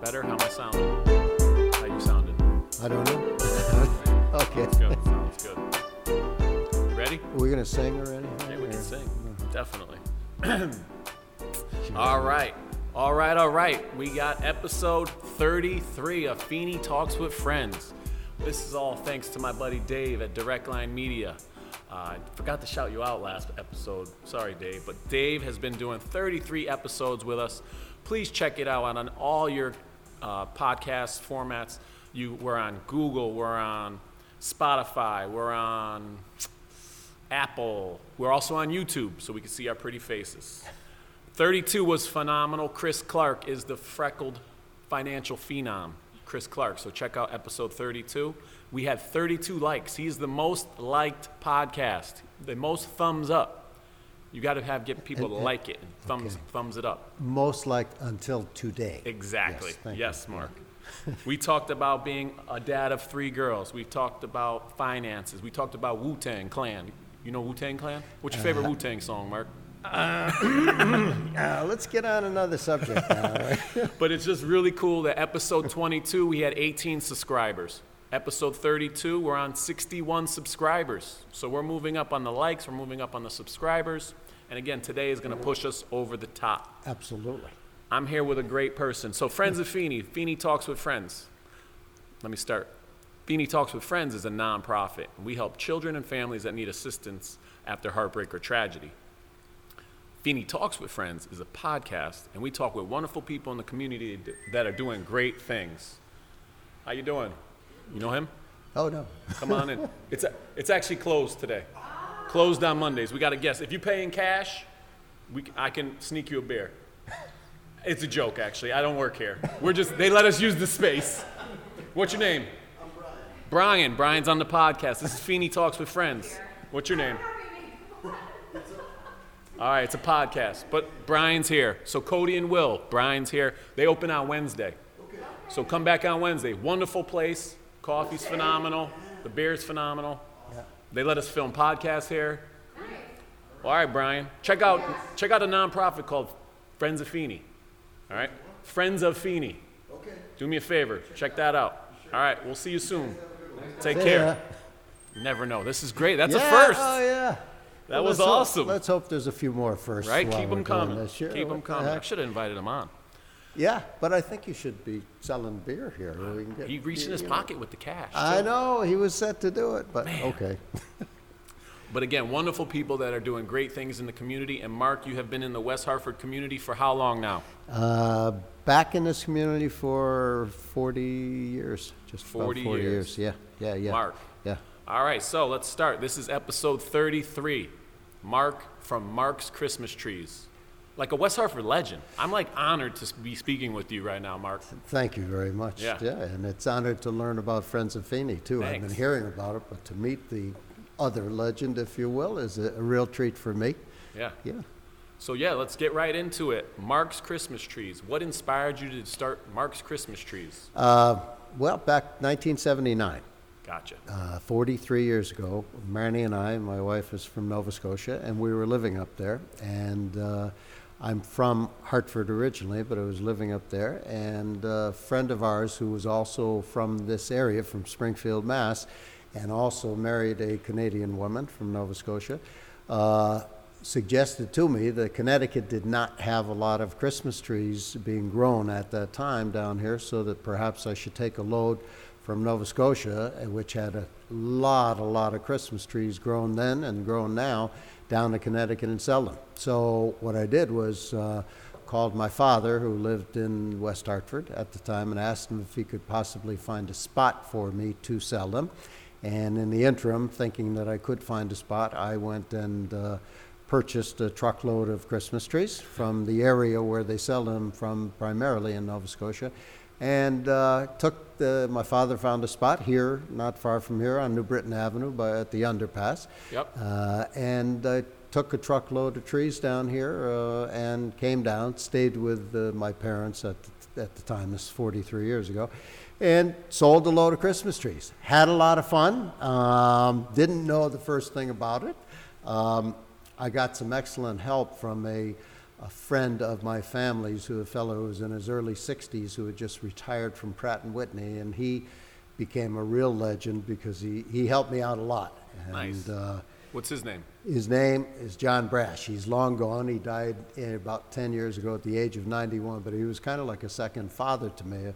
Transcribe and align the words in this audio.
Better? 0.00 0.22
How 0.22 0.32
am 0.32 0.40
I 0.40 0.48
sounding? 0.48 1.72
How 1.74 1.84
you 1.84 2.00
sounding? 2.00 2.34
I 2.82 2.88
don't 2.88 3.04
know. 3.04 3.36
okay. 4.34 4.64
Sounds 4.72 4.78
good. 4.78 5.04
Sounds 5.04 5.42
good. 6.06 6.96
Ready? 6.96 7.20
We're 7.34 7.44
we 7.44 7.50
gonna 7.50 7.64
sing 7.66 7.98
or 8.00 8.14
anything? 8.14 8.50
Yeah, 8.50 8.56
we 8.56 8.68
can 8.68 8.76
or- 8.76 8.82
sing. 8.82 9.10
Definitely. 9.52 9.98
all 11.94 12.20
right. 12.22 12.54
All 12.94 13.12
right, 13.12 13.36
all 13.36 13.50
right. 13.50 13.96
We 13.96 14.08
got 14.08 14.42
episode 14.42 15.10
33 15.10 16.26
of 16.26 16.42
Feeney 16.42 16.78
Talks 16.78 17.18
with 17.18 17.34
Friends. 17.34 17.92
This 18.38 18.66
is 18.66 18.74
all 18.74 18.96
thanks 18.96 19.28
to 19.28 19.38
my 19.38 19.52
buddy 19.52 19.80
Dave 19.80 20.22
at 20.22 20.34
Directline 20.34 20.92
Media. 20.92 21.36
Uh, 21.90 21.94
I 21.94 22.16
forgot 22.36 22.60
to 22.62 22.66
shout 22.66 22.90
you 22.90 23.02
out 23.02 23.20
last 23.20 23.48
episode. 23.58 24.08
Sorry, 24.24 24.54
Dave. 24.54 24.82
But 24.86 24.96
Dave 25.10 25.42
has 25.42 25.58
been 25.58 25.74
doing 25.74 26.00
33 26.00 26.68
episodes 26.68 27.22
with 27.24 27.38
us. 27.38 27.60
Please 28.04 28.30
check 28.30 28.58
it 28.58 28.66
out 28.66 28.84
on, 28.84 28.96
on 28.96 29.08
all 29.10 29.48
your 29.48 29.74
uh, 30.22 30.46
podcast 30.46 31.20
formats. 31.26 31.78
You, 32.12 32.34
we're 32.34 32.56
on 32.56 32.80
Google, 32.86 33.32
we're 33.32 33.46
on 33.46 34.00
Spotify, 34.40 35.28
we're 35.28 35.52
on 35.52 36.18
Apple. 37.30 38.00
We're 38.18 38.32
also 38.32 38.56
on 38.56 38.68
YouTube, 38.68 39.20
so 39.20 39.32
we 39.32 39.40
can 39.40 39.50
see 39.50 39.68
our 39.68 39.74
pretty 39.74 39.98
faces. 39.98 40.64
32 41.34 41.84
was 41.84 42.06
phenomenal. 42.06 42.68
Chris 42.68 43.02
Clark 43.02 43.48
is 43.48 43.64
the 43.64 43.76
freckled 43.76 44.40
financial 44.88 45.36
phenom. 45.36 45.92
Chris 46.24 46.46
Clark. 46.46 46.78
So 46.78 46.90
check 46.90 47.16
out 47.16 47.32
episode 47.32 47.72
32. 47.72 48.34
We 48.72 48.84
had 48.84 49.00
32 49.00 49.58
likes. 49.58 49.96
He's 49.96 50.18
the 50.18 50.28
most 50.28 50.66
liked 50.78 51.28
podcast, 51.40 52.22
the 52.44 52.54
most 52.54 52.88
thumbs 52.88 53.30
up. 53.30 53.59
You 54.32 54.40
got 54.40 54.54
to 54.54 54.62
have 54.62 54.84
get 54.84 55.04
people 55.04 55.28
to 55.28 55.34
like 55.34 55.68
it 55.68 55.78
and 55.80 55.90
thumbs 56.02 56.34
okay. 56.34 56.42
thumbs 56.52 56.76
it 56.76 56.84
up. 56.84 57.12
Most 57.18 57.66
liked 57.66 57.96
until 58.00 58.46
today. 58.54 59.02
Exactly. 59.04 59.70
Yes, 59.70 59.78
thank 59.82 59.98
Yes. 59.98 60.28
Mark. 60.28 60.50
we 61.24 61.36
talked 61.36 61.70
about 61.70 62.04
being 62.04 62.38
a 62.48 62.60
dad 62.60 62.92
of 62.92 63.02
three 63.02 63.30
girls. 63.30 63.72
We 63.72 63.84
talked 63.84 64.24
about 64.24 64.76
finances. 64.76 65.42
We 65.42 65.50
talked 65.50 65.74
about 65.74 65.98
Wu 65.98 66.16
Tang 66.16 66.48
Clan. 66.48 66.92
You 67.24 67.32
know 67.32 67.40
Wu 67.40 67.54
Tang 67.54 67.76
Clan? 67.76 68.02
What's 68.20 68.36
your 68.36 68.44
favorite 68.44 68.68
Wu 68.68 68.76
Tang 68.76 69.00
song, 69.00 69.30
Mark? 69.30 69.48
Uh, 71.40 71.64
let's 71.66 71.86
get 71.86 72.04
on 72.04 72.24
another 72.24 72.58
subject 72.58 73.08
now. 73.08 73.32
right? 73.32 73.58
But 73.98 74.12
it's 74.12 74.26
just 74.26 74.42
really 74.42 74.72
cool 74.72 75.02
that 75.02 75.18
episode 75.18 75.70
22, 75.70 76.26
we 76.26 76.40
had 76.40 76.52
18 76.56 77.00
subscribers. 77.00 77.80
Episode 78.12 78.56
32, 78.56 79.20
we're 79.20 79.36
on 79.36 79.54
61 79.54 80.26
subscribers. 80.26 81.24
So 81.30 81.48
we're 81.48 81.62
moving 81.62 81.96
up 81.96 82.12
on 82.12 82.24
the 82.24 82.32
likes, 82.32 82.66
we're 82.66 82.74
moving 82.74 83.00
up 83.00 83.14
on 83.14 83.22
the 83.22 83.30
subscribers. 83.30 84.14
And 84.50 84.58
again, 84.58 84.80
today 84.80 85.12
is 85.12 85.20
going 85.20 85.30
to 85.30 85.40
push 85.40 85.64
us 85.64 85.84
over 85.92 86.16
the 86.16 86.26
top. 86.26 86.82
Absolutely. 86.86 87.50
I'm 87.88 88.08
here 88.08 88.24
with 88.24 88.36
a 88.40 88.42
great 88.42 88.74
person. 88.74 89.12
So, 89.12 89.28
Friends 89.28 89.60
of 89.60 89.68
Feeney, 89.68 90.02
Feeney 90.02 90.34
Talks 90.34 90.66
with 90.66 90.80
Friends. 90.80 91.28
Let 92.24 92.32
me 92.32 92.36
start. 92.36 92.66
Feeney 93.26 93.46
Talks 93.46 93.72
with 93.72 93.84
Friends 93.84 94.12
is 94.12 94.24
a 94.24 94.30
nonprofit. 94.30 95.06
We 95.22 95.36
help 95.36 95.56
children 95.56 95.94
and 95.94 96.04
families 96.04 96.42
that 96.42 96.54
need 96.54 96.68
assistance 96.68 97.38
after 97.64 97.92
heartbreak 97.92 98.34
or 98.34 98.40
tragedy. 98.40 98.90
Feeney 100.22 100.42
Talks 100.42 100.80
with 100.80 100.90
Friends 100.90 101.28
is 101.30 101.38
a 101.38 101.44
podcast, 101.44 102.22
and 102.34 102.42
we 102.42 102.50
talk 102.50 102.74
with 102.74 102.86
wonderful 102.86 103.22
people 103.22 103.52
in 103.52 103.56
the 103.56 103.64
community 103.64 104.18
that 104.52 104.66
are 104.66 104.72
doing 104.72 105.04
great 105.04 105.40
things. 105.40 105.98
How 106.84 106.90
you 106.90 107.02
doing? 107.02 107.32
You 107.92 108.00
know 108.00 108.10
him? 108.10 108.28
Oh 108.76 108.88
no. 108.88 109.06
Come 109.34 109.52
on 109.52 109.70
in. 109.70 109.88
It's, 110.10 110.24
a, 110.24 110.32
it's 110.56 110.70
actually 110.70 110.96
closed 110.96 111.38
today. 111.38 111.62
Closed 112.28 112.64
on 112.64 112.78
Mondays. 112.78 113.12
We 113.12 113.20
got 113.20 113.30
to 113.30 113.36
guess. 113.36 113.60
If 113.60 113.70
you 113.70 113.78
pay 113.78 114.02
in 114.02 114.10
cash, 114.10 114.64
we, 115.32 115.44
I 115.56 115.70
can 115.70 116.00
sneak 116.00 116.30
you 116.30 116.38
a 116.38 116.42
beer. 116.42 116.72
It's 117.84 118.02
a 118.02 118.06
joke, 118.06 118.38
actually. 118.38 118.72
I 118.72 118.82
don't 118.82 118.96
work 118.96 119.16
here. 119.16 119.38
We're 119.60 119.72
just, 119.72 119.96
they 119.96 120.10
let 120.10 120.24
us 120.24 120.40
use 120.40 120.56
the 120.56 120.66
space. 120.66 121.22
What's 121.94 122.12
your 122.12 122.20
name? 122.20 122.44
I'm 122.82 122.90
Brian. 122.98 123.16
Brian. 123.48 123.96
Brian's 123.96 124.28
on 124.28 124.38
the 124.38 124.44
podcast. 124.44 125.00
This 125.00 125.14
is 125.14 125.20
Feeney 125.20 125.48
Talks 125.48 125.78
with 125.78 125.88
Friends. 125.88 126.38
What's 126.72 126.88
your 126.88 126.98
name? 126.98 127.16
All 128.04 129.68
right, 129.68 129.82
it's 129.82 129.94
a 129.94 129.98
podcast, 129.98 130.64
but 130.70 131.06
Brian's 131.06 131.48
here. 131.48 131.78
So 131.84 132.00
Cody 132.00 132.36
and 132.36 132.48
Will, 132.48 132.80
Brian's 132.90 133.30
here. 133.30 133.54
They 133.76 133.86
open 133.86 134.10
on 134.10 134.26
Wednesday. 134.26 134.74
So 135.48 135.64
come 135.64 135.84
back 135.84 136.04
on 136.04 136.20
Wednesday. 136.20 136.54
Wonderful 136.54 137.04
place. 137.04 137.56
Coffee's 137.90 138.24
phenomenal. 138.24 138.88
The 139.24 139.28
beer's 139.28 139.64
phenomenal. 139.64 140.20
They 140.92 141.02
let 141.02 141.18
us 141.18 141.28
film 141.28 141.52
podcasts 141.52 142.08
here. 142.08 142.38
All 143.64 143.72
right, 143.72 143.92
Brian. 143.92 144.28
Check 144.42 144.62
out 144.62 144.80
check 145.16 145.32
out 145.32 145.42
a 145.42 145.46
nonprofit 145.46 146.06
called 146.06 146.32
Friends 146.78 147.00
of 147.00 147.08
Feeney. 147.08 147.42
All 148.08 148.16
right, 148.16 148.30
Friends 148.62 149.02
of 149.02 149.18
Feeney. 149.18 149.58
Okay. 149.92 150.12
Do 150.38 150.46
me 150.46 150.56
a 150.56 150.60
favor. 150.60 151.02
Check 151.16 151.34
that 151.34 151.56
out. 151.56 151.92
All 152.14 152.20
right, 152.20 152.38
we'll 152.46 152.54
see 152.54 152.70
you 152.70 152.78
soon. 152.78 153.16
Take 153.80 153.96
See 153.98 154.04
care. 154.04 154.38
ya. 155.16 155.20
Never 155.20 155.44
know. 155.44 155.64
This 155.64 155.82
is 155.82 155.90
great. 155.90 156.14
That's 156.14 156.32
yeah, 156.34 156.46
a 156.46 156.66
first. 156.66 156.80
Oh 156.80 157.00
yeah. 157.04 157.36
That 157.88 158.04
was 158.04 158.20
let's 158.20 158.28
hope- 158.28 158.40
awesome. 158.40 158.66
let's 158.68 158.86
hope 158.86 159.08
there's 159.08 159.26
a 159.26 159.32
few 159.32 159.52
more 159.52 159.74
firsts. 159.74 160.08
Right? 160.08 160.28
while 160.28 160.38
Keep 160.40 160.48
we're 160.50 160.54
them 160.56 160.64
doing 160.64 160.78
coming. 160.80 160.96
this. 160.96 161.12
Sure, 161.12 161.28
Keep 161.28 161.48
them 161.48 161.58
what 161.58 161.66
the 161.66 161.72
coming. 161.74 161.88
I 161.88 162.00
should 162.00 162.18
have 162.18 162.28
invited 162.28 162.56
him 162.56 162.68
on. 162.68 162.88
Yeah, 163.56 163.82
but 164.00 164.12
I 164.12 164.20
think 164.20 164.46
you 164.46 164.54
should 164.54 164.84
be 164.84 165.02
selling 165.20 165.58
beer 165.66 165.92
here. 165.96 166.12
We 166.12 166.44
can 166.44 166.54
get, 166.54 166.68
He 166.68 166.78
reached 166.78 167.06
in 167.06 167.12
his 167.12 167.22
pocket 167.22 167.58
with 167.58 167.70
the 167.70 167.76
cash. 167.76 168.12
I 168.14 168.38
too. 168.38 168.44
know 168.44 168.82
he 168.82 168.96
was 168.96 169.14
set 169.14 169.40
to 169.40 169.50
do 169.50 169.76
it, 169.76 169.86
but 169.92 170.08
okay. 170.08 170.56
But 171.92 172.04
again, 172.04 172.30
wonderful 172.30 172.66
people 172.66 172.98
that 172.98 173.12
are 173.12 173.20
doing 173.20 173.46
great 173.46 173.72
things 173.72 173.98
in 173.98 174.06
the 174.06 174.12
community. 174.12 174.60
And 174.60 174.72
Mark, 174.72 175.06
you 175.06 175.16
have 175.16 175.28
been 175.28 175.42
in 175.42 175.52
the 175.52 175.60
West 175.60 175.84
Hartford 175.84 176.18
community 176.20 176.56
for 176.56 176.74
how 176.74 176.92
long 176.92 177.20
now? 177.20 177.42
Uh, 177.68 178.32
back 178.64 178.94
in 178.94 179.02
this 179.02 179.24
community 179.24 179.68
for 179.68 180.48
40 180.72 181.02
years, 181.02 181.92
just 182.06 182.24
40 182.24 182.60
about 182.60 182.68
40 182.70 182.82
years. 182.82 183.18
years. 183.18 183.36
Yeah, 183.60 183.68
yeah, 183.68 183.74
yeah. 183.74 183.90
Mark. 183.90 184.14
Yeah. 184.44 184.56
All 184.86 185.04
right, 185.04 185.22
so 185.22 185.48
let's 185.48 185.66
start. 185.66 186.00
This 186.00 186.16
is 186.16 186.28
episode 186.28 186.80
33. 186.80 187.68
Mark 188.22 188.62
from 188.80 189.10
Mark's 189.12 189.50
Christmas 189.50 189.92
Trees. 189.92 190.46
Like 190.96 191.12
a 191.12 191.16
West 191.16 191.36
Hartford 191.36 191.64
legend. 191.64 192.02
I'm 192.18 192.30
like 192.30 192.48
honored 192.56 192.96
to 192.96 193.14
be 193.14 193.34
speaking 193.34 193.72
with 193.72 193.90
you 193.90 194.02
right 194.02 194.20
now, 194.20 194.36
Mark. 194.36 194.62
Thank 194.62 195.16
you 195.16 195.24
very 195.24 195.52
much. 195.52 195.82
Yeah. 195.82 195.98
yeah 196.00 196.20
and 196.22 196.44
it's 196.44 196.66
honored 196.66 197.00
to 197.02 197.10
learn 197.10 197.38
about 197.38 197.64
Friends 197.64 197.96
of 197.96 198.06
Feeney 198.06 198.36
too. 198.36 198.60
Thanks. 198.60 198.74
I've 198.74 198.88
been 198.88 198.96
hearing 198.96 199.26
about 199.26 199.56
it, 199.56 199.62
but 199.70 199.84
to 199.86 199.94
meet 199.94 200.28
the 200.28 200.52
other 200.98 201.30
legend, 201.30 201.78
if 201.78 201.98
you 201.98 202.10
will, 202.10 202.38
is 202.38 202.58
a, 202.58 202.70
a 202.74 202.82
real 202.82 203.06
treat 203.06 203.38
for 203.38 203.54
me. 203.54 203.74
Yeah. 204.16 204.30
Yeah. 204.44 204.52
So 205.18 205.34
yeah, 205.34 205.52
let's 205.52 205.76
get 205.76 205.92
right 205.94 206.14
into 206.14 206.50
it. 206.52 206.66
Mark's 206.78 207.20
Christmas 207.20 207.62
Trees. 207.62 208.02
What 208.06 208.22
inspired 208.22 208.80
you 208.80 208.88
to 208.90 209.04
start 209.04 209.38
Mark's 209.54 209.82
Christmas 209.82 210.18
Trees? 210.18 210.70
Uh, 210.74 211.20
well, 211.58 211.76
back 211.76 212.04
1979. 212.22 213.20
Gotcha. 213.66 213.96
Uh, 214.08 214.38
43 214.40 215.04
years 215.04 215.30
ago, 215.30 215.64
Marnie 215.88 216.24
and 216.24 216.34
I, 216.34 216.58
my 216.58 216.80
wife 216.80 217.12
is 217.12 217.24
from 217.24 217.48
Nova 217.48 217.70
Scotia, 217.70 218.20
and 218.24 218.40
we 218.40 218.52
were 218.52 218.66
living 218.66 218.98
up 218.98 219.14
there. 219.16 219.40
And 219.62 220.16
uh, 220.16 220.50
I'm 221.02 221.22
from 221.22 221.70
Hartford 221.84 222.28
originally, 222.28 222.82
but 222.82 222.98
I 222.98 223.02
was 223.02 223.22
living 223.22 223.52
up 223.52 223.70
there. 223.70 224.02
And 224.06 224.62
a 224.64 224.92
friend 224.92 225.30
of 225.30 225.42
ours 225.42 225.76
who 225.76 225.90
was 225.90 226.04
also 226.04 226.60
from 226.60 227.06
this 227.06 227.30
area, 227.30 227.62
from 227.62 227.86
Springfield, 227.86 228.44
Mass., 228.44 228.86
and 229.34 229.50
also 229.50 229.94
married 229.94 230.40
a 230.40 230.58
Canadian 230.58 231.16
woman 231.16 231.46
from 231.46 231.72
Nova 231.72 231.94
Scotia, 231.94 232.38
uh, 232.88 233.42
suggested 233.82 234.52
to 234.52 234.68
me 234.68 234.90
that 234.90 235.14
Connecticut 235.14 235.70
did 235.70 235.86
not 235.86 236.20
have 236.20 236.48
a 236.48 236.52
lot 236.52 236.82
of 236.82 236.98
Christmas 236.98 237.40
trees 237.40 237.94
being 238.04 238.28
grown 238.28 238.68
at 238.68 238.90
that 238.90 239.14
time 239.14 239.50
down 239.50 239.78
here, 239.78 239.98
so 239.98 240.22
that 240.24 240.42
perhaps 240.42 240.86
I 240.86 240.92
should 240.92 241.14
take 241.14 241.38
a 241.38 241.42
load 241.42 241.78
from 242.22 242.44
Nova 242.44 242.66
Scotia, 242.66 243.32
uh, 243.42 243.48
which 243.48 243.72
had 243.72 243.94
a 243.94 244.06
lot, 244.30 244.98
a 244.98 245.04
lot 245.04 245.32
of 245.32 245.44
Christmas 245.44 245.86
trees 245.86 246.18
grown 246.18 246.56
then 246.56 246.84
and 246.84 247.06
grown 247.06 247.34
now, 247.34 247.70
down 248.10 248.32
to 248.32 248.38
Connecticut 248.38 248.90
and 248.90 249.00
sell 249.00 249.22
them. 249.22 249.38
So 249.54 250.14
what 250.20 250.36
I 250.36 250.44
did 250.44 250.70
was 250.70 251.14
uh, 251.14 251.42
called 251.86 252.14
my 252.14 252.28
father, 252.28 252.78
who 252.78 252.94
lived 252.94 253.38
in 253.38 253.80
West 253.80 254.06
Hartford 254.06 254.50
at 254.50 254.72
the 254.72 254.78
time, 254.80 255.10
and 255.10 255.18
asked 255.18 255.50
him 255.50 255.64
if 255.66 255.74
he 255.74 255.84
could 255.84 256.06
possibly 256.06 256.56
find 256.56 256.90
a 256.90 256.94
spot 256.94 257.50
for 257.50 257.70
me 257.70 257.96
to 258.02 258.20
sell 258.20 258.48
them. 258.48 258.68
And 259.22 259.56
in 259.56 259.70
the 259.70 259.84
interim, 259.84 260.28
thinking 260.28 260.74
that 260.74 260.88
I 260.88 260.98
could 260.98 261.22
find 261.22 261.50
a 261.52 261.54
spot, 261.54 261.94
I 261.94 262.16
went 262.16 262.52
and 262.52 262.92
uh, 262.92 263.18
purchased 263.66 264.20
a 264.20 264.28
truckload 264.28 264.88
of 264.88 265.06
Christmas 265.06 265.46
trees 265.46 265.80
from 265.80 266.26
the 266.26 266.42
area 266.42 266.82
where 266.82 267.04
they 267.04 267.16
sell 267.16 267.44
them 267.44 267.70
from, 267.70 268.12
primarily 268.18 268.74
in 268.74 268.86
Nova 268.86 269.06
Scotia. 269.06 269.52
And 270.00 270.48
uh, 270.48 270.86
took 270.98 271.36
the, 271.36 271.68
my 271.70 271.82
father 271.82 272.16
found 272.16 272.42
a 272.44 272.48
spot 272.48 272.82
here, 272.82 273.22
not 273.30 273.58
far 273.58 273.80
from 273.80 274.00
here, 274.00 274.18
on 274.18 274.34
New 274.34 274.42
Britain 274.42 274.72
Avenue, 274.72 275.10
by, 275.10 275.40
at 275.40 275.50
the 275.50 275.62
underpass. 275.62 276.26
Yep. 276.52 276.76
Uh, 276.78 277.24
and 277.34 277.84
I 277.84 278.04
took 278.30 278.54
a 278.54 278.58
truckload 278.58 279.16
of 279.16 279.24
trees 279.24 279.58
down 279.58 279.88
here 279.88 280.30
uh, 280.30 280.66
and 280.66 281.16
came 281.16 281.42
down, 281.42 281.76
stayed 281.76 282.16
with 282.16 282.54
uh, 282.54 282.72
my 282.76 282.92
parents 282.92 283.44
at 283.44 283.56
the, 283.94 284.02
at 284.02 284.14
the 284.14 284.22
time, 284.22 284.52
this 284.52 284.64
is 284.64 284.68
43 284.70 285.26
years 285.26 285.50
ago, 285.50 285.68
and 286.20 286.54
sold 286.68 287.06
a 287.06 287.10
load 287.10 287.32
of 287.32 287.40
Christmas 287.40 287.78
trees. 287.78 288.12
Had 288.20 288.48
a 288.48 288.52
lot 288.52 288.78
of 288.78 288.86
fun. 288.86 289.32
Um, 289.40 290.28
didn't 290.34 290.66
know 290.66 290.88
the 290.88 290.98
first 290.98 291.34
thing 291.34 291.50
about 291.50 291.84
it. 291.84 291.96
Um, 292.44 292.94
I 293.38 293.50
got 293.50 293.76
some 293.76 293.92
excellent 293.92 294.40
help 294.40 294.78
from 294.78 295.06
a 295.06 295.34
a 295.80 295.88
friend 295.88 296.42
of 296.42 296.62
my 296.62 296.80
family's, 296.80 297.46
who 297.46 297.60
a 297.60 297.64
fellow 297.64 297.94
who 297.94 298.04
was 298.04 298.20
in 298.20 298.30
his 298.30 298.48
early 298.48 298.74
60s, 298.74 299.34
who 299.34 299.46
had 299.46 299.56
just 299.56 299.82
retired 299.82 300.36
from 300.36 300.52
Pratt 300.52 300.84
and 300.84 300.92
Whitney, 300.92 301.38
and 301.38 301.54
he 301.54 301.86
became 302.36 302.76
a 302.76 302.82
real 302.84 303.14
legend 303.14 303.66
because 303.66 304.00
he, 304.00 304.24
he 304.30 304.46
helped 304.46 304.70
me 304.70 304.82
out 304.82 304.98
a 304.98 305.02
lot. 305.02 305.38
And, 305.64 305.72
Nice. 305.72 306.08
Uh, 306.08 306.40
What's 306.72 306.88
his 306.88 307.04
name? 307.04 307.24
his 307.44 307.68
name 307.68 308.06
is 308.20 308.36
John 308.36 308.68
Brash. 308.68 309.06
He's 309.06 309.26
long 309.26 309.56
gone. 309.56 309.88
He 309.88 309.98
died 309.98 310.36
eh, 310.56 310.74
about 310.74 311.10
10 311.10 311.32
years 311.32 311.58
ago 311.58 311.74
at 311.74 311.82
the 311.82 311.98
age 311.98 312.16
of 312.16 312.26
91, 312.26 312.80
but 312.80 312.92
he 312.92 313.02
was 313.04 313.18
kind 313.18 313.40
of 313.40 313.46
like 313.46 313.64
a 313.64 313.68
second 313.68 314.12
father 314.12 314.50
to 314.50 314.66
me. 314.66 314.92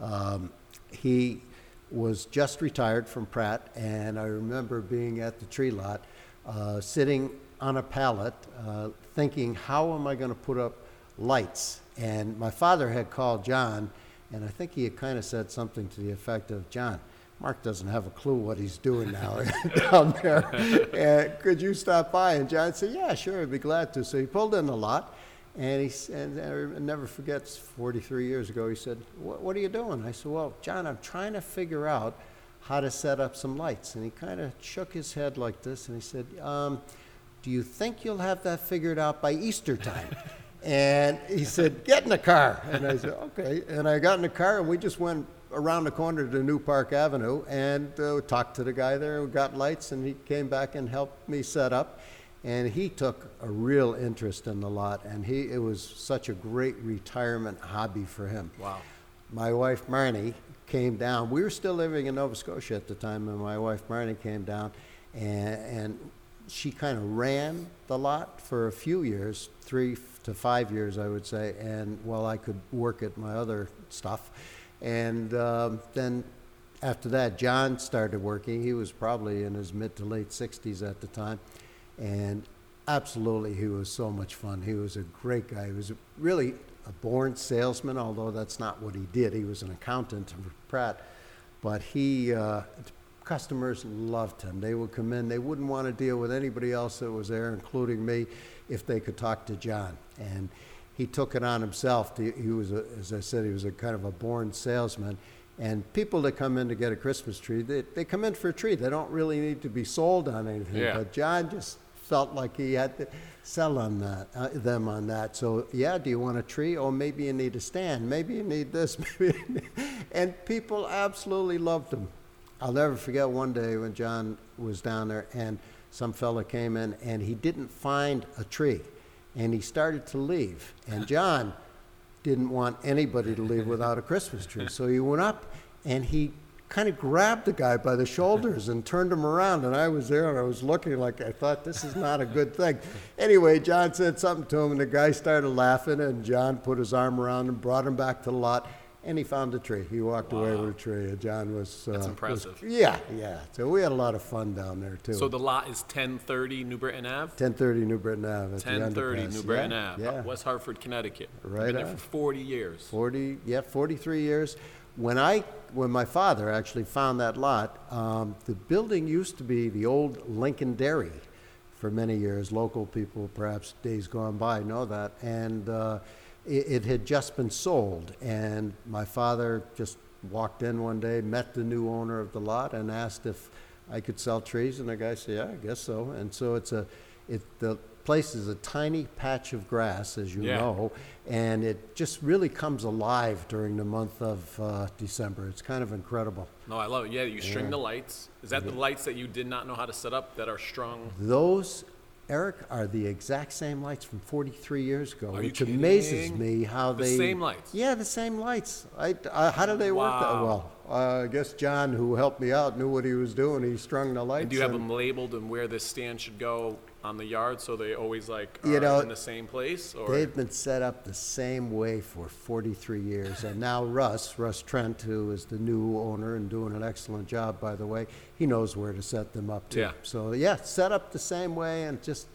Um, 0.00 0.50
he 0.90 1.42
was 1.90 2.26
just 2.26 2.60
retired 2.62 3.06
from 3.06 3.26
Pratt, 3.26 3.68
and 3.74 4.18
I 4.18 4.24
remember 4.24 4.80
being 4.80 5.20
at 5.20 5.38
the 5.38 5.46
tree 5.46 5.70
lot, 5.70 6.04
uh, 6.46 6.80
sitting 6.80 7.30
on 7.60 7.76
a 7.76 7.82
pallet, 7.82 8.34
uh, 8.66 8.88
thinking, 9.18 9.52
how 9.52 9.94
am 9.94 10.06
I 10.06 10.14
going 10.14 10.30
to 10.30 10.36
put 10.36 10.56
up 10.56 10.76
lights? 11.18 11.80
And 11.96 12.38
my 12.38 12.52
father 12.52 12.88
had 12.88 13.10
called 13.10 13.44
John, 13.44 13.90
and 14.32 14.44
I 14.44 14.46
think 14.46 14.74
he 14.74 14.84
had 14.84 14.96
kind 14.96 15.18
of 15.18 15.24
said 15.24 15.50
something 15.50 15.88
to 15.88 16.00
the 16.00 16.12
effect 16.12 16.52
of, 16.52 16.70
John, 16.70 17.00
Mark 17.40 17.60
doesn't 17.64 17.88
have 17.88 18.06
a 18.06 18.10
clue 18.10 18.36
what 18.36 18.58
he's 18.58 18.78
doing 18.78 19.10
now 19.10 19.42
down 19.90 20.14
there. 20.22 20.48
And 20.94 21.36
could 21.40 21.60
you 21.60 21.74
stop 21.74 22.12
by? 22.12 22.34
And 22.34 22.48
John 22.48 22.72
said, 22.74 22.94
Yeah, 22.94 23.12
sure, 23.14 23.42
I'd 23.42 23.50
be 23.50 23.58
glad 23.58 23.92
to. 23.94 24.04
So 24.04 24.20
he 24.20 24.26
pulled 24.26 24.54
in 24.54 24.66
the 24.66 24.76
lot, 24.76 25.16
and 25.58 25.90
he 25.90 26.12
and 26.12 26.40
I 26.40 26.78
never 26.78 27.08
forgets. 27.08 27.56
43 27.56 28.24
years 28.24 28.50
ago, 28.50 28.68
he 28.68 28.76
said, 28.76 28.98
"What 29.20 29.40
what 29.42 29.56
are 29.56 29.60
you 29.60 29.68
doing?" 29.68 30.04
I 30.06 30.12
said, 30.12 30.30
"Well, 30.30 30.52
John, 30.62 30.86
I'm 30.86 30.98
trying 31.02 31.32
to 31.32 31.40
figure 31.40 31.88
out 31.88 32.14
how 32.60 32.78
to 32.78 32.90
set 32.90 33.18
up 33.18 33.34
some 33.34 33.56
lights." 33.56 33.96
And 33.96 34.04
he 34.04 34.10
kind 34.10 34.40
of 34.40 34.52
shook 34.60 34.92
his 34.92 35.14
head 35.14 35.36
like 35.36 35.62
this, 35.62 35.88
and 35.88 35.96
he 35.96 36.02
said, 36.02 36.26
um, 36.40 36.80
"Do 37.42 37.50
you 37.50 37.62
think 37.62 38.04
you'll 38.04 38.18
have 38.18 38.42
that 38.44 38.60
figured 38.60 38.98
out 38.98 39.22
by 39.22 39.32
Easter 39.32 39.76
time?" 39.76 40.08
And 40.62 41.18
he 41.28 41.44
said, 41.44 41.84
Get 41.84 42.02
in 42.02 42.08
the 42.08 42.18
car. 42.18 42.62
And 42.70 42.86
I 42.86 42.96
said, 42.96 43.10
Okay. 43.10 43.62
And 43.68 43.88
I 43.88 43.98
got 43.98 44.16
in 44.16 44.22
the 44.22 44.28
car 44.28 44.58
and 44.58 44.68
we 44.68 44.76
just 44.76 44.98
went 44.98 45.26
around 45.52 45.84
the 45.84 45.90
corner 45.90 46.26
to 46.26 46.42
New 46.42 46.58
Park 46.58 46.92
Avenue 46.92 47.44
and 47.48 47.98
uh, 47.98 48.20
talked 48.22 48.56
to 48.56 48.64
the 48.64 48.72
guy 48.72 48.98
there 48.98 49.20
who 49.20 49.28
got 49.28 49.56
lights 49.56 49.92
and 49.92 50.04
he 50.04 50.14
came 50.26 50.48
back 50.48 50.74
and 50.74 50.88
helped 50.88 51.28
me 51.28 51.42
set 51.42 51.72
up. 51.72 52.00
And 52.44 52.70
he 52.70 52.88
took 52.88 53.30
a 53.40 53.50
real 53.50 53.94
interest 53.94 54.46
in 54.46 54.60
the 54.60 54.70
lot 54.70 55.04
and 55.04 55.24
he, 55.24 55.50
it 55.50 55.58
was 55.58 55.82
such 55.82 56.28
a 56.28 56.34
great 56.34 56.76
retirement 56.76 57.60
hobby 57.60 58.04
for 58.04 58.28
him. 58.28 58.50
Wow. 58.58 58.78
My 59.32 59.52
wife 59.52 59.86
Marnie 59.86 60.34
came 60.66 60.96
down. 60.96 61.30
We 61.30 61.42
were 61.42 61.50
still 61.50 61.74
living 61.74 62.06
in 62.06 62.14
Nova 62.14 62.34
Scotia 62.34 62.76
at 62.76 62.88
the 62.88 62.94
time, 62.94 63.28
and 63.28 63.38
my 63.38 63.58
wife 63.58 63.86
Marnie 63.88 64.18
came 64.18 64.42
down, 64.42 64.72
and, 65.14 65.78
and 65.78 66.10
she 66.48 66.70
kind 66.70 66.98
of 66.98 67.16
ran 67.16 67.66
the 67.86 67.98
lot 67.98 68.40
for 68.40 68.66
a 68.66 68.72
few 68.72 69.02
years, 69.02 69.48
three 69.60 69.96
to 70.24 70.34
five 70.34 70.72
years, 70.72 70.98
I 70.98 71.08
would 71.08 71.26
say, 71.26 71.54
and 71.60 71.98
while 72.04 72.26
I 72.26 72.36
could 72.36 72.58
work 72.72 73.02
at 73.02 73.16
my 73.16 73.34
other 73.34 73.68
stuff. 73.90 74.30
And 74.80 75.34
um, 75.34 75.80
then 75.94 76.24
after 76.82 77.08
that, 77.10 77.38
John 77.38 77.78
started 77.78 78.22
working. 78.22 78.62
He 78.62 78.72
was 78.72 78.92
probably 78.92 79.44
in 79.44 79.54
his 79.54 79.72
mid 79.72 79.96
to 79.96 80.04
late 80.04 80.30
60s 80.30 80.88
at 80.88 81.00
the 81.00 81.08
time. 81.08 81.40
And 81.98 82.44
absolutely, 82.86 83.54
he 83.54 83.66
was 83.66 83.90
so 83.90 84.10
much 84.10 84.34
fun. 84.34 84.62
He 84.62 84.74
was 84.74 84.96
a 84.96 85.02
great 85.02 85.48
guy. 85.48 85.66
He 85.66 85.72
was 85.72 85.92
really 86.16 86.54
a 86.86 86.92
born 86.92 87.36
salesman, 87.36 87.98
although 87.98 88.30
that's 88.30 88.60
not 88.60 88.80
what 88.80 88.94
he 88.94 89.06
did. 89.12 89.32
He 89.32 89.44
was 89.44 89.62
an 89.62 89.70
accountant 89.70 90.30
for 90.30 90.50
Pratt. 90.68 91.02
But 91.60 91.82
he, 91.82 92.32
uh, 92.32 92.62
customers 93.28 93.84
loved 93.84 94.40
him. 94.40 94.58
They 94.58 94.74
would 94.74 94.90
come 94.90 95.12
in, 95.12 95.28
they 95.28 95.38
wouldn't 95.38 95.68
want 95.68 95.86
to 95.86 95.92
deal 95.92 96.16
with 96.16 96.32
anybody 96.32 96.72
else 96.72 97.00
that 97.00 97.12
was 97.12 97.28
there, 97.28 97.52
including 97.52 98.04
me, 98.04 98.24
if 98.70 98.86
they 98.86 99.00
could 99.00 99.18
talk 99.18 99.44
to 99.46 99.56
John. 99.56 99.98
And 100.18 100.48
he 100.96 101.06
took 101.06 101.34
it 101.34 101.44
on 101.44 101.60
himself. 101.60 102.16
He 102.16 102.30
was, 102.48 102.72
a, 102.72 102.86
as 102.98 103.12
I 103.12 103.20
said, 103.20 103.44
he 103.44 103.52
was 103.52 103.64
a 103.64 103.70
kind 103.70 103.94
of 103.94 104.06
a 104.06 104.10
born 104.10 104.50
salesman. 104.54 105.18
And 105.58 105.92
people 105.92 106.22
that 106.22 106.32
come 106.32 106.56
in 106.56 106.68
to 106.70 106.74
get 106.74 106.90
a 106.90 106.96
Christmas 106.96 107.38
tree, 107.38 107.60
they, 107.60 107.82
they 107.82 108.04
come 108.04 108.24
in 108.24 108.32
for 108.32 108.48
a 108.48 108.52
tree. 108.52 108.74
They 108.76 108.88
don't 108.88 109.10
really 109.10 109.40
need 109.40 109.60
to 109.60 109.68
be 109.68 109.84
sold 109.84 110.28
on 110.30 110.48
anything. 110.48 110.80
Yeah. 110.80 110.96
But 110.96 111.12
John 111.12 111.50
just 111.50 111.78
felt 111.96 112.32
like 112.32 112.56
he 112.56 112.72
had 112.72 112.96
to 112.96 113.06
sell 113.42 113.76
on 113.76 113.98
that, 113.98 114.28
uh, 114.34 114.48
them 114.54 114.88
on 114.88 115.06
that. 115.08 115.36
So, 115.36 115.66
yeah, 115.74 115.98
do 115.98 116.08
you 116.08 116.18
want 116.18 116.38
a 116.38 116.42
tree? 116.42 116.78
Oh, 116.78 116.90
maybe 116.90 117.24
you 117.24 117.34
need 117.34 117.56
a 117.56 117.60
stand. 117.60 118.08
Maybe 118.08 118.34
you 118.34 118.42
need 118.42 118.72
this. 118.72 118.96
Maybe 119.20 119.38
need... 119.48 119.68
And 120.12 120.34
people 120.46 120.88
absolutely 120.88 121.58
loved 121.58 121.92
him. 121.92 122.08
I'll 122.60 122.72
never 122.72 122.96
forget 122.96 123.28
one 123.28 123.52
day 123.52 123.76
when 123.76 123.94
John 123.94 124.36
was 124.56 124.80
down 124.80 125.08
there 125.08 125.26
and 125.32 125.58
some 125.90 126.12
fella 126.12 126.44
came 126.44 126.76
in 126.76 126.96
and 127.02 127.22
he 127.22 127.34
didn't 127.34 127.70
find 127.70 128.26
a 128.36 128.44
tree 128.44 128.80
and 129.36 129.54
he 129.54 129.60
started 129.60 130.06
to 130.08 130.18
leave. 130.18 130.74
And 130.88 131.06
John 131.06 131.52
didn't 132.22 132.50
want 132.50 132.76
anybody 132.84 133.34
to 133.34 133.42
leave 133.42 133.66
without 133.66 133.96
a 133.96 134.02
Christmas 134.02 134.44
tree. 134.44 134.66
So 134.68 134.88
he 134.88 135.00
went 135.00 135.22
up 135.22 135.46
and 135.84 136.04
he 136.04 136.32
kind 136.68 136.88
of 136.88 136.98
grabbed 136.98 137.46
the 137.46 137.52
guy 137.52 137.76
by 137.76 137.96
the 137.96 138.04
shoulders 138.04 138.68
and 138.68 138.84
turned 138.84 139.10
him 139.10 139.24
around. 139.24 139.64
And 139.64 139.74
I 139.74 139.88
was 139.88 140.08
there 140.08 140.28
and 140.28 140.38
I 140.38 140.42
was 140.42 140.62
looking 140.62 140.98
like 140.98 141.20
I 141.20 141.32
thought 141.32 141.64
this 141.64 141.84
is 141.84 141.96
not 141.96 142.20
a 142.20 142.26
good 142.26 142.54
thing. 142.54 142.78
Anyway, 143.18 143.60
John 143.60 143.94
said 143.94 144.18
something 144.18 144.46
to 144.46 144.58
him 144.58 144.72
and 144.72 144.80
the 144.80 144.86
guy 144.86 145.12
started 145.12 145.48
laughing 145.48 146.00
and 146.00 146.24
John 146.24 146.58
put 146.58 146.78
his 146.78 146.92
arm 146.92 147.20
around 147.20 147.48
him, 147.48 147.54
brought 147.54 147.86
him 147.86 147.96
back 147.96 148.22
to 148.24 148.30
the 148.30 148.36
lot. 148.36 148.68
And 149.04 149.16
he 149.16 149.22
found 149.24 149.54
a 149.54 149.58
tree. 149.60 149.86
He 149.88 150.00
walked 150.00 150.32
away 150.32 150.54
with 150.56 150.70
a 150.70 150.72
tree. 150.72 151.04
And 151.08 151.20
John 151.20 151.54
was. 151.54 151.86
Uh, 151.86 151.92
That's 151.92 151.98
was- 151.98 152.06
impressive. 152.08 152.62
yeah, 152.66 152.98
yeah. 153.16 153.38
So 153.52 153.68
we 153.68 153.80
had 153.80 153.92
a 153.92 153.94
lot 153.94 154.14
of 154.14 154.22
fun 154.22 154.54
down 154.54 154.80
there 154.80 154.98
too. 155.02 155.14
So 155.14 155.28
the 155.28 155.38
lot 155.38 155.64
is 155.68 155.82
1030 155.82 156.64
New 156.64 156.76
Britain 156.78 157.06
Ave? 157.06 157.30
1030 157.30 157.80
New 157.84 157.98
Britain 157.98 158.24
Ave. 158.24 158.54
At 158.56 158.60
the 158.62 158.70
1030 158.70 159.22
underpass. 159.22 159.32
New 159.34 159.42
Britain 159.44 159.70
yeah, 159.70 159.92
Ave, 159.92 160.02
Yeah. 160.02 160.20
West 160.22 160.42
Hartford, 160.44 160.80
Connecticut. 160.80 161.28
Right 161.44 161.66
Been 161.66 161.76
there 161.76 161.86
on. 161.86 161.96
for 161.96 162.10
40 162.10 162.40
years. 162.40 162.86
40, 162.88 163.38
yeah, 163.46 163.60
43 163.60 164.22
years. 164.22 164.56
When 164.96 165.16
I, 165.16 165.44
when 165.74 165.92
my 165.92 166.04
father 166.04 166.50
actually 166.50 166.82
found 166.84 167.20
that 167.20 167.36
lot, 167.36 167.78
um, 167.92 168.34
the 168.46 168.54
building 168.54 169.06
used 169.06 169.38
to 169.38 169.44
be 169.44 169.68
the 169.68 169.86
old 169.86 170.28
Lincoln 170.28 170.74
Dairy 170.74 171.12
for 171.76 171.88
many 171.88 172.16
years. 172.16 172.50
Local 172.50 172.84
people, 172.84 173.30
perhaps 173.32 173.74
days 173.84 174.08
gone 174.08 174.38
by, 174.38 174.58
know 174.64 174.84
that. 174.86 175.12
And 175.22 175.68
uh, 175.68 176.00
it, 176.48 176.66
it 176.68 176.84
had 176.84 177.06
just 177.06 177.36
been 177.36 177.50
sold. 177.50 178.12
And 178.20 178.72
my 178.86 179.04
father 179.04 179.62
just 179.76 179.98
walked 180.30 180.62
in 180.62 180.82
one 180.82 180.98
day, 181.00 181.20
met 181.20 181.54
the 181.54 181.62
new 181.64 181.88
owner 181.88 182.18
of 182.20 182.32
the 182.32 182.40
lot, 182.40 182.72
and 182.74 182.90
asked 182.90 183.26
if 183.26 183.50
I 183.90 184.00
could 184.00 184.18
sell 184.18 184.40
trees. 184.40 184.80
And 184.80 184.88
the 184.88 184.96
guy 184.96 185.14
said, 185.14 185.36
"Yeah, 185.36 185.52
I 185.52 185.66
guess 185.66 185.80
so." 185.80 186.10
And 186.10 186.32
so 186.32 186.54
it's 186.56 186.72
a, 186.72 186.86
it 187.28 187.42
the 187.60 187.76
place 188.04 188.34
is 188.34 188.48
a 188.48 188.54
tiny 188.56 189.04
patch 189.16 189.52
of 189.52 189.68
grass, 189.68 190.16
as 190.16 190.34
you 190.34 190.42
Yeah. 190.42 190.56
know, 190.56 190.90
and 191.26 191.62
it 191.62 191.94
just 191.94 192.22
really 192.22 192.48
comes 192.48 192.84
alive 192.84 193.44
during 193.48 193.76
the 193.76 193.84
month 193.84 194.22
of 194.22 194.58
uh, 194.58 194.86
December. 194.96 195.46
It's 195.48 195.60
kind 195.60 195.82
of 195.82 195.92
incredible. 195.92 196.48
No, 196.66 196.78
I 196.78 196.86
love 196.86 197.04
it. 197.04 197.12
Yeah, 197.12 197.24
you 197.24 197.42
string 197.42 197.68
the 197.68 197.76
lights. 197.76 198.30
Is 198.42 198.48
that 198.48 198.64
the 198.64 198.70
lights 198.72 199.04
that 199.04 199.14
you 199.14 199.26
did 199.26 199.46
not 199.46 199.66
know 199.66 199.74
how 199.74 199.84
to 199.84 199.92
set 199.92 200.14
up 200.14 200.36
that 200.36 200.48
are 200.48 200.56
strung? 200.58 201.12
Those, 201.18 201.84
Eric, 202.30 202.56
are 202.68 202.86
the 202.86 203.06
exact 203.06 203.52
same 203.54 203.82
lights 203.82 204.04
from 204.04 204.18
43 204.20 204.82
years 204.82 205.14
ago, 205.14 205.28
Are 205.34 205.40
you 205.42 205.48
which 205.48 205.62
amazes 205.62 206.30
kidding? 206.30 206.38
me 206.38 206.64
how 206.64 206.92
they 206.92 207.04
The 207.04 207.10
they. 207.10 207.16
same 207.16 207.40
lights? 207.40 207.72
Yeah, 207.74 207.94
the 207.94 208.04
same 208.04 208.38
lights. 208.38 208.86
I, 208.98 209.14
uh, 209.30 209.50
how 209.50 209.64
do 209.64 209.78
they 209.78 209.90
work 209.92 210.12
that 210.20 210.34
Wow. 210.34 210.44
well? 210.44 210.72
Uh, 210.90 211.22
I 211.24 211.26
guess 211.28 211.54
John, 211.54 211.94
who 211.94 212.16
helped 212.16 212.38
me 212.40 212.52
out, 212.52 212.78
knew 212.78 212.88
what 212.88 213.06
he 213.06 213.14
was 213.14 213.32
doing. 213.32 213.62
He 213.62 213.78
strung 213.78 214.12
the 214.12 214.22
lights. 214.24 214.42
And 214.42 214.50
do 214.50 214.56
you 214.56 214.62
have 214.62 214.72
and- 214.72 214.80
them 214.80 214.90
labeled 214.90 215.32
and 215.34 215.48
where 215.48 215.66
this 215.68 215.84
stand 215.84 216.20
should 216.20 216.38
go 216.38 216.76
on 217.04 217.16
the 217.16 217.24
yard 217.24 217.60
so 217.60 217.76
they 217.76 217.94
always 217.94 218.28
like 218.28 218.58
are 218.64 218.72
You 218.72 218.80
know, 218.80 219.00
in 219.00 219.08
the 219.08 219.16
same 219.16 219.46
place? 219.46 219.94
Or 219.94 220.10
They've 220.10 220.34
been 220.34 220.50
set 220.50 220.82
up 220.82 221.04
the 221.04 221.14
same 221.14 221.70
way 221.70 222.00
for 222.00 222.28
43 222.28 223.00
years. 223.00 223.44
And 223.44 223.60
now 223.60 223.84
Russ, 223.84 224.38
Russ 224.38 224.62
Trent, 224.62 225.02
who 225.02 225.30
is 225.30 225.44
the 225.44 225.58
new 225.58 225.98
owner 225.98 226.36
and 226.36 226.48
doing 226.48 226.74
an 226.74 226.82
excellent 226.82 227.28
job, 227.28 227.60
by 227.60 227.76
the 227.76 227.86
way, 227.86 228.06
he 228.36 228.46
knows 228.46 228.76
where 228.76 228.92
to 228.92 229.02
set 229.02 229.32
them 229.32 229.48
up 229.48 229.68
too. 229.68 229.80
Yeah. 229.80 229.92
So, 230.02 230.32
yeah, 230.32 230.56
set 230.56 230.90
up 230.90 231.12
the 231.12 231.18
same 231.18 231.54
way 231.54 231.84
and 231.84 232.02
just, 232.02 232.26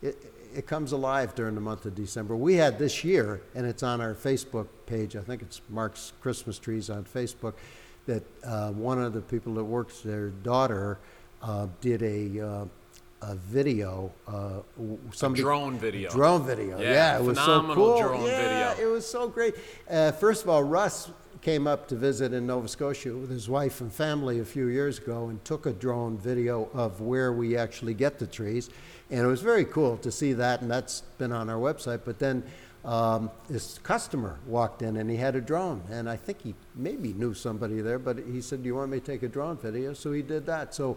it, 0.00 0.16
it 0.54 0.66
comes 0.66 0.92
alive 0.92 1.34
during 1.34 1.54
the 1.54 1.60
month 1.60 1.84
of 1.84 1.94
December. 1.94 2.34
We 2.34 2.54
had 2.54 2.78
this 2.78 3.04
year, 3.04 3.42
and 3.54 3.66
it's 3.66 3.82
on 3.82 4.00
our 4.00 4.14
Facebook 4.14 4.68
page, 4.86 5.14
I 5.14 5.20
think 5.20 5.42
it's 5.42 5.60
Mark's 5.68 6.14
Christmas 6.22 6.58
Trees 6.58 6.88
on 6.88 7.04
Facebook, 7.04 7.54
that 8.06 8.22
uh, 8.44 8.70
one 8.70 9.02
of 9.02 9.12
the 9.12 9.20
people 9.20 9.54
that 9.54 9.64
works, 9.64 10.00
their 10.00 10.30
daughter, 10.30 10.98
uh, 11.42 11.66
did 11.80 12.02
a, 12.02 12.40
uh, 12.40 12.64
a 13.22 13.34
video. 13.34 14.12
Uh, 14.26 14.60
drone 15.32 15.78
video. 15.78 16.10
Drone 16.10 16.44
video. 16.46 16.78
Yeah, 16.78 16.92
Yeah, 16.92 17.18
it 17.18 17.24
was 17.24 17.38
so 17.38 17.74
cool. 17.74 17.98
drone 18.00 18.24
yeah, 18.24 18.74
video. 18.74 18.88
it 18.88 18.90
was 18.90 19.06
so 19.06 19.28
great. 19.28 19.54
Uh, 19.88 20.12
first 20.12 20.42
of 20.44 20.50
all, 20.50 20.62
Russ 20.62 21.10
came 21.42 21.66
up 21.66 21.86
to 21.88 21.94
visit 21.94 22.32
in 22.32 22.46
Nova 22.46 22.66
Scotia 22.66 23.14
with 23.14 23.30
his 23.30 23.48
wife 23.48 23.80
and 23.80 23.92
family 23.92 24.40
a 24.40 24.44
few 24.44 24.66
years 24.66 24.98
ago 24.98 25.28
and 25.28 25.44
took 25.44 25.66
a 25.66 25.72
drone 25.72 26.18
video 26.18 26.68
of 26.74 27.00
where 27.00 27.32
we 27.32 27.56
actually 27.56 27.94
get 27.94 28.18
the 28.18 28.26
trees, 28.26 28.68
and 29.10 29.20
it 29.20 29.26
was 29.26 29.42
very 29.42 29.64
cool 29.64 29.96
to 29.98 30.10
see 30.10 30.32
that, 30.32 30.60
and 30.60 30.70
that's 30.70 31.02
been 31.18 31.32
on 31.32 31.48
our 31.50 31.58
website. 31.58 32.00
But 32.04 32.18
then. 32.18 32.42
Um, 32.84 33.32
this 33.48 33.78
customer 33.78 34.38
walked 34.46 34.80
in 34.80 34.96
and 34.96 35.10
he 35.10 35.16
had 35.16 35.34
a 35.34 35.40
drone, 35.40 35.82
and 35.90 36.08
I 36.08 36.14
think 36.14 36.40
he 36.42 36.54
maybe 36.76 37.12
knew 37.14 37.34
somebody 37.34 37.80
there, 37.80 37.98
but 37.98 38.16
he 38.16 38.40
said, 38.40 38.62
"Do 38.62 38.68
you 38.68 38.76
want 38.76 38.92
me 38.92 39.00
to 39.00 39.04
take 39.04 39.24
a 39.24 39.28
drone 39.28 39.56
video?" 39.56 39.92
So 39.92 40.12
he 40.12 40.22
did 40.22 40.46
that. 40.46 40.72
So 40.72 40.96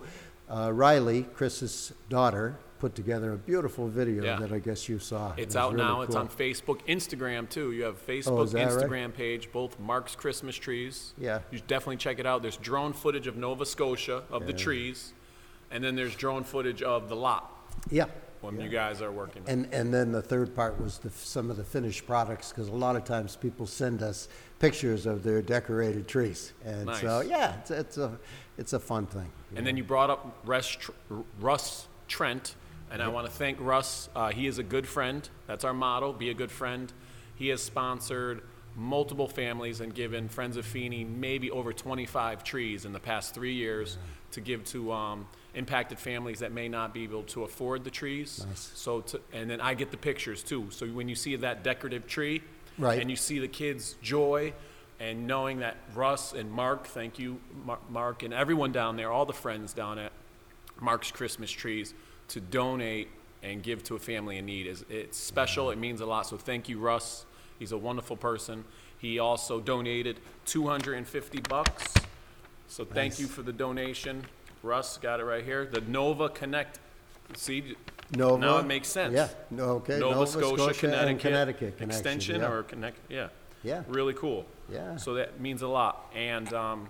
uh, 0.50 0.72
Riley, 0.74 1.24
Chris's 1.34 1.94
daughter, 2.10 2.58
put 2.80 2.96
together 2.96 3.34
a 3.34 3.38
beautiful 3.38 3.88
video 3.90 4.24
Yeah. 4.24 4.38
that 4.40 4.52
I 4.54 4.60
guess 4.60 4.88
you 4.88 5.00
saw. 5.00 5.34
It's 5.36 5.48
was 5.48 5.56
out 5.58 5.74
really 5.74 5.84
now. 5.84 6.02
It's 6.02 6.16
on 6.16 6.30
Facebook, 6.30 6.80
Instagram 6.88 7.50
too. 7.50 7.72
You 7.74 7.84
have 7.84 7.98
Oh, 8.08 8.10
Facebook, 8.12 8.46
is 8.46 8.52
that 8.54 8.72
right? 8.74 8.84
Instagram 8.90 9.14
page, 9.14 9.52
both 9.52 9.78
Mark's 9.80 10.16
Christmas 10.16 10.56
trees. 10.56 11.14
Yeah. 11.18 11.40
You 11.52 11.58
should 11.58 11.68
definitely 11.68 11.98
check 11.98 12.20
it 12.20 12.26
out. 12.26 12.42
There's 12.42 12.56
drone 12.58 12.94
footage 12.94 13.28
of 13.28 13.36
Nova 13.36 13.66
Scotia 13.66 14.24
of 14.32 14.48
the 14.48 14.54
trees, 14.54 15.14
and 15.72 15.84
then 15.84 15.96
there's 15.96 16.16
drone 16.16 16.44
footage 16.46 16.82
of 16.82 17.10
the 17.10 17.18
lot 17.18 17.52
Yeah. 17.90 18.06
when 18.40 18.60
you 18.62 18.70
guys 18.70 19.02
are 19.02 19.12
working. 19.12 19.44
And, 19.46 19.68
and 19.74 19.94
then 19.94 20.14
the 20.14 20.22
third 20.22 20.56
part 20.56 20.82
was 20.82 21.00
the, 21.00 21.10
some 21.10 21.50
of 21.52 21.58
the 21.58 21.66
finished 21.66 22.08
products, 22.08 22.50
because 22.54 22.70
a 22.70 22.74
lot 22.74 22.96
of 22.96 23.04
times 23.04 23.36
people 23.36 23.68
send 23.68 24.02
us 24.02 24.30
pictures 24.60 25.06
of 25.06 25.24
their 25.24 25.42
decorated 25.42 26.08
trees. 26.08 26.54
And 26.64 26.90
so, 26.96 27.20
yeah, 27.20 27.56
it's, 27.60 27.72
it's 27.72 27.98
a, 27.98 28.18
it's 28.58 28.72
a 28.72 28.80
fun 28.80 29.06
thing. 29.06 29.30
And 29.56 29.66
then 29.66 29.78
you 29.78 29.84
brought 29.84 30.10
up 30.10 30.38
Russ, 30.46 30.68
Tr- 30.68 30.92
Russ 31.40 31.88
Trent, 32.08 32.56
and 32.92 33.02
I 33.02 33.08
want 33.08 33.26
to 33.28 33.32
thank 33.32 33.58
Russ. 33.60 34.10
Uh, 34.16 34.32
he 34.32 34.48
is 34.48 34.58
a 34.58 34.64
good 34.64 34.88
friend. 34.88 35.28
That's 35.48 35.64
our 35.64 35.74
motto: 35.74 36.14
be 36.14 36.30
a 36.30 36.34
good 36.34 36.52
friend. 36.52 36.92
He 37.36 37.48
has 37.50 37.62
sponsored 37.62 38.42
multiple 38.76 39.28
families 39.28 39.82
and 39.82 39.94
given 39.94 40.30
Friends 40.30 40.56
of 40.56 40.66
Feeney 40.66 41.04
maybe 41.04 41.50
over 41.52 41.74
25 41.74 42.44
trees 42.44 42.86
in 42.86 42.94
the 42.94 43.00
past 43.00 43.34
three 43.34 43.54
years 43.54 43.98
to 44.32 44.42
give 44.42 44.64
to 44.66 44.92
um, 44.92 45.28
impacted 45.56 45.98
families 45.98 46.40
that 46.40 46.52
may 46.52 46.70
not 46.70 46.94
be 46.94 47.04
able 47.04 47.24
to 47.24 47.44
afford 47.44 47.84
the 47.84 47.90
trees. 47.90 48.46
Nice. 48.48 48.72
So, 48.76 49.02
to, 49.02 49.20
and 49.34 49.50
then 49.50 49.60
I 49.60 49.74
get 49.74 49.90
the 49.92 49.98
pictures 49.98 50.44
too. 50.44 50.68
So 50.70 50.86
when 50.88 51.10
you 51.10 51.16
see 51.16 51.36
that 51.38 51.64
decorative 51.64 52.08
tree, 52.08 52.42
Right. 52.78 53.02
and 53.02 53.10
you 53.10 53.18
see 53.18 53.40
the 53.40 53.48
kids' 53.50 53.96
joy 54.02 54.54
and 55.00 55.28
knowing 55.28 55.60
that 55.60 55.78
Russ 55.96 56.34
and 56.34 56.52
Mark, 56.52 56.88
thank 56.88 57.18
you, 57.18 57.40
Mark, 57.90 58.24
and 58.24 58.34
everyone 58.34 58.72
down 58.72 58.98
there, 58.98 59.12
all 59.12 59.26
the 59.26 59.34
friends 59.34 59.74
down 59.74 59.98
at 59.98 60.12
Mark's 60.80 61.12
Christmas 61.12 61.50
Trees, 61.50 61.94
to 62.30 62.42
donate 62.42 63.10
and 63.42 63.64
give 63.64 63.84
to 63.84 63.96
a 63.96 64.00
family 64.00 64.38
in 64.38 64.46
need 64.46 64.68
is 64.68 64.84
it's 64.90 65.18
special. 65.18 65.72
It 65.72 65.78
means 65.78 66.02
a 66.02 66.06
lot. 66.06 66.28
So 66.28 66.38
thank 66.38 66.68
you, 66.68 66.80
Russ. 66.80 67.26
He's 67.58 67.72
a 67.72 67.78
wonderful 67.78 68.18
person. 68.18 68.66
He 68.98 69.20
also 69.20 69.62
donated 69.62 70.20
250 70.46 71.42
bucks. 71.42 71.94
So 72.68 72.84
thank 72.84 73.14
Nice. 73.14 73.20
you 73.22 73.28
for 73.28 73.42
the 73.42 73.54
donation. 73.54 74.26
Russ 74.62 74.98
got 74.98 75.22
it 75.22 75.24
right 75.24 75.44
here. 75.44 75.66
The 75.66 75.82
Nova 75.82 76.28
Connect. 76.30 76.80
See, 77.36 77.76
Nova. 78.16 78.38
now 78.40 78.58
it 78.58 78.66
makes 78.66 78.90
sense. 78.90 79.14
Yeah, 79.14 79.30
no, 79.50 79.64
okay. 79.76 80.00
Nova, 80.00 80.28
Scotia, 80.28 81.08
and 81.08 81.20
Connecticut, 81.20 81.78
connection, 81.78 81.90
extension 81.90 82.42
yeah. 82.42 82.52
or 82.52 82.64
connect, 82.64 82.98
yeah. 83.10 83.30
Yeah. 83.64 83.84
Really 83.88 84.14
cool. 84.14 84.46
Yeah. 84.72 84.98
So 84.98 85.16
that 85.16 85.40
means 85.40 85.62
a 85.62 85.68
lot. 85.68 86.12
And 86.16 86.52
um, 86.54 86.90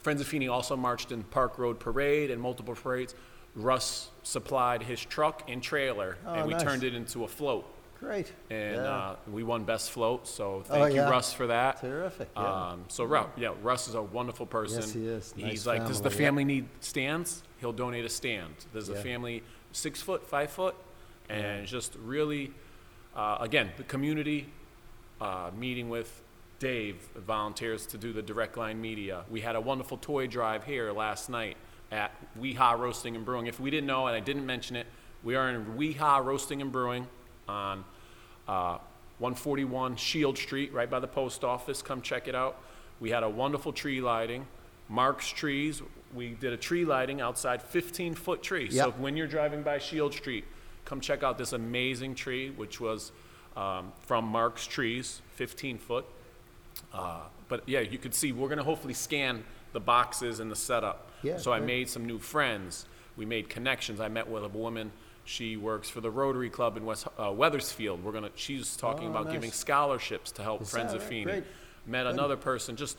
Friends 0.00 0.20
of 0.20 0.26
Feeney 0.26 0.48
also 0.48 0.76
marched 0.76 1.12
in 1.12 1.22
Park 1.24 1.58
Road 1.58 1.78
Parade 1.80 2.30
and 2.30 2.40
multiple 2.40 2.74
parades. 2.74 3.14
Russ 3.54 4.08
supplied 4.22 4.82
his 4.82 5.04
truck 5.04 5.42
and 5.48 5.62
trailer, 5.62 6.16
Oh, 6.26 6.32
and 6.34 6.46
we 6.46 6.54
nice. 6.54 6.62
turned 6.62 6.84
it 6.84 6.94
into 6.94 7.24
a 7.24 7.28
float. 7.28 7.66
Great. 8.00 8.32
And 8.50 8.76
Yeah. 8.76 8.82
uh, 8.82 9.16
we 9.30 9.42
won 9.44 9.64
best 9.64 9.90
float. 9.90 10.26
So 10.26 10.54
Oh, 10.54 10.62
thank 10.62 10.94
yeah. 10.94 11.04
you, 11.04 11.10
Russ, 11.10 11.32
for 11.34 11.46
that. 11.48 11.80
Terrific, 11.80 12.30
yeah. 12.34 12.70
Um, 12.70 12.84
so 12.88 13.04
Russ, 13.04 13.28
yeah, 13.36 13.52
Russ 13.62 13.88
is 13.88 13.94
a 13.94 14.02
wonderful 14.02 14.46
person. 14.46 14.80
Yes, 14.80 14.92
he 14.92 15.06
is. 15.06 15.36
Nice 15.36 15.50
He's 15.50 15.66
like, 15.66 15.86
does 15.86 16.00
the 16.00 16.10
family, 16.10 16.44
need 16.44 16.66
stands? 16.80 17.42
He'll 17.60 17.72
donate 17.72 18.04
a 18.04 18.08
stand. 18.08 18.54
Does 18.72 18.88
the 18.88 18.96
family 18.96 19.42
six 19.72 20.00
foot, 20.00 20.26
five 20.26 20.50
foot, 20.50 20.74
and 21.28 21.66
just 21.66 21.94
really, 22.02 22.52
uh, 23.14 23.36
again, 23.40 23.70
the 23.76 23.84
community 23.84 24.48
uh, 25.20 25.50
meeting 25.56 25.88
with 25.90 26.21
Dave 26.62 27.08
volunteers 27.16 27.86
to 27.86 27.98
do 27.98 28.12
the 28.12 28.22
direct 28.22 28.56
line 28.56 28.80
media. 28.80 29.24
We 29.28 29.40
had 29.40 29.56
a 29.56 29.60
wonderful 29.60 29.96
toy 29.96 30.28
drive 30.28 30.62
here 30.62 30.92
last 30.92 31.28
night 31.28 31.56
at 31.90 32.12
WeHa 32.40 32.78
Roasting 32.78 33.16
and 33.16 33.24
Brewing. 33.24 33.48
If 33.48 33.58
we 33.58 33.68
didn't 33.68 33.88
know 33.88 34.06
and 34.06 34.14
I 34.14 34.20
didn't 34.20 34.46
mention 34.46 34.76
it, 34.76 34.86
we 35.24 35.34
are 35.34 35.50
in 35.50 35.64
WeHa 35.76 36.24
Roasting 36.24 36.62
and 36.62 36.70
Brewing 36.70 37.08
on 37.48 37.84
uh, 38.46 38.78
141 39.18 39.96
Shield 39.96 40.38
Street, 40.38 40.72
right 40.72 40.88
by 40.88 41.00
the 41.00 41.08
post 41.08 41.42
office. 41.42 41.82
Come 41.82 42.00
check 42.00 42.28
it 42.28 42.36
out. 42.36 42.58
We 43.00 43.10
had 43.10 43.24
a 43.24 43.28
wonderful 43.28 43.72
tree 43.72 44.00
lighting. 44.00 44.46
Mark's 44.88 45.30
Trees, 45.30 45.82
we 46.14 46.28
did 46.28 46.52
a 46.52 46.56
tree 46.56 46.84
lighting 46.84 47.20
outside, 47.20 47.60
15 47.60 48.14
foot 48.14 48.40
tree. 48.40 48.70
So 48.70 48.86
Yep. 48.86 48.98
when 49.00 49.16
you're 49.16 49.26
driving 49.26 49.64
by 49.64 49.78
Shield 49.78 50.14
Street, 50.14 50.44
come 50.84 51.00
check 51.00 51.24
out 51.24 51.38
this 51.38 51.54
amazing 51.54 52.14
tree, 52.14 52.50
which 52.50 52.80
was 52.80 53.10
um, 53.56 53.92
from 53.98 54.24
Mark's 54.26 54.64
Trees, 54.64 55.22
15 55.34 55.78
foot. 55.78 56.06
Uh, 56.92 57.20
but 57.48 57.62
yeah, 57.68 57.80
you 57.80 57.98
could 57.98 58.14
see 58.14 58.32
we're 58.32 58.48
going 58.48 58.58
to 58.58 58.64
hopefully 58.64 58.94
scan 58.94 59.44
the 59.72 59.80
boxes 59.80 60.40
and 60.40 60.50
the 60.50 60.56
setup. 60.56 61.10
Yeah, 61.22 61.36
so 61.38 61.52
I 61.52 61.60
made 61.60 61.88
some 61.88 62.04
new 62.06 62.18
friends. 62.18 62.86
We 63.16 63.24
made 63.26 63.48
connections. 63.48 64.00
I 64.00 64.08
met 64.08 64.28
with 64.28 64.44
a 64.44 64.48
woman. 64.48 64.90
She 65.24 65.56
works 65.56 65.88
for 65.88 66.00
the 66.00 66.10
Rotary 66.10 66.50
Club 66.50 66.76
in 66.76 66.84
West 66.84 67.06
uh, 67.18 67.30
Wethersfield. 67.32 68.02
We're 68.02 68.12
gonna. 68.12 68.30
She's 68.34 68.76
talking 68.76 69.08
Oh, 69.08 69.10
about 69.10 69.24
nice. 69.26 69.34
giving 69.34 69.52
scholarships 69.52 70.32
to 70.32 70.42
help 70.42 70.62
Is 70.62 70.70
Friends 70.70 70.92
of 70.94 71.00
right? 71.00 71.08
Feeney. 71.08 71.24
Great. 71.24 71.44
Met 71.86 72.06
another 72.06 72.36
person. 72.36 72.74
Just 72.76 72.96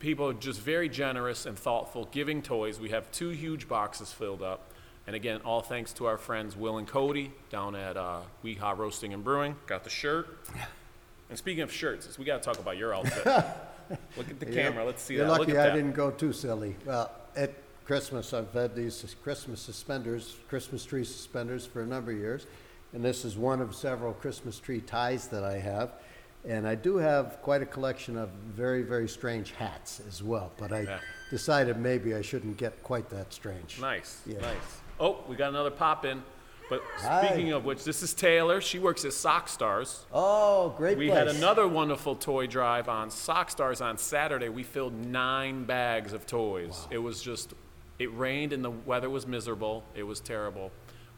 people 0.00 0.32
just 0.32 0.60
very 0.60 0.88
generous 0.88 1.46
and 1.46 1.56
thoughtful, 1.58 2.08
giving 2.10 2.42
toys. 2.42 2.80
We 2.80 2.90
have 2.90 3.10
two 3.12 3.30
huge 3.30 3.68
boxes 3.68 4.12
filled 4.12 4.42
up. 4.42 4.70
And 5.06 5.14
again, 5.14 5.40
all 5.44 5.60
thanks 5.62 5.92
to 5.94 6.06
our 6.06 6.16
friends 6.18 6.56
Will 6.56 6.78
and 6.78 6.88
Cody 6.88 7.30
down 7.50 7.76
at 7.76 7.96
uh, 7.96 8.20
WeHa 8.44 8.76
Roasting 8.76 9.12
and 9.14 9.22
Brewing. 9.22 9.54
Got 9.66 9.84
the 9.84 9.90
shirt. 9.90 10.38
And 11.34 11.38
speaking 11.40 11.64
of 11.64 11.72
shirts, 11.72 12.16
we 12.16 12.24
got 12.24 12.40
to 12.40 12.48
talk 12.48 12.60
about 12.60 12.76
your 12.76 12.94
outfit. 12.94 13.24
Look 14.16 14.30
at 14.30 14.38
the 14.38 14.46
camera. 14.46 14.84
Let's 14.84 15.02
see 15.02 15.14
You're 15.14 15.24
that. 15.24 15.32
Look 15.32 15.40
lucky 15.48 15.58
at 15.58 15.58
I 15.58 15.70
that. 15.70 15.74
didn't 15.74 15.96
go 15.96 16.12
too 16.12 16.32
silly. 16.32 16.76
Well, 16.86 17.10
at 17.34 17.52
Christmas, 17.84 18.32
I've 18.32 18.52
had 18.52 18.76
these 18.76 19.16
Christmas 19.20 19.60
suspenders, 19.60 20.36
Christmas 20.48 20.84
tree 20.84 21.02
suspenders 21.02 21.66
for 21.66 21.82
a 21.82 21.86
number 21.86 22.12
of 22.12 22.18
years. 22.18 22.46
And 22.92 23.04
this 23.04 23.24
is 23.24 23.36
one 23.36 23.60
of 23.60 23.74
several 23.74 24.12
Christmas 24.12 24.60
tree 24.60 24.80
ties 24.80 25.26
that 25.26 25.42
I 25.42 25.58
have. 25.58 25.94
And 26.44 26.68
I 26.68 26.76
do 26.76 26.98
have 26.98 27.42
quite 27.42 27.62
a 27.62 27.66
collection 27.66 28.16
of 28.16 28.28
very, 28.54 28.82
very 28.82 29.08
strange 29.08 29.50
hats 29.54 30.00
as 30.06 30.22
well. 30.22 30.52
But 30.56 30.70
I 30.72 30.82
Yeah. 30.82 31.00
decided 31.30 31.76
maybe 31.78 32.14
I 32.14 32.22
shouldn't 32.22 32.58
get 32.58 32.80
quite 32.84 33.10
that 33.10 33.32
strange. 33.32 33.80
Nice, 33.80 34.20
Yeah. 34.24 34.38
nice. 34.38 34.80
Oh, 35.00 35.24
we 35.26 35.34
got 35.34 35.48
another 35.48 35.72
pop 35.72 36.04
in. 36.04 36.22
But 36.70 36.82
Hi. 36.98 37.26
speaking 37.26 37.52
of 37.52 37.64
which, 37.64 37.84
this 37.84 38.02
is 38.02 38.14
Taylor. 38.14 38.60
She 38.60 38.78
works 38.78 39.04
at 39.04 39.10
Sockstarz. 39.12 40.04
Oh, 40.12 40.70
great 40.76 40.96
We 40.96 41.08
place. 41.08 41.18
had 41.18 41.28
another 41.28 41.68
wonderful 41.68 42.16
toy 42.16 42.46
drive 42.46 42.88
on 42.88 43.10
Sockstarz 43.10 43.84
on 43.84 43.98
Saturday. 43.98 44.48
We 44.48 44.62
filled 44.62 44.94
nine 44.94 45.64
bags 45.64 46.12
of 46.14 46.26
toys. 46.26 46.86
It 46.90 46.98
was 46.98 47.20
just, 47.22 47.52
it 47.98 48.14
rained 48.16 48.52
and 48.54 48.64
the 48.64 48.70
weather 48.70 49.10
was 49.10 49.26
miserable. 49.26 49.84
It 49.94 50.04
was 50.04 50.20
terrible. 50.20 50.72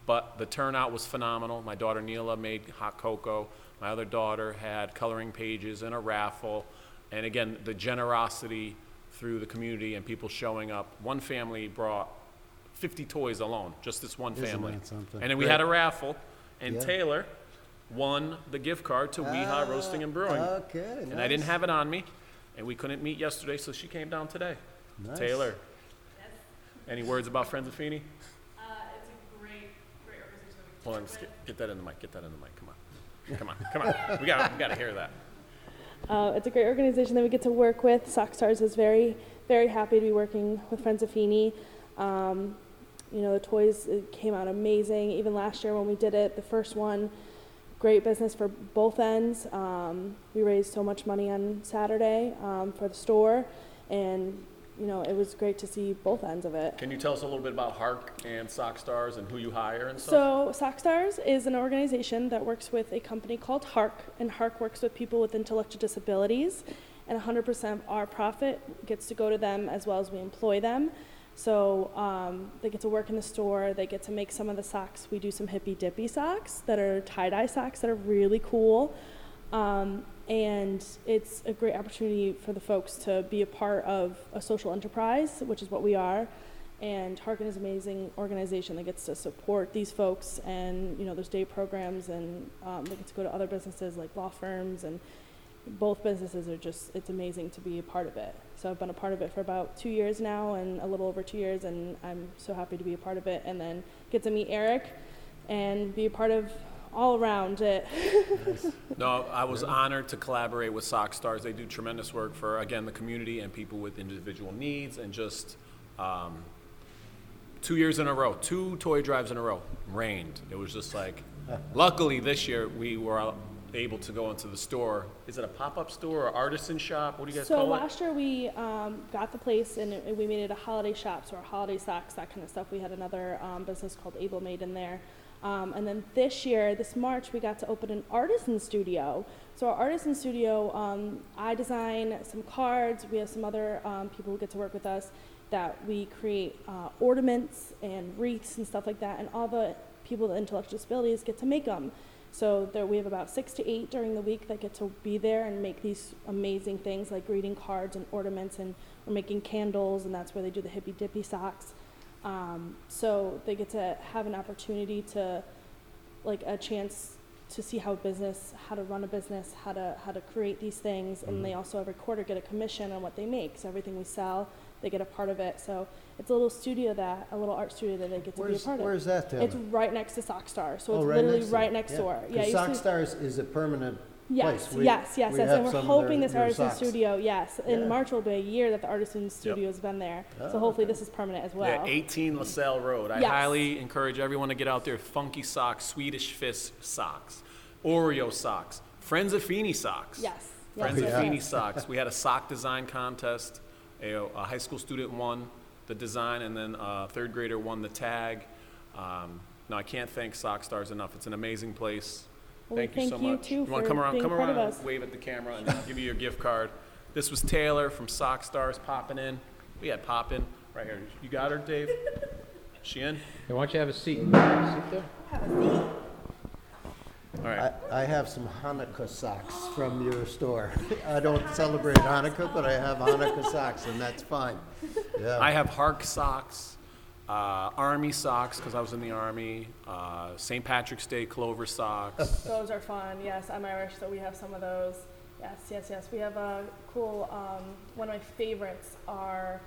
But 0.05 0.37
the 0.37 0.45
turnout 0.45 0.91
was 0.91 1.05
phenomenal. 1.05 1.61
My 1.61 1.75
daughter 1.75 2.01
Neela 2.01 2.35
made 2.37 2.69
hot 2.77 2.97
cocoa. 2.97 3.47
My 3.79 3.89
other 3.89 4.05
daughter 4.05 4.53
had 4.53 4.95
coloring 4.95 5.31
pages 5.31 5.81
and 5.81 5.93
a 5.95 5.99
raffle. 5.99 6.65
And 7.11 7.25
again, 7.25 7.57
the 7.63 7.73
generosity 7.73 8.75
through 9.13 9.39
the 9.39 9.45
community 9.45 9.95
and 9.95 10.05
people 10.05 10.27
showing 10.29 10.71
up. 10.71 10.93
One 11.01 11.19
family 11.21 11.67
brought 11.69 12.09
50 12.77 13.05
toys 13.05 13.39
alone, 13.39 13.73
just 13.81 14.01
this 14.01 14.17
one 14.17 14.33
Isn't 14.33 14.45
family. 14.45 14.71
that 14.73 14.85
something? 14.87 15.21
And 15.21 15.29
then 15.31 15.37
we 15.37 15.45
Great. 15.45 15.51
had 15.51 15.61
a 15.61 15.65
raffle, 15.65 16.15
and 16.61 16.75
Yeah. 16.75 16.81
Taylor 16.81 17.25
won 17.89 18.37
the 18.51 18.59
gift 18.59 18.83
card 18.83 19.11
to 19.13 19.21
WeHa 19.21 19.67
Roasting 19.67 20.03
and 20.03 20.13
Brewing. 20.13 20.41
Ah, 20.41 20.55
Okay, 20.69 20.99
And 21.01 21.19
I 21.19 21.27
didn't 21.27 21.41
nice. 21.41 21.49
have 21.49 21.63
it 21.63 21.69
on 21.69 21.89
me, 21.89 22.03
and 22.57 22.65
we 22.67 22.75
couldn't 22.75 23.01
meet 23.01 23.17
yesterday, 23.17 23.57
so 23.57 23.71
she 23.71 23.87
came 23.87 24.09
down 24.09 24.27
today. 24.27 24.55
Nice. 24.99 25.17
Taylor, 25.19 25.55
any 26.87 27.03
words 27.03 27.27
about 27.27 27.47
Friends 27.47 27.67
of 27.67 27.73
Feeney? 27.75 28.01
Uh, 28.57 28.61
it's 28.97 29.09
a 29.09 29.39
great, 29.39 29.69
great 30.05 30.19
organization. 30.19 30.57
that 30.57 30.79
we 30.79 30.83
Hold 30.83 30.95
on, 30.97 31.05
just 31.07 31.19
get, 31.19 31.45
get 31.45 31.57
that 31.57 31.69
in 31.69 31.77
the 31.77 31.83
mic. 31.83 31.99
Get 31.99 32.11
that 32.13 32.23
in 32.23 32.31
the 32.31 32.37
mic. 32.37 32.55
Come 32.55 32.69
on, 32.69 32.75
come 33.37 33.49
on, 33.49 33.55
come 33.73 33.81
on. 33.81 34.19
We 34.21 34.27
got, 34.27 34.51
we 34.53 34.59
got 34.59 34.67
to 34.69 34.75
hear 34.75 34.93
that. 34.93 35.09
Uh, 36.09 36.33
it's 36.35 36.47
a 36.47 36.49
great 36.49 36.65
organization 36.67 37.15
that 37.15 37.23
we 37.23 37.29
get 37.29 37.41
to 37.41 37.49
work 37.49 37.83
with. 37.83 38.05
Sockstarz 38.05 38.61
is 38.61 38.75
very, 38.75 39.17
very 39.47 39.67
happy 39.67 39.99
to 39.99 40.05
be 40.05 40.11
working 40.11 40.61
with 40.69 40.81
Friends 40.81 41.01
of 41.03 41.09
Feeney. 41.11 41.53
Um, 41.97 42.55
you 43.11 43.21
know, 43.21 43.33
the 43.33 43.39
toys 43.39 43.87
it 43.87 44.11
came 44.11 44.33
out 44.33 44.47
amazing. 44.47 45.11
Even 45.11 45.33
last 45.33 45.63
year 45.63 45.75
when 45.75 45.87
we 45.87 45.95
did 45.95 46.13
it, 46.13 46.35
the 46.35 46.41
first 46.41 46.75
one, 46.75 47.09
great 47.79 48.03
business 48.03 48.33
for 48.35 48.47
both 48.47 48.99
ends. 48.99 49.47
Um, 49.51 50.15
we 50.33 50.41
raised 50.41 50.73
so 50.73 50.83
much 50.83 51.05
money 51.05 51.29
on 51.29 51.61
Saturday 51.63 52.33
um, 52.43 52.73
for 52.73 52.87
the 52.87 52.95
store, 52.95 53.45
and 53.89 54.43
you 54.79 54.85
know, 54.85 55.01
it 55.01 55.15
was 55.15 55.33
great 55.33 55.57
to 55.59 55.67
see 55.67 55.93
both 55.93 56.23
ends 56.23 56.45
of 56.45 56.53
it. 56.53 56.77
Can 56.77 56.91
you 56.91 56.97
tell 56.97 57.13
us 57.13 57.21
a 57.21 57.25
little 57.25 57.39
bit 57.39 57.53
about 57.53 57.77
HARC 57.77 58.11
and 58.25 58.47
Sockstarz 58.47 59.17
and 59.17 59.29
who 59.29 59.37
you 59.37 59.49
hire 59.49 59.87
and 59.87 59.99
stuff? 59.99 60.53
So, 60.53 60.65
Sockstarz 60.65 61.19
is 61.25 61.47
an 61.47 61.55
organization 61.55 62.29
that 62.29 62.45
works 62.45 62.71
with 62.71 62.91
a 62.93 62.99
company 62.99 63.37
called 63.37 63.65
HARC, 63.65 63.93
and 64.19 64.31
HARC 64.31 64.61
works 64.61 64.81
with 64.81 64.93
people 64.93 65.19
with 65.19 65.33
intellectual 65.33 65.79
disabilities, 65.79 66.63
and 67.07 67.19
100% 67.19 67.71
of 67.71 67.81
our 67.87 68.05
profit 68.05 68.85
gets 68.85 69.07
to 69.07 69.15
go 69.15 69.29
to 69.29 69.37
them 69.37 69.67
as 69.67 69.87
well 69.87 69.99
as 69.99 70.11
we 70.11 70.19
employ 70.19 70.59
them. 70.59 70.91
So, 71.37 71.91
um, 71.95 72.51
they 72.63 72.69
get 72.71 72.81
to 72.81 72.89
work 72.89 73.09
in 73.11 73.15
the 73.15 73.21
store, 73.21 73.71
they 73.71 73.85
get 73.85 74.01
to 74.03 74.11
make 74.11 74.31
some 74.31 74.49
of 74.49 74.55
the 74.55 74.63
socks. 74.63 75.07
We 75.11 75.19
do 75.19 75.29
some 75.29 75.47
hippy 75.47 75.75
dippy 75.75 76.07
socks 76.07 76.63
that 76.65 76.79
are 76.79 77.01
tie 77.01 77.29
dye 77.29 77.45
socks 77.45 77.79
that 77.81 77.91
are 77.91 77.95
really 77.95 78.39
cool. 78.39 78.95
Um, 79.53 80.03
and 80.27 80.83
it's 81.05 81.43
a 81.45 81.53
great 81.53 81.75
opportunity 81.75 82.33
for 82.33 82.53
the 82.53 82.59
folks 82.59 82.95
to 83.05 83.23
be 83.29 83.43
a 83.43 83.45
part 83.45 83.85
of 83.85 84.17
a 84.33 84.41
social 84.41 84.73
enterprise, 84.73 85.43
which 85.45 85.61
is 85.61 85.69
what 85.69 85.83
we 85.83 85.93
are, 85.93 86.27
And 86.81 87.17
Harkin 87.17 87.47
is 87.47 87.55
an 87.55 87.65
amazing 87.65 88.11
organization 88.17 88.75
that 88.75 88.83
gets 88.83 89.05
to 89.05 89.15
support 89.15 89.73
these 89.73 89.91
folks, 89.91 90.39
and 90.45 90.97
you 90.99 91.05
know, 91.05 91.15
there's 91.15 91.27
day 91.27 91.43
programs, 91.43 92.09
and 92.09 92.49
um, 92.63 92.85
they 92.85 92.95
get 92.95 93.07
to 93.07 93.13
go 93.15 93.23
to 93.23 93.33
other 93.33 93.47
businesses 93.47 93.97
like 93.97 94.15
law 94.15 94.29
firms, 94.29 94.83
and 94.83 94.99
both 95.65 96.03
businesses 96.03 96.47
are 96.47 96.57
just, 96.57 96.95
it's 96.95 97.09
amazing 97.09 97.49
to 97.51 97.61
be 97.61 97.79
a 97.79 97.83
part 97.83 98.05
of 98.05 98.15
it. 98.15 98.35
So 98.57 98.71
I've 98.71 98.79
been 98.79 98.89
a 98.89 98.93
part 98.93 99.13
of 99.13 99.21
it 99.21 99.31
for 99.31 99.41
about 99.41 99.77
two 99.77 99.89
years 99.89 100.19
now, 100.19 100.55
and 100.55 100.81
a 100.81 100.85
little 100.87 101.07
over 101.07 101.21
two 101.21 101.37
years, 101.37 101.63
and 101.63 101.95
I'm 102.03 102.27
so 102.37 102.55
happy 102.55 102.75
to 102.75 102.83
be 102.83 102.95
a 102.95 102.97
part 102.97 103.17
of 103.17 103.27
it, 103.27 103.43
and 103.45 103.61
then 103.61 103.83
get 104.11 104.23
to 104.23 104.31
meet 104.31 104.47
Eric 104.49 104.89
and 105.47 105.95
be 105.95 106.07
a 106.07 106.09
part 106.09 106.31
of 106.31 106.51
all 106.91 107.17
around 107.17 107.61
it. 107.61 107.85
No, 108.99 109.25
I 109.31 109.43
was 109.43 109.63
honored 109.63 110.07
to 110.07 110.17
collaborate 110.17 110.73
with 110.73 110.83
Sockstarz. 110.83 111.43
They 111.43 111.53
do 111.53 111.67
tremendous 111.67 112.15
work 112.15 112.33
for, 112.33 112.57
again, 112.57 112.87
the 112.87 112.91
community 112.91 113.41
and 113.41 113.53
people 113.53 113.77
with 113.77 113.99
individual 113.99 114.51
needs 114.51 114.97
and 114.97 115.13
just 115.13 115.55
um, 115.99 116.43
two 117.61 117.75
years 117.75 117.99
in 117.99 118.07
a 118.07 118.13
row, 118.15 118.33
two 118.41 118.75
toy 118.77 119.03
drives 119.03 119.29
in 119.29 119.37
a 119.37 119.41
row, 119.41 119.61
rained. 119.89 120.41
It 120.49 120.57
was 120.57 120.73
just 120.73 120.95
like, 120.95 121.21
luckily 121.75 122.19
this 122.19 122.47
year 122.47 122.67
we 122.67 122.97
were 122.97 123.33
able 123.73 123.97
to 123.99 124.11
go 124.11 124.29
into 124.31 124.47
the 124.47 124.57
store. 124.57 125.07
Is 125.27 125.37
it 125.37 125.43
a 125.43 125.47
pop 125.47 125.77
up 125.77 125.91
store 125.91 126.27
or 126.27 126.35
artisan 126.35 126.77
shop? 126.77 127.19
What 127.19 127.27
do 127.27 127.33
you 127.33 127.39
guys 127.39 127.47
so 127.47 127.55
call 127.55 127.65
it? 127.65 127.69
last 127.69 127.99
year 127.99 128.13
we 128.13 128.49
um, 128.49 129.01
got 129.11 129.31
the 129.31 129.37
place 129.37 129.77
and 129.77 129.93
it, 129.93 130.17
we 130.17 130.27
made 130.27 130.43
it 130.43 130.51
a 130.51 130.55
holiday 130.55 130.93
shop, 130.93 131.27
so 131.29 131.37
our 131.37 131.43
holiday 131.43 131.77
socks, 131.77 132.13
that 132.15 132.29
kind 132.29 132.43
of 132.43 132.49
stuff. 132.49 132.67
We 132.71 132.79
had 132.79 132.91
another 132.91 133.39
um, 133.41 133.63
business 133.63 133.95
called 134.01 134.15
Able 134.19 134.41
Made 134.41 134.61
in 134.61 134.73
there. 134.73 134.99
Um, 135.43 135.73
and 135.73 135.87
then 135.87 136.03
this 136.15 136.45
year, 136.45 136.73
this 136.75 136.95
March, 136.95 137.31
we 137.31 137.39
got 137.39 137.59
to 137.59 137.67
open 137.67 137.91
an 137.91 138.03
artisan 138.09 138.59
studio. 138.59 139.25
So 139.55 139.67
our 139.67 139.75
artisan 139.75 140.15
studio, 140.15 140.73
um, 140.75 141.19
I 141.37 141.53
design 141.53 142.17
some 142.23 142.43
cards. 142.43 143.05
We 143.11 143.19
have 143.19 143.29
some 143.29 143.45
other 143.45 143.81
um, 143.85 144.09
people 144.09 144.33
who 144.33 144.39
get 144.39 144.49
to 144.51 144.57
work 144.57 144.73
with 144.73 144.85
us 144.85 145.11
that 145.49 145.77
we 145.87 146.07
create 146.19 146.59
uh, 146.67 146.89
ornaments 146.99 147.73
and 147.81 148.17
wreaths 148.17 148.57
and 148.57 148.67
stuff 148.67 148.87
like 148.87 148.99
that. 148.99 149.19
And 149.19 149.29
all 149.33 149.47
the 149.47 149.75
people 150.03 150.27
with 150.27 150.37
intellectual 150.37 150.77
disabilities 150.77 151.23
get 151.23 151.37
to 151.39 151.45
make 151.45 151.65
them. 151.65 151.91
So 152.37 152.69
there, 152.71 152.85
we 152.85 152.97
have 152.97 153.07
about 153.07 153.31
six 153.31 153.51
to 153.53 153.67
eight 153.67 153.89
during 153.89 154.13
the 154.13 154.21
week 154.21 154.47
that 154.47 154.59
get 154.59 154.75
to 154.75 154.91
be 155.01 155.17
there 155.17 155.47
and 155.47 155.59
make 155.59 155.81
these 155.81 156.13
amazing 156.27 156.77
things 156.77 157.09
like 157.09 157.25
greeting 157.25 157.55
cards 157.55 157.95
and 157.95 158.05
ornaments, 158.11 158.59
and 158.59 158.75
we're 159.07 159.13
making 159.13 159.41
candles, 159.41 160.05
and 160.05 160.13
that's 160.13 160.35
where 160.35 160.43
they 160.43 160.51
do 160.51 160.61
the 160.61 160.69
hippy 160.69 160.91
dippy 160.91 161.23
socks. 161.23 161.73
Um, 162.23 162.75
so 162.89 163.41
they 163.47 163.55
get 163.55 163.71
to 163.71 163.97
have 164.13 164.27
an 164.27 164.35
opportunity 164.35 165.01
to, 165.13 165.43
like, 166.23 166.43
a 166.45 166.57
chance 166.57 167.15
to 167.49 167.63
see 167.63 167.79
how 167.79 167.93
a 167.93 167.95
business, 167.95 168.53
how 168.67 168.75
to 168.75 168.83
run 168.83 169.03
a 169.03 169.07
business, 169.07 169.55
how 169.63 169.73
to 169.73 169.95
how 170.05 170.11
to 170.11 170.21
create 170.21 170.59
these 170.59 170.77
things, 170.77 171.23
and 171.23 171.43
they 171.43 171.55
also 171.55 171.79
every 171.79 171.95
quarter 171.95 172.21
get 172.21 172.37
a 172.37 172.41
commission 172.41 172.91
on 172.91 173.01
what 173.01 173.15
they 173.15 173.25
make. 173.25 173.57
So 173.57 173.67
everything 173.67 173.97
we 173.97 174.03
sell, 174.03 174.47
they 174.81 174.89
get 174.89 175.01
a 175.01 175.05
part 175.05 175.29
of 175.29 175.39
it. 175.39 175.59
So 175.59 175.87
it's 176.19 176.29
a 176.29 176.33
little 176.33 176.49
studio 176.49 176.93
that, 176.93 177.27
a 177.31 177.37
little 177.37 177.55
art 177.55 177.71
studio 177.71 177.97
that 177.97 178.09
they 178.09 178.19
get 178.19 178.35
to 178.35 178.41
Where's, 178.41 178.57
be 178.59 178.63
a 178.63 178.65
part 178.65 178.79
of. 178.79 178.85
where's 178.85 179.05
that, 179.05 179.29
Taylor? 179.29 179.43
It's 179.43 179.55
right 179.55 179.93
next 179.93 180.13
to 180.15 180.21
Sock 180.21 180.47
Star, 180.49 180.77
so 180.79 180.93
Oh, 180.93 180.97
it's 180.97 181.05
right 181.05 181.15
literally 181.17 181.37
next 181.39 181.49
to 181.49 181.53
right 181.55 181.73
next 181.73 181.91
Yeah. 181.93 181.97
door. 181.97 182.13
'Cause 182.25 182.31
Yeah, 182.35 182.45
you 182.65 182.73
see- 182.73 182.79
Stars 182.79 183.13
is 183.15 183.39
a 183.39 183.43
permanent 183.43 183.97
Yes, 184.29 184.67
place. 184.67 184.77
We- 184.77 184.83
yes, 184.85 185.17
yes, 185.17 185.33
we 185.33 185.39
yes, 185.39 185.47
have 185.49 185.57
and 185.57 185.65
we're 185.65 185.71
some 185.71 185.79
of 185.79 185.85
hoping 185.85 186.19
their- 186.19 186.27
this 186.27 186.33
their 186.33 186.41
artisan 186.43 186.65
socks. 186.69 186.77
studio, 186.77 187.15
yes, 187.15 187.59
in 187.65 187.79
Yeah. 187.81 187.87
March 187.87 188.11
will 188.11 188.21
be 188.21 188.31
a 188.33 188.39
year 188.39 188.69
that 188.71 188.81
the 188.81 188.87
artisan 188.87 189.29
studio's 189.29 189.79
been 189.79 189.99
there. 189.99 190.25
Oh, 190.41 190.51
So 190.51 190.59
hopefully 190.59 190.83
okay. 190.85 190.91
this 190.93 191.01
is 191.01 191.09
permanent 191.09 191.45
as 191.45 191.55
well 191.55 191.69
Yeah, 191.69 191.77
well. 191.77 191.87
18 191.87 192.37
LaSalle 192.37 192.79
Road. 192.81 193.09
I 193.09 193.21
Yes. 193.21 193.31
highly 193.31 193.79
encourage 193.79 194.19
everyone 194.19 194.49
to 194.49 194.55
get 194.55 194.67
out 194.67 194.83
there. 194.83 194.97
Funky 194.97 195.43
socks, 195.43 195.85
Swedish 195.85 196.33
Fish 196.33 196.71
socks, 196.81 197.41
Oreo 197.85 198.31
socks, 198.31 198.81
Friends 198.99 199.31
of 199.31 199.41
Feeney 199.43 199.71
socks. 199.73 200.19
Yes. 200.21 200.51
Friends 200.77 200.99
yes, 200.99 201.07
of 201.07 201.13
yes, 201.13 201.21
Feeney 201.21 201.35
yes. 201.37 201.49
socks. 201.49 201.87
We 201.87 201.95
had 201.97 202.07
a 202.07 202.11
sock 202.11 202.49
design 202.49 202.85
contest. 202.85 203.61
A, 204.01 204.13
a 204.13 204.43
high 204.43 204.57
school 204.57 204.79
student 204.79 205.13
won 205.13 205.49
the 205.87 205.95
design, 205.95 206.41
and 206.41 206.55
then 206.55 206.75
a 206.79 207.07
third 207.09 207.33
grader 207.33 207.57
won 207.57 207.81
the 207.81 207.89
tag. 207.89 208.41
Um, 208.95 209.39
no, 209.69 209.77
I 209.77 209.83
can't 209.83 210.09
thank 210.09 210.33
Sockstarz 210.33 210.91
enough. 210.91 211.15
It's 211.15 211.27
an 211.27 211.33
amazing 211.33 211.73
place. 211.73 212.23
Well, 212.69 212.77
thank 212.77 212.95
you 212.95 213.03
so 213.03 213.17
thank 213.17 213.21
you, 213.23 213.29
much. 213.29 213.47
too, 213.47 213.63
want 213.71 213.83
to 213.85 213.87
come 213.87 213.99
around? 213.99 214.19
Come 214.19 214.33
around, 214.33 214.57
us. 214.57 214.81
wave 214.81 215.03
at 215.03 215.11
the 215.11 215.17
camera, 215.17 215.55
and 215.55 215.65
give 215.87 215.97
you 215.97 216.05
your 216.05 216.15
gift 216.15 216.39
card. 216.39 216.69
This 217.13 217.31
was 217.31 217.41
Taylor 217.41 217.89
from 217.89 218.07
Sockstarz 218.07 218.81
popping 218.83 219.17
in. 219.17 219.39
We 219.81 219.87
had 219.87 220.05
pop 220.05 220.31
in 220.31 220.45
right 220.73 220.85
here. 220.85 221.01
You 221.21 221.29
got 221.29 221.51
her, 221.51 221.57
Dave? 221.57 221.89
She 222.83 223.01
in? 223.01 223.15
Hey, 223.15 223.53
why 223.53 223.65
don't 223.65 223.73
you 223.73 223.79
have 223.81 223.89
a 223.89 223.93
seat? 223.93 224.19
Sit 224.19 224.31
there. 224.31 225.93
All 227.47 227.55
right. 227.55 227.73
I, 227.89 228.01
I 228.01 228.03
have 228.03 228.27
some 228.27 228.45
Hanukkah 228.61 229.07
socks 229.07 229.55
from 229.73 230.03
your 230.03 230.25
store. 230.25 230.69
I 231.07 231.21
don't 231.21 231.47
celebrate 231.55 231.95
Hanukkah, 231.97 232.53
but 232.53 232.65
I 232.65 232.73
have 232.73 232.97
Hanukkah 232.97 233.45
socks, 233.51 233.85
and 233.85 234.01
that's 234.01 234.21
fine. 234.21 234.57
Yeah. 235.17 235.39
I 235.39 235.51
have 235.51 235.67
HARC 235.67 236.03
socks, 236.03 236.75
uh, 237.29 237.71
Army 237.77 238.11
socks 238.11 238.57
because 238.57 238.75
I 238.75 238.81
was 238.81 238.91
in 238.91 238.99
the 238.99 239.11
Army, 239.11 239.69
uh, 239.87 240.31
St. 240.35 240.65
Patrick's 240.65 241.07
Day 241.07 241.25
Clover 241.25 241.65
socks. 241.65 242.41
Those 242.43 242.69
are 242.69 242.81
fun. 242.81 243.17
Yes, 243.23 243.49
I'm 243.49 243.63
Irish, 243.63 243.93
so 243.97 244.09
we 244.09 244.17
have 244.17 244.35
some 244.35 244.53
of 244.53 244.59
those. 244.59 244.95
Yes, 245.39 245.61
yes, 245.71 245.87
yes. 245.89 246.09
We 246.11 246.17
have 246.17 246.35
a 246.35 246.65
cool. 246.93 247.29
Um, 247.31 247.63
one 247.95 248.09
of 248.09 248.15
my 248.15 248.19
favorites 248.19 248.97
are 249.07 249.61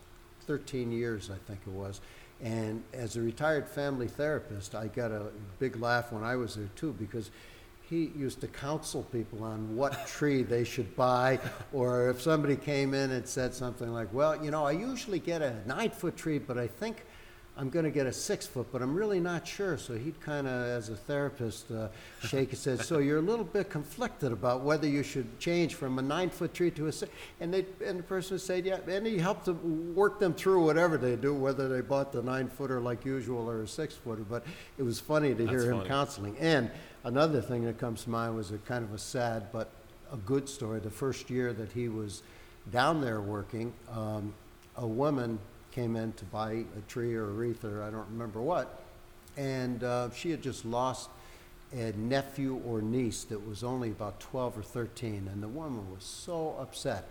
13 0.47 0.91
years, 0.91 1.29
I 1.29 1.37
think 1.47 1.59
it 1.65 1.71
was. 1.71 2.01
And 2.41 2.83
as 2.93 3.15
a 3.15 3.21
retired 3.21 3.67
family 3.67 4.07
therapist, 4.07 4.75
I 4.75 4.87
got 4.87 5.11
a 5.11 5.27
big 5.59 5.79
laugh 5.79 6.11
when 6.11 6.23
I 6.23 6.35
was 6.35 6.55
there 6.55 6.69
too, 6.75 6.95
because 6.99 7.31
he 7.89 8.11
used 8.17 8.41
to 8.41 8.47
counsel 8.47 9.03
people 9.03 9.43
on 9.43 9.75
what 9.75 10.07
tree 10.07 10.43
they 10.43 10.63
should 10.63 10.95
buy, 10.95 11.39
or 11.73 12.09
if 12.09 12.21
somebody 12.21 12.55
came 12.55 12.93
in 12.93 13.11
and 13.11 13.27
said 13.27 13.53
something 13.53 13.91
like, 13.91 14.13
well, 14.13 14.43
you 14.43 14.51
know, 14.51 14.65
I 14.65 14.71
usually 14.71 15.19
get 15.19 15.41
a 15.41 15.55
nine 15.65 15.89
foot 15.89 16.15
tree, 16.15 16.37
but 16.37 16.57
I 16.57 16.67
think 16.67 17.05
I'm 17.59 17.69
going 17.69 17.85
to 17.85 17.91
get 17.91 18.05
a 18.05 18.13
six 18.13 18.45
foot, 18.45 18.67
but 18.71 18.83
I'm 18.83 18.93
really 18.93 19.19
not 19.19 19.47
sure. 19.47 19.77
So 19.79 19.95
he'd 19.95 20.21
kind 20.21 20.47
of, 20.47 20.53
as 20.53 20.89
a 20.89 20.95
therapist, 20.95 21.71
uh, 21.71 21.87
shake 22.23 22.49
and 22.49 22.57
say, 22.57 22.77
"So 22.77 22.99
you're 22.99 23.17
a 23.17 23.21
little 23.21 23.45
bit 23.45 23.69
conflicted 23.69 24.31
about 24.31 24.61
whether 24.61 24.87
you 24.87 25.01
should 25.01 25.39
change 25.39 25.73
from 25.73 25.97
a 25.97 26.01
nine 26.01 26.29
foot 26.29 26.53
tree 26.53 26.69
to 26.71 26.87
a 26.87 26.91
six. 26.91 27.11
And 27.39 27.51
they 27.53 27.65
and 27.83 27.99
the 27.99 28.03
person 28.03 28.35
would 28.35 28.41
say, 28.41 28.61
"Yeah," 28.61 28.77
and 28.87 29.07
he 29.07 29.17
helped 29.17 29.45
them 29.45 29.95
work 29.95 30.19
them 30.19 30.33
through 30.33 30.63
whatever 30.65 30.97
they 30.97 31.15
do, 31.15 31.33
whether 31.33 31.67
they 31.67 31.81
bought 31.81 32.11
the 32.11 32.21
nine 32.21 32.47
footer 32.47 32.79
like 32.79 33.03
usual 33.03 33.49
or 33.49 33.63
a 33.63 33.67
six 33.67 33.95
footer. 33.95 34.23
But 34.23 34.43
it 34.77 34.83
was 34.83 34.99
funny 34.99 35.33
to 35.33 35.47
hear 35.47 35.65
him 35.65 35.77
funny. 35.77 35.89
counseling. 35.89 36.37
And 36.37 36.69
another 37.03 37.41
thing 37.41 37.65
that 37.65 37.79
comes 37.79 38.03
to 38.03 38.11
mind 38.11 38.35
was 38.35 38.51
a 38.51 38.59
kind 38.59 38.83
of 38.83 38.93
a 38.93 38.99
sad 38.99 39.51
but 39.51 39.71
a 40.13 40.17
good 40.17 40.47
story. 40.47 40.79
The 40.79 40.91
first 40.91 41.29
year 41.29 41.53
that 41.53 41.71
he 41.71 41.89
was 41.89 42.21
down 42.71 43.01
there 43.01 43.21
working, 43.21 43.73
um, 43.91 44.33
a 44.75 44.85
woman 44.85 45.39
came 45.77 45.95
in 45.95 46.11
to 46.13 46.25
buy 46.25 46.63
a 46.75 46.81
tree 46.87 47.13
or 47.13 47.25
a 47.25 47.31
wreath 47.31 47.63
or 47.63 47.83
I 47.83 47.91
don't 47.91 48.07
remember 48.09 48.41
what, 48.41 48.81
and 49.37 49.83
uh, 49.83 50.09
she 50.09 50.31
had 50.31 50.41
just 50.41 50.65
lost 50.65 51.07
a 51.71 51.91
nephew 51.95 52.59
or 52.65 52.81
niece 52.81 53.25
that 53.25 53.47
was 53.47 53.63
only 53.63 53.89
about 53.91 54.19
12 54.19 54.57
or 54.57 54.63
13, 54.63 55.29
and 55.31 55.43
the 55.43 55.47
woman 55.47 55.91
was 55.93 56.03
so 56.03 56.55
upset. 56.59 57.07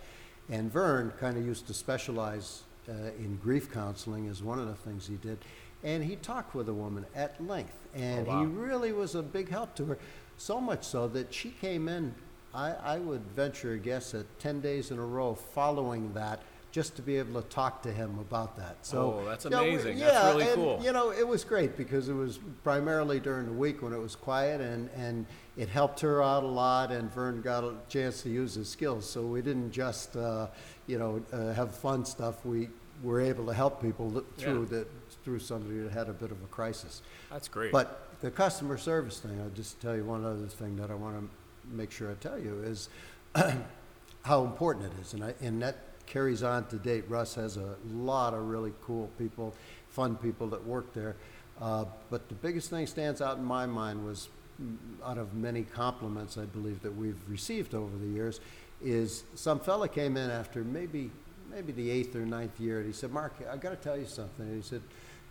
And 0.50 0.72
Vern 0.72 1.12
kind 1.20 1.36
of 1.36 1.44
used 1.46 1.68
to 1.68 1.74
specialize 1.74 2.62
uh, 2.88 2.92
in 3.20 3.38
grief 3.40 3.70
counseling 3.72 4.26
as 4.28 4.42
one 4.42 4.58
of 4.58 4.66
the 4.66 4.74
things 4.74 5.06
he 5.06 5.14
did, 5.14 5.38
and 5.84 6.02
he 6.02 6.16
talked 6.16 6.52
with 6.56 6.66
the 6.66 6.74
woman 6.74 7.06
at 7.14 7.40
length, 7.46 7.76
and 7.94 8.26
Oh, 8.26 8.30
wow. 8.32 8.40
he 8.40 8.46
really 8.46 8.90
was 8.92 9.14
a 9.14 9.22
big 9.22 9.48
help 9.48 9.76
to 9.76 9.84
her, 9.84 9.98
so 10.38 10.60
much 10.60 10.82
so 10.84 11.06
that 11.08 11.32
she 11.32 11.50
came 11.60 11.86
in, 11.88 12.16
I, 12.52 12.72
I 12.72 12.98
would 12.98 13.22
venture 13.36 13.74
a 13.74 13.78
guess 13.78 14.12
at 14.12 14.26
10 14.40 14.60
days 14.60 14.90
in 14.90 14.98
a 14.98 15.06
row 15.06 15.34
following 15.36 16.12
that, 16.14 16.42
just 16.76 16.94
to 16.94 17.00
be 17.00 17.16
able 17.16 17.40
to 17.40 17.48
talk 17.48 17.82
to 17.82 17.90
him 17.90 18.18
about 18.18 18.54
that. 18.54 18.76
So 18.82 19.20
Oh, 19.22 19.24
that's 19.24 19.46
amazing. 19.46 19.98
That's 19.98 20.12
yeah, 20.12 20.28
really 20.28 20.44
and, 20.44 20.54
cool. 20.54 20.78
You 20.84 20.92
know, 20.92 21.10
it 21.10 21.26
was 21.26 21.42
great 21.42 21.74
because 21.74 22.10
it 22.10 22.12
was 22.12 22.38
primarily 22.62 23.18
during 23.18 23.46
the 23.46 23.52
week 23.52 23.80
when 23.80 23.94
it 23.94 23.98
was 23.98 24.14
quiet, 24.14 24.60
and, 24.60 24.90
and 24.94 25.24
it 25.56 25.70
helped 25.70 26.00
her 26.00 26.22
out 26.22 26.42
a 26.42 26.46
lot, 26.46 26.92
and 26.92 27.10
Vern 27.10 27.40
got 27.40 27.64
a 27.64 27.72
chance 27.88 28.20
to 28.24 28.28
use 28.28 28.52
his 28.52 28.68
skills. 28.68 29.08
So 29.08 29.22
we 29.22 29.40
didn't 29.40 29.70
just, 29.72 30.18
uh, 30.18 30.48
you 30.86 30.98
know, 30.98 31.22
uh, 31.32 31.54
have 31.54 31.74
fun 31.74 32.04
stuff. 32.04 32.44
We 32.44 32.68
were 33.02 33.22
able 33.22 33.46
to 33.46 33.54
help 33.54 33.80
people 33.80 34.22
through 34.36 34.64
Yeah. 34.64 34.78
that 34.80 34.88
through 35.24 35.38
somebody 35.38 35.78
that 35.80 35.92
had 35.92 36.10
a 36.10 36.12
bit 36.12 36.30
of 36.30 36.42
a 36.42 36.46
crisis. 36.48 37.00
That's 37.30 37.48
great. 37.48 37.72
But 37.72 38.06
the 38.20 38.30
customer 38.30 38.76
service 38.76 39.18
thing, 39.18 39.40
I'll 39.40 39.48
just 39.48 39.80
tell 39.80 39.96
you 39.96 40.04
one 40.04 40.26
other 40.26 40.46
thing 40.46 40.76
that 40.76 40.90
I 40.90 40.94
want 40.94 41.16
to 41.16 41.74
make 41.74 41.90
sure 41.90 42.10
I 42.10 42.14
tell 42.16 42.38
you 42.38 42.60
is 42.64 42.90
how 44.24 44.44
important 44.44 44.92
it 44.92 45.00
is. 45.00 45.14
And, 45.14 45.24
I, 45.24 45.34
and 45.40 45.62
that 45.62 45.76
carries 46.06 46.42
on 46.42 46.66
to 46.66 46.76
date. 46.76 47.04
Russ 47.08 47.34
has 47.34 47.56
a 47.56 47.76
lot 47.92 48.34
of 48.34 48.48
really 48.48 48.72
cool 48.82 49.10
people, 49.18 49.54
fun 49.88 50.16
people 50.16 50.46
that 50.48 50.64
work 50.64 50.92
there. 50.94 51.16
Uh, 51.60 51.84
but 52.10 52.28
the 52.28 52.34
biggest 52.34 52.70
thing 52.70 52.86
stands 52.86 53.20
out 53.20 53.38
in 53.38 53.44
my 53.44 53.66
mind 53.66 54.04
was, 54.04 54.28
mm, 54.62 54.76
out 55.04 55.18
of 55.18 55.34
many 55.34 55.62
compliments 55.62 56.36
I 56.36 56.44
believe 56.44 56.82
that 56.82 56.94
we've 56.94 57.18
received 57.28 57.74
over 57.74 57.96
the 57.96 58.06
years, 58.06 58.40
is 58.82 59.24
some 59.34 59.58
fella 59.58 59.88
came 59.88 60.16
in 60.16 60.30
after 60.30 60.62
maybe 60.62 61.10
maybe 61.50 61.72
the 61.72 61.90
eighth 61.90 62.14
or 62.14 62.26
ninth 62.26 62.58
year, 62.60 62.78
and 62.78 62.86
he 62.86 62.92
said, 62.92 63.10
"Mark, 63.12 63.34
I 63.50 63.56
got 63.56 63.70
to 63.70 63.76
tell 63.76 63.96
you 63.96 64.04
something." 64.04 64.46
And 64.46 64.56
he 64.56 64.68
said, 64.68 64.82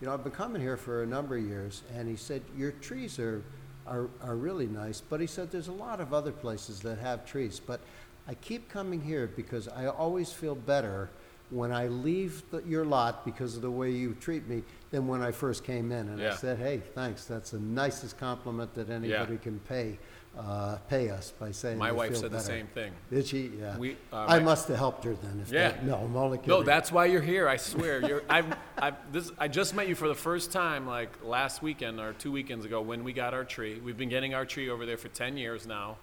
"You 0.01 0.07
know, 0.07 0.13
I've 0.13 0.23
been 0.23 0.31
coming 0.31 0.61
here 0.61 0.77
for 0.77 1.03
a 1.03 1.05
number 1.05 1.37
of 1.37 1.43
years, 1.43 1.83
and 1.95 2.07
he 2.07 2.15
said 2.15 2.41
your 2.57 2.71
trees 2.71 3.19
are 3.19 3.43
are 3.85 4.09
are 4.21 4.35
really 4.35 4.67
nice, 4.67 5.01
but 5.01 5.19
he 5.19 5.27
said 5.27 5.51
there's 5.51 5.67
a 5.67 5.73
lot 5.73 5.99
of 5.99 6.13
other 6.13 6.31
places 6.31 6.79
that 6.81 6.97
have 6.97 7.25
trees, 7.25 7.61
but 7.63 7.81
I 8.27 8.33
keep 8.35 8.69
coming 8.69 9.01
here 9.01 9.27
because 9.35 9.67
I 9.67 9.87
always 9.87 10.31
feel 10.31 10.55
better." 10.55 11.09
When 11.51 11.71
I 11.71 11.85
leave 11.89 12.41
the, 12.49 12.63
your 12.63 12.83
lot 12.83 13.23
because 13.23 13.55
of 13.55 13.61
the 13.61 13.69
way 13.69 13.91
you 13.91 14.15
treat 14.19 14.47
me, 14.47 14.63
than 14.89 15.07
when 15.07 15.21
I 15.21 15.29
first 15.31 15.63
came 15.63 15.91
in, 15.91 16.09
and 16.09 16.19
I 16.19 16.23
Yeah. 16.25 16.35
said, 16.35 16.57
"Hey, 16.57 16.81
thanks. 16.95 17.25
That's 17.25 17.51
the 17.51 17.59
nicest 17.59 18.17
compliment 18.17 18.73
that 18.73 18.89
anybody 18.89 19.37
can 19.37 19.59
pay 19.59 19.99
uh, 20.39 20.77
pay 20.89 21.11
us 21.11 21.31
by 21.39 21.51
saying." 21.51 21.77
My 21.77 21.91
they 21.91 21.95
wife 21.97 22.11
feel 22.13 22.21
said 22.21 22.31
the 22.31 22.37
better." 22.37 22.47
same 22.47 22.67
thing. 22.67 22.93
Did 23.11 23.27
she? 23.27 23.51
Yeah. 23.59 23.77
We, 23.77 23.91
uh, 24.11 24.25
I 24.27 24.39
my- 24.39 24.45
must 24.45 24.67
have 24.69 24.77
helped 24.77 25.03
her 25.03 25.13
then. 25.13 25.39
If 25.39 25.51
Yeah. 25.51 25.69
That, 25.69 25.85
no, 25.85 25.97
I'm 25.97 26.15
only 26.17 26.39
kidding. 26.39 26.49
No, 26.49 26.63
that's 26.63 26.91
why 26.91 27.05
you're 27.05 27.21
here. 27.21 27.47
I 27.47 27.57
swear. 27.57 28.01
You're. 28.03 28.23
I've. 28.29 28.47
I've. 28.79 28.95
This. 29.13 29.31
I 29.37 29.47
just 29.47 29.75
met 29.75 29.87
you 29.87 29.93
for 29.93 30.07
the 30.07 30.15
first 30.15 30.51
time, 30.51 30.87
like 30.87 31.09
last 31.23 31.61
weekend 31.61 31.99
or 31.99 32.13
two 32.13 32.31
weekends 32.31 32.65
ago, 32.65 32.81
when 32.81 33.03
we 33.03 33.13
got 33.13 33.35
our 33.35 33.45
tree. 33.45 33.79
We've 33.79 33.95
been 33.97 34.09
getting 34.09 34.33
our 34.33 34.45
tree 34.47 34.67
over 34.71 34.83
there 34.87 34.97
for 34.97 35.09
ten 35.09 35.37
years 35.37 35.67
now, 35.67 35.97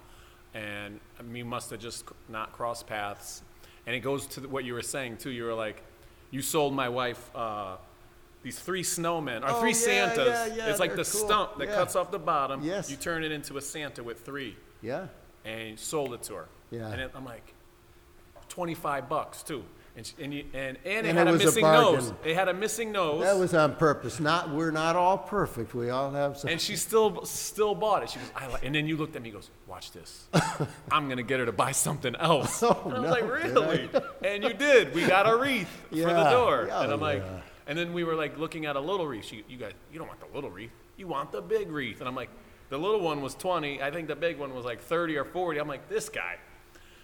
and 0.53 0.99
we 1.31 1.43
must 1.43 1.69
have 1.71 1.79
just 1.79 2.05
not 2.29 2.51
crossed 2.53 2.87
paths. 2.87 3.41
And 3.85 3.95
it 3.95 3.99
goes 3.99 4.27
to 4.27 4.41
what 4.41 4.63
you 4.63 4.73
were 4.73 4.81
saying 4.81 5.17
too. 5.17 5.31
You 5.31 5.43
were 5.45 5.53
like, 5.53 5.83
you 6.31 6.41
sold 6.41 6.73
my 6.73 6.89
wife. 6.89 7.29
Uh, 7.35 7.75
these 8.43 8.59
three 8.59 8.83
snowmen 8.83 9.41
or 9.43 9.49
Oh, 9.51 9.59
three 9.61 9.69
yeah, 9.71 9.75
Santas. 9.75 10.27
yeah, 10.27 10.55
yeah, 10.55 10.69
it's 10.69 10.79
like 10.79 10.91
the 10.91 10.97
cool. 10.97 11.05
stump 11.05 11.57
that 11.59 11.67
cuts 11.69 11.95
off 11.95 12.11
the 12.11 12.19
bottom. 12.19 12.61
Yes. 12.61 12.91
You 12.91 12.97
turn 12.97 13.23
it 13.23 13.31
into 13.31 13.57
a 13.57 13.61
Santa 13.61 14.03
with 14.03 14.21
three, 14.25 14.57
Yeah. 14.81 15.07
and 15.45 15.79
sold 15.79 16.13
it 16.13 16.23
to 16.23 16.33
her. 16.35 16.47
Yeah. 16.69 16.89
And 16.91 16.99
it, 17.01 17.11
I'm 17.15 17.23
like, 17.23 17.53
25 18.49 19.07
bucks 19.09 19.43
too. 19.43 19.63
And, 19.95 20.05
she, 20.07 20.15
and, 20.19 20.33
you, 20.33 20.43
and, 20.55 20.77
and 20.85 21.05
it 21.05 21.09
And 21.09 21.17
had 21.17 21.27
it 21.27 21.29
a 21.29 21.33
was 21.33 21.41
a 21.41 21.45
missing 21.45 21.63
nose. 21.63 22.13
It 22.23 22.35
had 22.35 22.49
a 22.49 22.53
missing 22.53 22.91
nose. 22.91 23.21
That 23.21 23.37
was 23.37 23.53
on 23.53 23.75
purpose. 23.75 24.19
Not 24.19 24.49
we're 24.49 24.71
not 24.71 24.95
all 24.95 25.19
perfect. 25.19 25.75
We 25.75 25.91
all 25.91 26.09
have 26.11 26.35
some. 26.37 26.49
and 26.49 26.59
she 26.59 26.75
still 26.75 27.23
still 27.25 27.75
bought 27.75 28.01
it. 28.01 28.09
She 28.09 28.17
goes, 28.17 28.31
I 28.35 28.47
like. 28.47 28.65
And 28.65 28.73
then 28.73 28.87
you 28.87 28.97
looked 28.97 29.15
at 29.15 29.21
me. 29.21 29.29
and 29.29 29.37
Goes, 29.37 29.51
watch 29.67 29.91
this. 29.91 30.27
I'm 30.91 31.09
gonna 31.09 31.21
get 31.21 31.39
her 31.39 31.45
to 31.45 31.51
buy 31.51 31.73
something 31.73 32.15
else. 32.15 32.63
Oh, 32.63 32.81
and 32.85 32.93
I 32.95 32.99
was 32.99 33.09
no, 33.09 33.11
like, 33.11 33.43
really? 33.43 33.89
And 34.25 34.43
you 34.43 34.53
did. 34.53 34.95
We 34.95 35.05
got 35.05 35.29
a 35.29 35.37
wreath 35.37 35.69
for 35.89 35.95
the 35.95 36.29
door. 36.31 36.69
Oh, 36.71 36.81
and 36.81 36.91
I'm 36.91 36.99
like, 36.99 37.23
and 37.67 37.77
then 37.77 37.93
we 37.93 38.03
were 38.03 38.15
like 38.15 38.37
looking 38.39 38.65
at 38.65 38.75
a 38.75 38.79
little 38.79 39.05
wreath. 39.05 39.25
She, 39.25 39.43
you 39.47 39.57
guys, 39.57 39.73
you 39.91 39.99
don't 39.99 40.07
want 40.07 40.19
the 40.19 40.33
little 40.33 40.49
wreath. 40.49 40.71
You 40.97 41.07
want 41.07 41.31
the 41.31 41.41
big 41.41 41.71
wreath. 41.71 41.99
And 41.99 42.07
I'm 42.07 42.15
like, 42.15 42.29
the 42.69 42.77
little 42.77 42.99
one 42.99 43.21
was 43.21 43.35
20. 43.35 43.81
I 43.81 43.91
think 43.91 44.07
the 44.07 44.15
big 44.15 44.39
one 44.39 44.55
was 44.55 44.65
like 44.65 44.81
30 44.81 45.17
or 45.17 45.25
40. 45.25 45.59
I'm 45.59 45.67
like, 45.67 45.87
this 45.87 46.09
guy. 46.09 46.37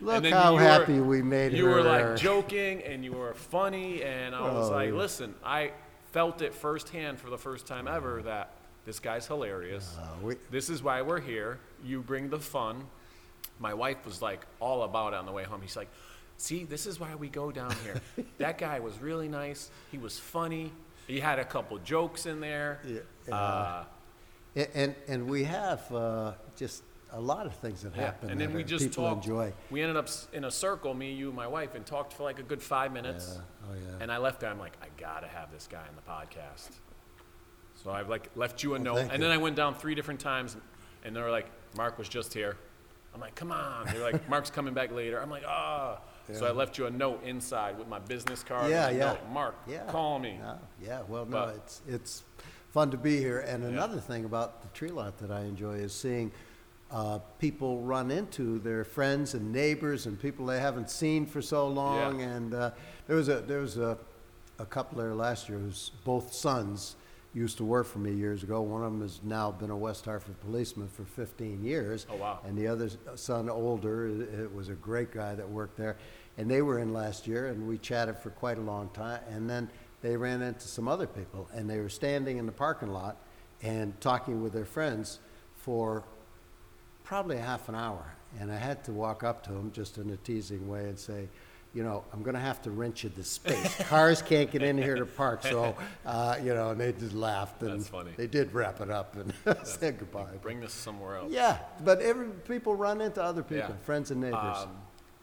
Look 0.01 0.23
And 0.23 0.33
how 0.33 0.51
you 0.51 0.55
were- 0.57 0.62
happy 0.62 0.99
we 1.01 1.21
made 1.21 1.51
You 1.53 1.65
her. 1.65 1.69
You 1.71 1.75
were 1.77 1.83
like 1.83 2.15
joking 2.15 2.81
and 2.83 3.03
you 3.03 3.12
were 3.13 3.33
funny, 3.33 4.01
and 4.03 4.33
I 4.33 4.41
was 4.41 4.69
Oh, 4.69 4.73
like, 4.73 4.89
yeah. 4.89 4.95
listen, 4.95 5.35
I 5.43 5.71
felt 6.12 6.41
it 6.41 6.53
firsthand 6.53 7.19
for 7.19 7.29
the 7.29 7.38
first 7.38 7.67
time 7.67 7.88
ever 7.88 8.21
that 8.23 8.51
this 8.85 8.99
guy's 8.99 9.27
hilarious. 9.27 9.95
Uh, 9.99 10.07
we, 10.23 10.35
This 10.49 10.69
is 10.69 10.81
why 10.81 11.01
we're 11.01 11.19
here. 11.19 11.59
You 11.83 12.01
bring 12.01 12.29
the 12.29 12.39
fun. 12.39 12.88
My 13.59 13.73
wife 13.73 14.05
was 14.05 14.21
like 14.21 14.45
all 14.59 14.83
about 14.83 15.13
it 15.13 15.17
on 15.17 15.25
the 15.25 15.31
way 15.33 15.43
home. 15.43 15.62
He's 15.62 15.75
like, 15.75 15.89
see, 16.38 16.63
this 16.63 16.85
is 16.85 16.99
why 16.99 17.13
we 17.15 17.27
go 17.27 17.51
down 17.51 17.75
here. 17.83 18.01
that 18.38 18.57
guy 18.57 18.79
was 18.79 18.97
really 18.99 19.27
nice. 19.27 19.69
He 19.91 19.97
was 19.97 20.17
funny. 20.17 20.71
He 21.07 21.19
had 21.19 21.39
a 21.39 21.45
couple 21.45 21.77
jokes 21.79 22.25
in 22.25 22.39
there. 22.39 22.79
Yeah, 22.85 23.33
Uh, 23.35 23.83
a- 24.55 24.77
and 24.77 24.95
and 25.07 25.27
we 25.29 25.43
have 25.43 25.91
uh, 25.93 26.33
just 26.55 26.83
a 27.12 27.19
lot 27.19 27.45
of 27.45 27.54
things 27.56 27.82
that 27.82 27.95
yeah. 27.95 28.04
happen. 28.06 28.30
And 28.30 28.39
then 28.39 28.54
we 28.54 28.63
just 28.63 28.91
talked. 28.93 29.26
enjoy. 29.26 29.54
We 29.72 29.82
ended 29.82 29.98
up 29.98 30.10
in 30.34 30.43
a 30.45 30.52
circle, 30.52 30.93
me, 30.93 31.12
you, 31.13 31.32
my 31.32 31.48
wife, 31.48 31.76
and 31.76 31.86
talked 31.86 32.13
for 32.13 32.24
like 32.24 32.39
a 32.39 32.43
good 32.43 32.62
five 32.62 32.93
minutes. 32.93 33.34
Yeah. 33.36 33.41
Oh 33.69 33.74
yeah. 33.74 33.98
And 34.04 34.12
I 34.12 34.17
left 34.17 34.41
there. 34.41 34.50
I'm 34.50 34.60
like, 34.60 34.78
I 34.82 34.88
gotta 35.00 35.28
have 35.28 35.52
this 35.52 35.67
guy 35.69 35.84
in 35.89 35.95
the 35.95 36.02
podcast. 36.02 36.69
So 37.76 37.91
I've 37.91 38.10
like 38.10 38.30
left 38.36 38.63
you 38.63 38.72
a 38.72 38.74
Well, 38.74 38.95
note, 38.95 38.98
and 38.98 39.13
you. 39.13 39.17
then 39.19 39.32
I 39.32 39.38
went 39.38 39.56
down 39.56 39.74
three 39.76 39.95
different 39.95 40.19
times, 40.19 40.58
and 41.04 41.15
they 41.15 41.22
were 41.22 41.32
like, 41.32 41.48
Mark 41.78 41.98
was 41.98 42.10
just 42.10 42.34
here. 42.34 42.58
I'm 43.13 43.22
like, 43.22 43.36
come 43.36 43.52
on. 43.52 43.88
They're 43.88 44.04
like, 44.04 44.30
Mark's 44.30 44.50
coming 44.52 44.74
back 44.74 44.91
later. 44.91 45.19
I'm 45.22 45.30
like, 45.32 45.43
ah. 45.48 46.00
So 46.32 46.45
I 46.45 46.52
left 46.52 46.78
you 46.78 46.86
a 46.86 46.91
note 46.91 47.24
inside 47.24 47.80
with 47.80 47.88
my 47.88 47.98
business 47.98 48.43
card. 48.43 48.69
Yeah, 48.69 48.91
yeah. 48.91 48.98
note, 49.00 49.19
Mark, 49.34 49.56
Yeah. 49.67 49.86
call 49.86 50.19
me. 50.19 50.38
Yeah, 50.39 50.56
yeah, 50.80 51.02
well, 51.08 51.26
no, 51.26 51.32
But- 51.32 51.56
it's, 51.56 51.82
it's 51.88 52.24
fun 52.72 52.91
to 52.91 52.98
be 52.98 53.17
here. 53.17 53.39
And 53.39 53.63
another 53.63 54.00
thing 54.00 54.26
about 54.26 54.62
the 54.62 54.67
tree 54.67 54.89
lot 54.91 55.17
that 55.19 55.32
I 55.32 55.41
enjoy 55.41 55.74
is 55.78 55.91
seeing 55.91 56.32
uh, 56.91 57.19
people 57.38 57.82
run 57.82 58.10
into 58.12 58.60
their 58.60 58.84
friends 58.84 59.34
and 59.34 59.52
neighbors 59.52 60.06
and 60.06 60.19
people 60.19 60.45
they 60.45 60.60
haven't 60.60 60.89
seen 60.89 61.25
for 61.25 61.41
so 61.41 61.67
long. 61.67 62.21
And 62.21 62.54
uh, 62.54 62.71
there 63.08 63.15
was 63.15 63.30
a, 63.30 63.41
there 63.41 63.60
was 63.60 63.78
a, 63.78 63.97
a 64.58 64.65
couple 64.65 64.97
there 64.97 65.13
last 65.13 65.49
year 65.49 65.60
whose 65.60 65.91
both 66.04 66.34
sons 66.34 66.95
used 67.34 67.58
to 67.58 67.63
work 67.63 67.86
for 67.86 67.99
me 67.99 68.12
years 68.12 68.41
ago. 68.41 68.62
One 68.62 68.84
of 68.84 68.91
them 68.91 69.02
has 69.02 69.19
now 69.23 69.52
been 69.52 69.69
a 69.69 69.78
West 69.78 70.06
Hartford 70.06 70.39
policeman 70.41 70.88
for 70.88 71.04
15 71.04 71.63
years. 71.63 72.08
Oh, 72.10 72.15
wow. 72.15 72.39
And 72.43 72.58
the 72.58 72.67
other 72.67 72.89
son, 73.15 73.49
older, 73.49 74.08
it 74.08 74.54
was 74.54 74.69
a 74.69 74.73
great 74.73 75.12
guy 75.12 75.36
that 75.36 75.47
worked 75.47 75.78
there. 75.78 75.97
And 76.38 76.49
they 76.49 76.62
were 76.62 76.80
in 76.80 76.91
last 76.91 77.28
year, 77.28 77.47
and 77.47 77.67
we 77.67 77.78
chatted 77.78 78.17
for 78.17 78.32
quite 78.32 78.58
a 78.58 78.62
long 78.62 78.89
time. 78.89 79.21
And 79.30 79.47
then 79.47 79.69
they 80.02 80.15
ran 80.17 80.41
into 80.41 80.67
some 80.67 80.88
other 80.88 81.06
people, 81.06 81.47
and 81.54 81.69
they 81.69 81.80
were 81.80 81.89
standing 81.89 82.38
in 82.38 82.45
the 82.45 82.52
parking 82.52 82.91
lot 82.91 83.17
and 83.62 83.99
talking 84.02 84.41
with 84.41 84.54
their 84.54 84.65
friends 84.65 85.19
for 85.56 86.04
probably 87.10 87.38
a 87.38 87.41
half 87.41 87.67
an 87.69 87.74
hour. 87.76 88.06
And 88.39 88.52
I 88.52 88.56
had 88.56 88.84
to 88.84 88.91
walk 88.91 89.24
up 89.24 89.41
to 89.45 89.52
them 89.52 89.72
just 89.72 89.98
in 89.98 90.12
a 90.12 90.17
teasing 90.17 90.69
way 90.69 90.82
and 90.89 90.98
say, 90.98 91.28
you 91.74 91.82
know, 91.84 92.04
I'm 92.13 92.22
going 92.22 92.36
to 92.36 92.39
have 92.39 92.62
to 92.62 92.72
rent 92.72 93.04
you 93.04 93.10
the 93.10 93.24
space. 93.24 93.76
Cars 93.89 94.22
can't 94.22 94.52
get 94.52 94.62
in 94.62 94.78
here 94.78 94.93
to 94.95 95.08
park, 95.08 95.41
so, 95.41 95.76
uh, 96.06 96.36
you 96.43 96.54
know, 96.54 96.69
and 96.69 96.80
they 96.80 96.91
just 96.91 97.15
laughed. 97.15 97.63
And 97.63 97.80
That's 97.80 97.89
funny. 97.89 98.12
They 98.15 98.28
did 98.28 98.54
wrap 98.54 98.80
it 98.80 98.91
up 98.91 99.15
and 99.15 99.34
said 99.63 99.98
goodbye. 99.98 100.36
Bring 100.43 100.60
this 100.60 100.72
somewhere 100.72 101.17
else. 101.17 101.32
Yeah, 101.34 101.58
but 101.84 102.00
every, 102.00 102.28
people 102.28 102.76
run 102.76 103.02
into 103.02 103.24
other 103.24 103.41
people, 103.41 103.69
Yeah. 103.69 103.86
friends 103.86 104.12
and 104.12 104.22
neighbors. 104.22 104.58
Um, 104.60 104.69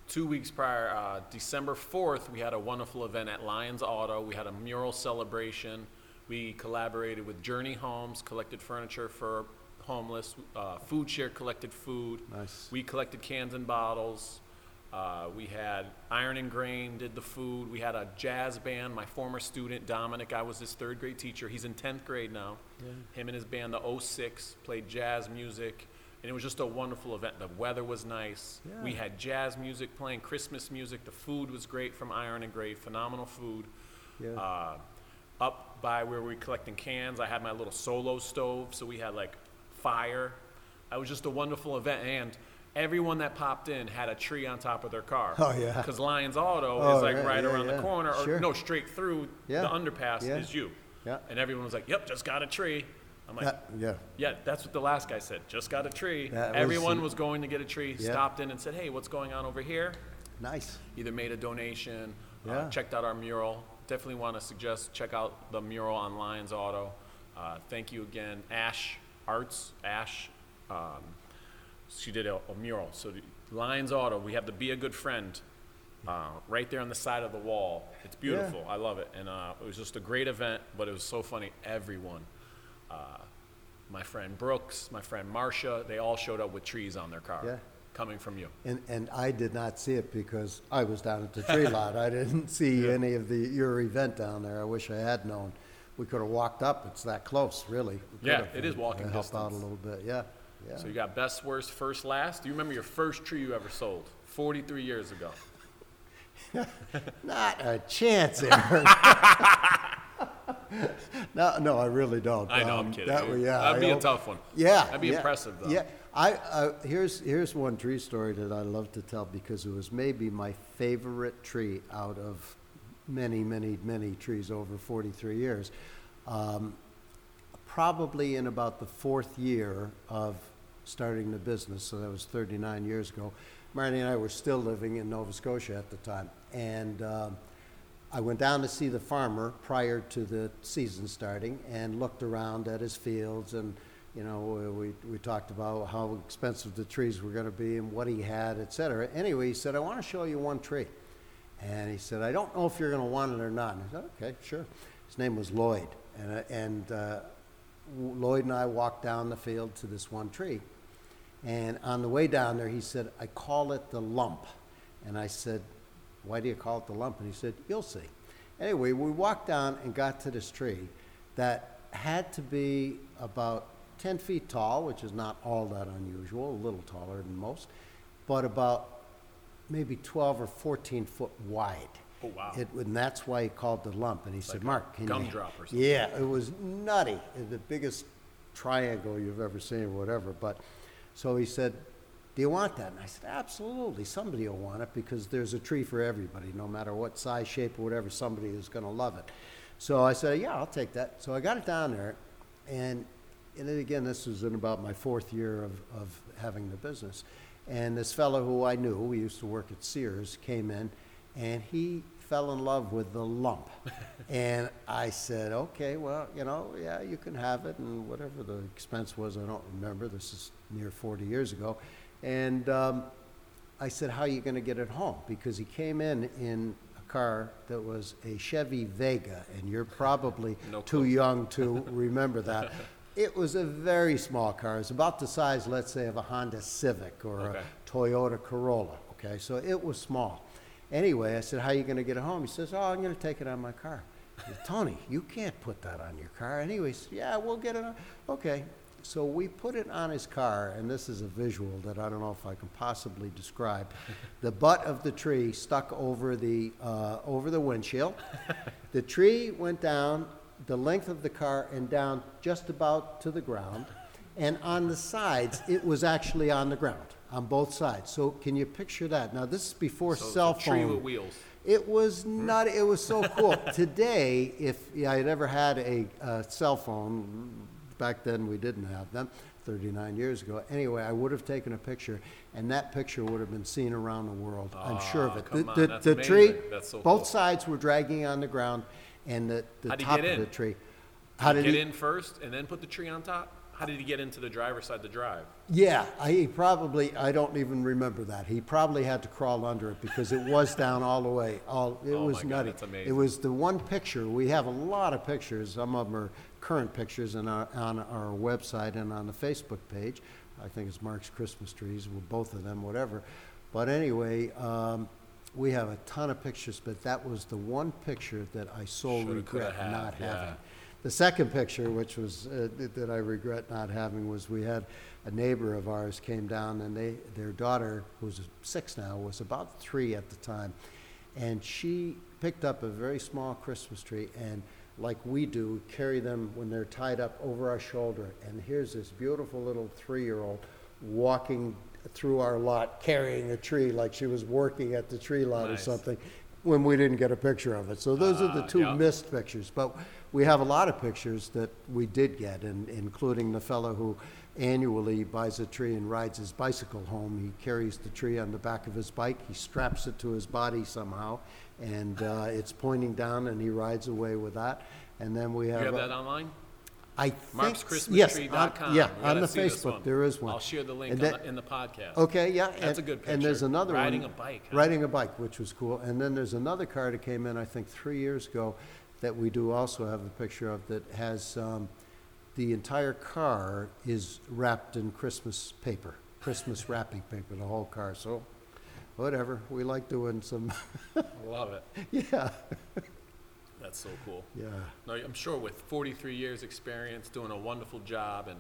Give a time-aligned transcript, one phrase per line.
[0.09, 4.21] two weeks prior, uh, December 4th, we had a wonderful event at Lyon's Auto.
[4.21, 5.87] We had a mural celebration.
[6.27, 9.47] We collaborated with Journey Homes, collected furniture for
[9.87, 10.35] homeless.
[10.55, 12.21] Uh, food Share collected food.
[12.31, 12.69] Nice.
[12.71, 14.41] We collected cans and bottles.
[14.93, 17.71] Uh, we had Iron and Grain did the food.
[17.71, 18.95] We had a jazz band.
[18.95, 21.49] My former student Dominic, I was his third grade teacher.
[21.49, 22.57] He's in 10th grade now.
[22.81, 22.93] Yeah.
[23.13, 25.87] Him and his band, the 06, played jazz music.
[26.23, 27.39] And it was just a wonderful event.
[27.39, 28.61] The weather was nice.
[28.65, 28.83] Yeah.
[28.83, 31.05] We had jazz music playing, Christmas music.
[31.05, 32.77] The food was great from Iron and Grain.
[32.77, 33.67] Phenomenal food.
[34.19, 34.31] Yeah.
[34.31, 34.79] Uh,
[35.41, 38.99] up by where we were collecting cans, I had my little solo stove, so we
[38.99, 39.37] had like
[39.91, 40.33] fire.
[40.93, 42.37] It was just a wonderful event, and
[42.75, 45.35] everyone that popped in had a tree on top of their car.
[45.39, 45.73] Oh, yeah.
[45.77, 47.77] Because Lyon's Auto Oh, is like right, right yeah, around yeah.
[47.77, 48.41] the corner, or Sure.
[48.41, 50.73] no, straight through Yeah, the underpass is you.
[51.05, 51.19] yeah.
[51.31, 52.85] And everyone was like, "Yep, just got a tree."
[53.29, 53.95] I'm like, Yeah, yeah.
[54.17, 55.41] yeah, that's what the last guy said.
[55.49, 56.29] Just got a tree.
[56.31, 57.95] That Everyone the- was going to get a tree.
[57.99, 58.11] Yeah.
[58.11, 59.93] Stopped in and said, "Hey, what's going on over here?"
[60.41, 60.79] Nice.
[60.97, 62.13] Either made a donation,
[62.49, 63.63] uh, checked out our mural.
[63.87, 66.93] Definitely want to suggest check out the mural on Lyon's Auto.
[67.37, 69.73] Uh, thank you again, Ash Arts.
[69.85, 70.31] Ash,
[70.71, 71.03] um,
[71.89, 72.89] she did a, a mural.
[72.93, 75.39] So the Lyon's Auto, we have the Be a Good Friend
[76.07, 77.89] uh, right there on the side of the wall.
[78.05, 78.65] It's beautiful.
[78.69, 80.63] I love it, and uh, it was just a great event.
[80.77, 81.51] But it was so funny.
[81.65, 82.25] Everyone,
[82.91, 83.19] uh,
[83.91, 87.43] my friend Brooks, my friend Marcia, they all showed up with trees on their car.
[87.45, 87.57] Yeah.
[87.95, 88.49] Coming from you.
[88.67, 91.97] And, and I did not see it because I was down at the tree lot.
[91.97, 94.61] I didn't see any of the, your event down there.
[94.61, 95.53] I wish I had known.
[95.97, 96.87] We could have walked up.
[96.89, 98.01] It's that close, really.
[98.23, 99.63] We Yeah, it is uh, walking Helped out a distance.
[99.63, 100.23] little bit, yeah,
[100.69, 100.77] yeah.
[100.77, 102.43] So you got best, worst, first, last.
[102.43, 104.09] Do you remember your first tree you ever sold?
[104.27, 105.31] 43 years ago.
[107.25, 108.87] Not a chance, Aaron.
[111.35, 112.51] No, no, I really don't.
[112.51, 113.09] I know, I'm Um, kidding.
[113.09, 114.39] that would- yeah, That'd I be a hope- tough one.
[114.55, 114.85] Yeah.
[114.85, 115.69] That'd be yeah, impressive, though.
[115.69, 115.83] Yeah,
[116.15, 119.93] I, uh, here's, here's one tree story that I love to tell because it was
[119.93, 122.57] maybe my favorite tree out of
[123.09, 125.71] many, many, many trees over 43 years.
[126.27, 126.75] Um,
[127.67, 130.37] probably in about the fourth year of
[130.85, 133.33] starting the business, so that was 39 years ago,
[133.75, 136.31] Marty and I were still living in Nova Scotia at the time.
[136.55, 137.37] And um,
[138.13, 142.69] I went down to see the farmer prior to the season starting and looked around
[142.69, 143.75] at his fields and,
[144.15, 148.07] you know, we, we talked about how expensive the trees were gonna be and what
[148.07, 149.09] he had, et cetera.
[149.15, 150.87] Anyway, he said, I wanna show you one tree.
[151.63, 153.75] And he said, I don't know if you're gonna want it or not.
[153.75, 154.67] And I said, okay, sure.
[155.07, 155.89] His name was Lloyd.
[156.19, 157.21] And, uh, and uh,
[157.99, 160.61] Lloyd and I walked down the field to this one tree.
[161.45, 164.47] And on the way down there, he said, I call it the lump.
[165.07, 165.63] And I said,
[166.25, 167.21] Why do you call it the lump?
[167.21, 168.01] And he said, You'll see.
[168.61, 170.89] Anyway, we walked down and got to this tree
[171.37, 173.67] that had to be about
[173.99, 177.69] 10 feet tall, which is not all that unusual, a little taller than most,
[178.27, 178.96] but about
[179.69, 181.89] maybe 12 or 14 foot wide.
[182.23, 182.53] Oh, wow.
[182.57, 184.27] It, and that's why he called the lump.
[184.27, 185.09] And he said, Mark, can you?
[185.09, 185.87] gumdrop or something.
[185.87, 187.19] Yeah, it was nutty.
[187.51, 188.07] The biggest
[188.55, 190.33] triangle you've ever seen, or whatever.
[190.33, 190.59] But
[191.15, 191.75] so he said,
[192.35, 192.93] Do you want that?
[192.93, 194.05] And I said, Absolutely.
[194.05, 197.79] Somebody will want it because there's a tree for everybody, no matter what size, shape,
[197.79, 199.25] or whatever, somebody is going to love it.
[199.79, 201.23] So I said, Yeah, I'll take that.
[201.23, 202.17] So I got it down there.
[202.69, 203.05] And,
[203.59, 207.25] and then again, this was in about my fourth year of, of having the business.
[207.69, 210.91] And this fellow who I knew, we used to work at Sears, came in
[211.35, 213.69] and he fell in love with the lump.
[214.29, 218.59] and I said, okay, well, you know, yeah, you can have it, and whatever the
[218.75, 220.09] expense was, I don't remember.
[220.09, 221.77] This is near 40 years ago.
[222.23, 223.05] And um,
[223.79, 225.17] I said, how are you going to get it home?
[225.29, 230.57] Because he came in in a car that was a Chevy Vega, and you're probably
[230.71, 232.73] No too young to remember that.
[233.17, 234.75] It was a very small car.
[234.75, 237.59] It was about the size, let's say, of a Honda Civic or Okay.
[237.61, 238.99] a Toyota Corolla.
[239.13, 240.45] Okay, so it was small.
[240.93, 243.03] Anyway, I said, "How are you going to get it home?" He says, "Oh, I'm
[243.03, 244.03] going to take it on my car."
[244.39, 246.61] I said, Tony, you can't put that on your car.
[246.61, 247.95] Anyway, he said, yeah, we'll get it on.
[248.29, 248.65] Okay,
[249.03, 252.21] so we put it on his car, and this is a visual that I don't
[252.21, 253.91] know if I can possibly describe.
[254.43, 258.15] The butt of the tree stuck over the uh, over the windshield.
[258.93, 260.27] The tree went down
[260.67, 263.87] the length of the car and down just about to the ground.
[264.37, 267.01] And on the sides, it was actually on the ground
[267.31, 268.11] on both sides.
[268.11, 269.35] So can you picture that?
[269.35, 271.35] Now this is before So it's cell a tree with wheels.
[271.65, 272.69] It was not.
[272.69, 273.57] It was so cool.
[273.75, 277.51] Today, if I had ever had a, uh cell phone,
[277.99, 279.29] back then we didn't have them.
[279.65, 280.63] 39 years ago.
[280.71, 282.21] Anyway, I would have taken a picture,
[282.55, 284.77] and that picture would have been seen around the world.
[284.79, 285.45] I'm sure of Ah, it.
[285.47, 286.71] come the on, the, that's the tree, amazing.
[286.71, 287.25] That's so both cool.
[287.25, 288.85] sides were dragging on the ground,
[289.27, 290.51] and the, the How'd he top get of the in?
[290.51, 290.77] tree.
[291.39, 291.81] How did get he?
[291.81, 293.53] in first and then put the tree on top?
[293.73, 295.45] How did he get into the driver's side to drive?
[295.69, 297.15] Yeah, I, he probably.
[297.15, 298.47] I don't even remember that.
[298.47, 301.61] He probably had to crawl under it because it was down all the way.
[301.69, 302.71] All it Oh was my God, nutty.
[302.71, 304.27] that's It was the one picture.
[304.27, 305.75] We have a lot of pictures.
[305.75, 306.31] Some of them are
[306.63, 310.23] current pictures in our, on our website and on the Facebook page.
[310.65, 312.09] I think it's Mark's Christmas trees.
[312.09, 313.23] Well, both of them, whatever.
[313.75, 315.07] But anyway, um,
[315.57, 316.81] we have a ton of pictures.
[316.85, 320.27] But that was the one picture that I so Shoulda, coulda regret had, not yeah.
[320.27, 320.57] having.
[321.03, 324.85] The second picture, which was uh, th- that I regret not having, was we had
[325.25, 329.81] a neighbor of ours came down, and they their daughter, who's six now, was about
[329.81, 330.73] three at the time,
[331.37, 334.63] and she picked up a very small Christmas tree and.
[334.99, 338.33] Like we do, carry them when they're tied up over our shoulder.
[338.49, 340.61] And here's this beautiful little three-year-old
[341.03, 341.77] walking
[342.15, 345.71] through our lot carrying a tree like she was working at the tree lot or
[345.73, 345.85] Nice.
[345.85, 346.17] something
[346.63, 348.01] when we didn't get a picture of it.
[348.01, 348.95] So those are the Ah, two yeah.
[348.95, 349.71] missed pictures.
[349.75, 349.97] But
[350.33, 354.17] we have a lot of pictures that we did get, and including the fellow who
[354.59, 357.39] annually buys a tree and rides his bicycle home.
[357.39, 359.37] He carries the tree on the back of his bike.
[359.47, 361.39] He straps it to his body somehow,
[361.81, 364.83] and uh, it's pointing down, and he rides away with that.
[365.21, 365.83] And then we You have.
[365.83, 366.51] have a- that online?
[367.19, 368.95] I think, MarksChristmasTree.com.
[368.95, 370.53] yes, on, yeah, on the Facebook there is one.
[370.53, 372.17] I'll share the link And on that- the, in the podcast.
[372.17, 372.67] Okay, yeah.
[372.79, 373.67] That's and- a good And there's picture.
[373.67, 374.03] another one.
[374.03, 374.77] Riding a bike, huh?
[374.77, 375.99] Riding a bike, which was cool.
[376.01, 378.75] And then there's another car that came in, I think, three years ago,
[379.23, 381.89] that we do also have a picture of that has, um,
[382.57, 388.15] the entire car is wrapped in Christmas paper, Christmas wrapping paper, the whole car.
[388.15, 388.43] So,
[389.17, 390.71] whatever, we like doing some,
[391.17, 391.83] I love it.
[392.33, 392.51] yeah,
[393.81, 394.43] That's so cool.
[394.59, 394.67] yeah.
[395.07, 398.59] No, I'm sure with 43 years experience, doing a wonderful job and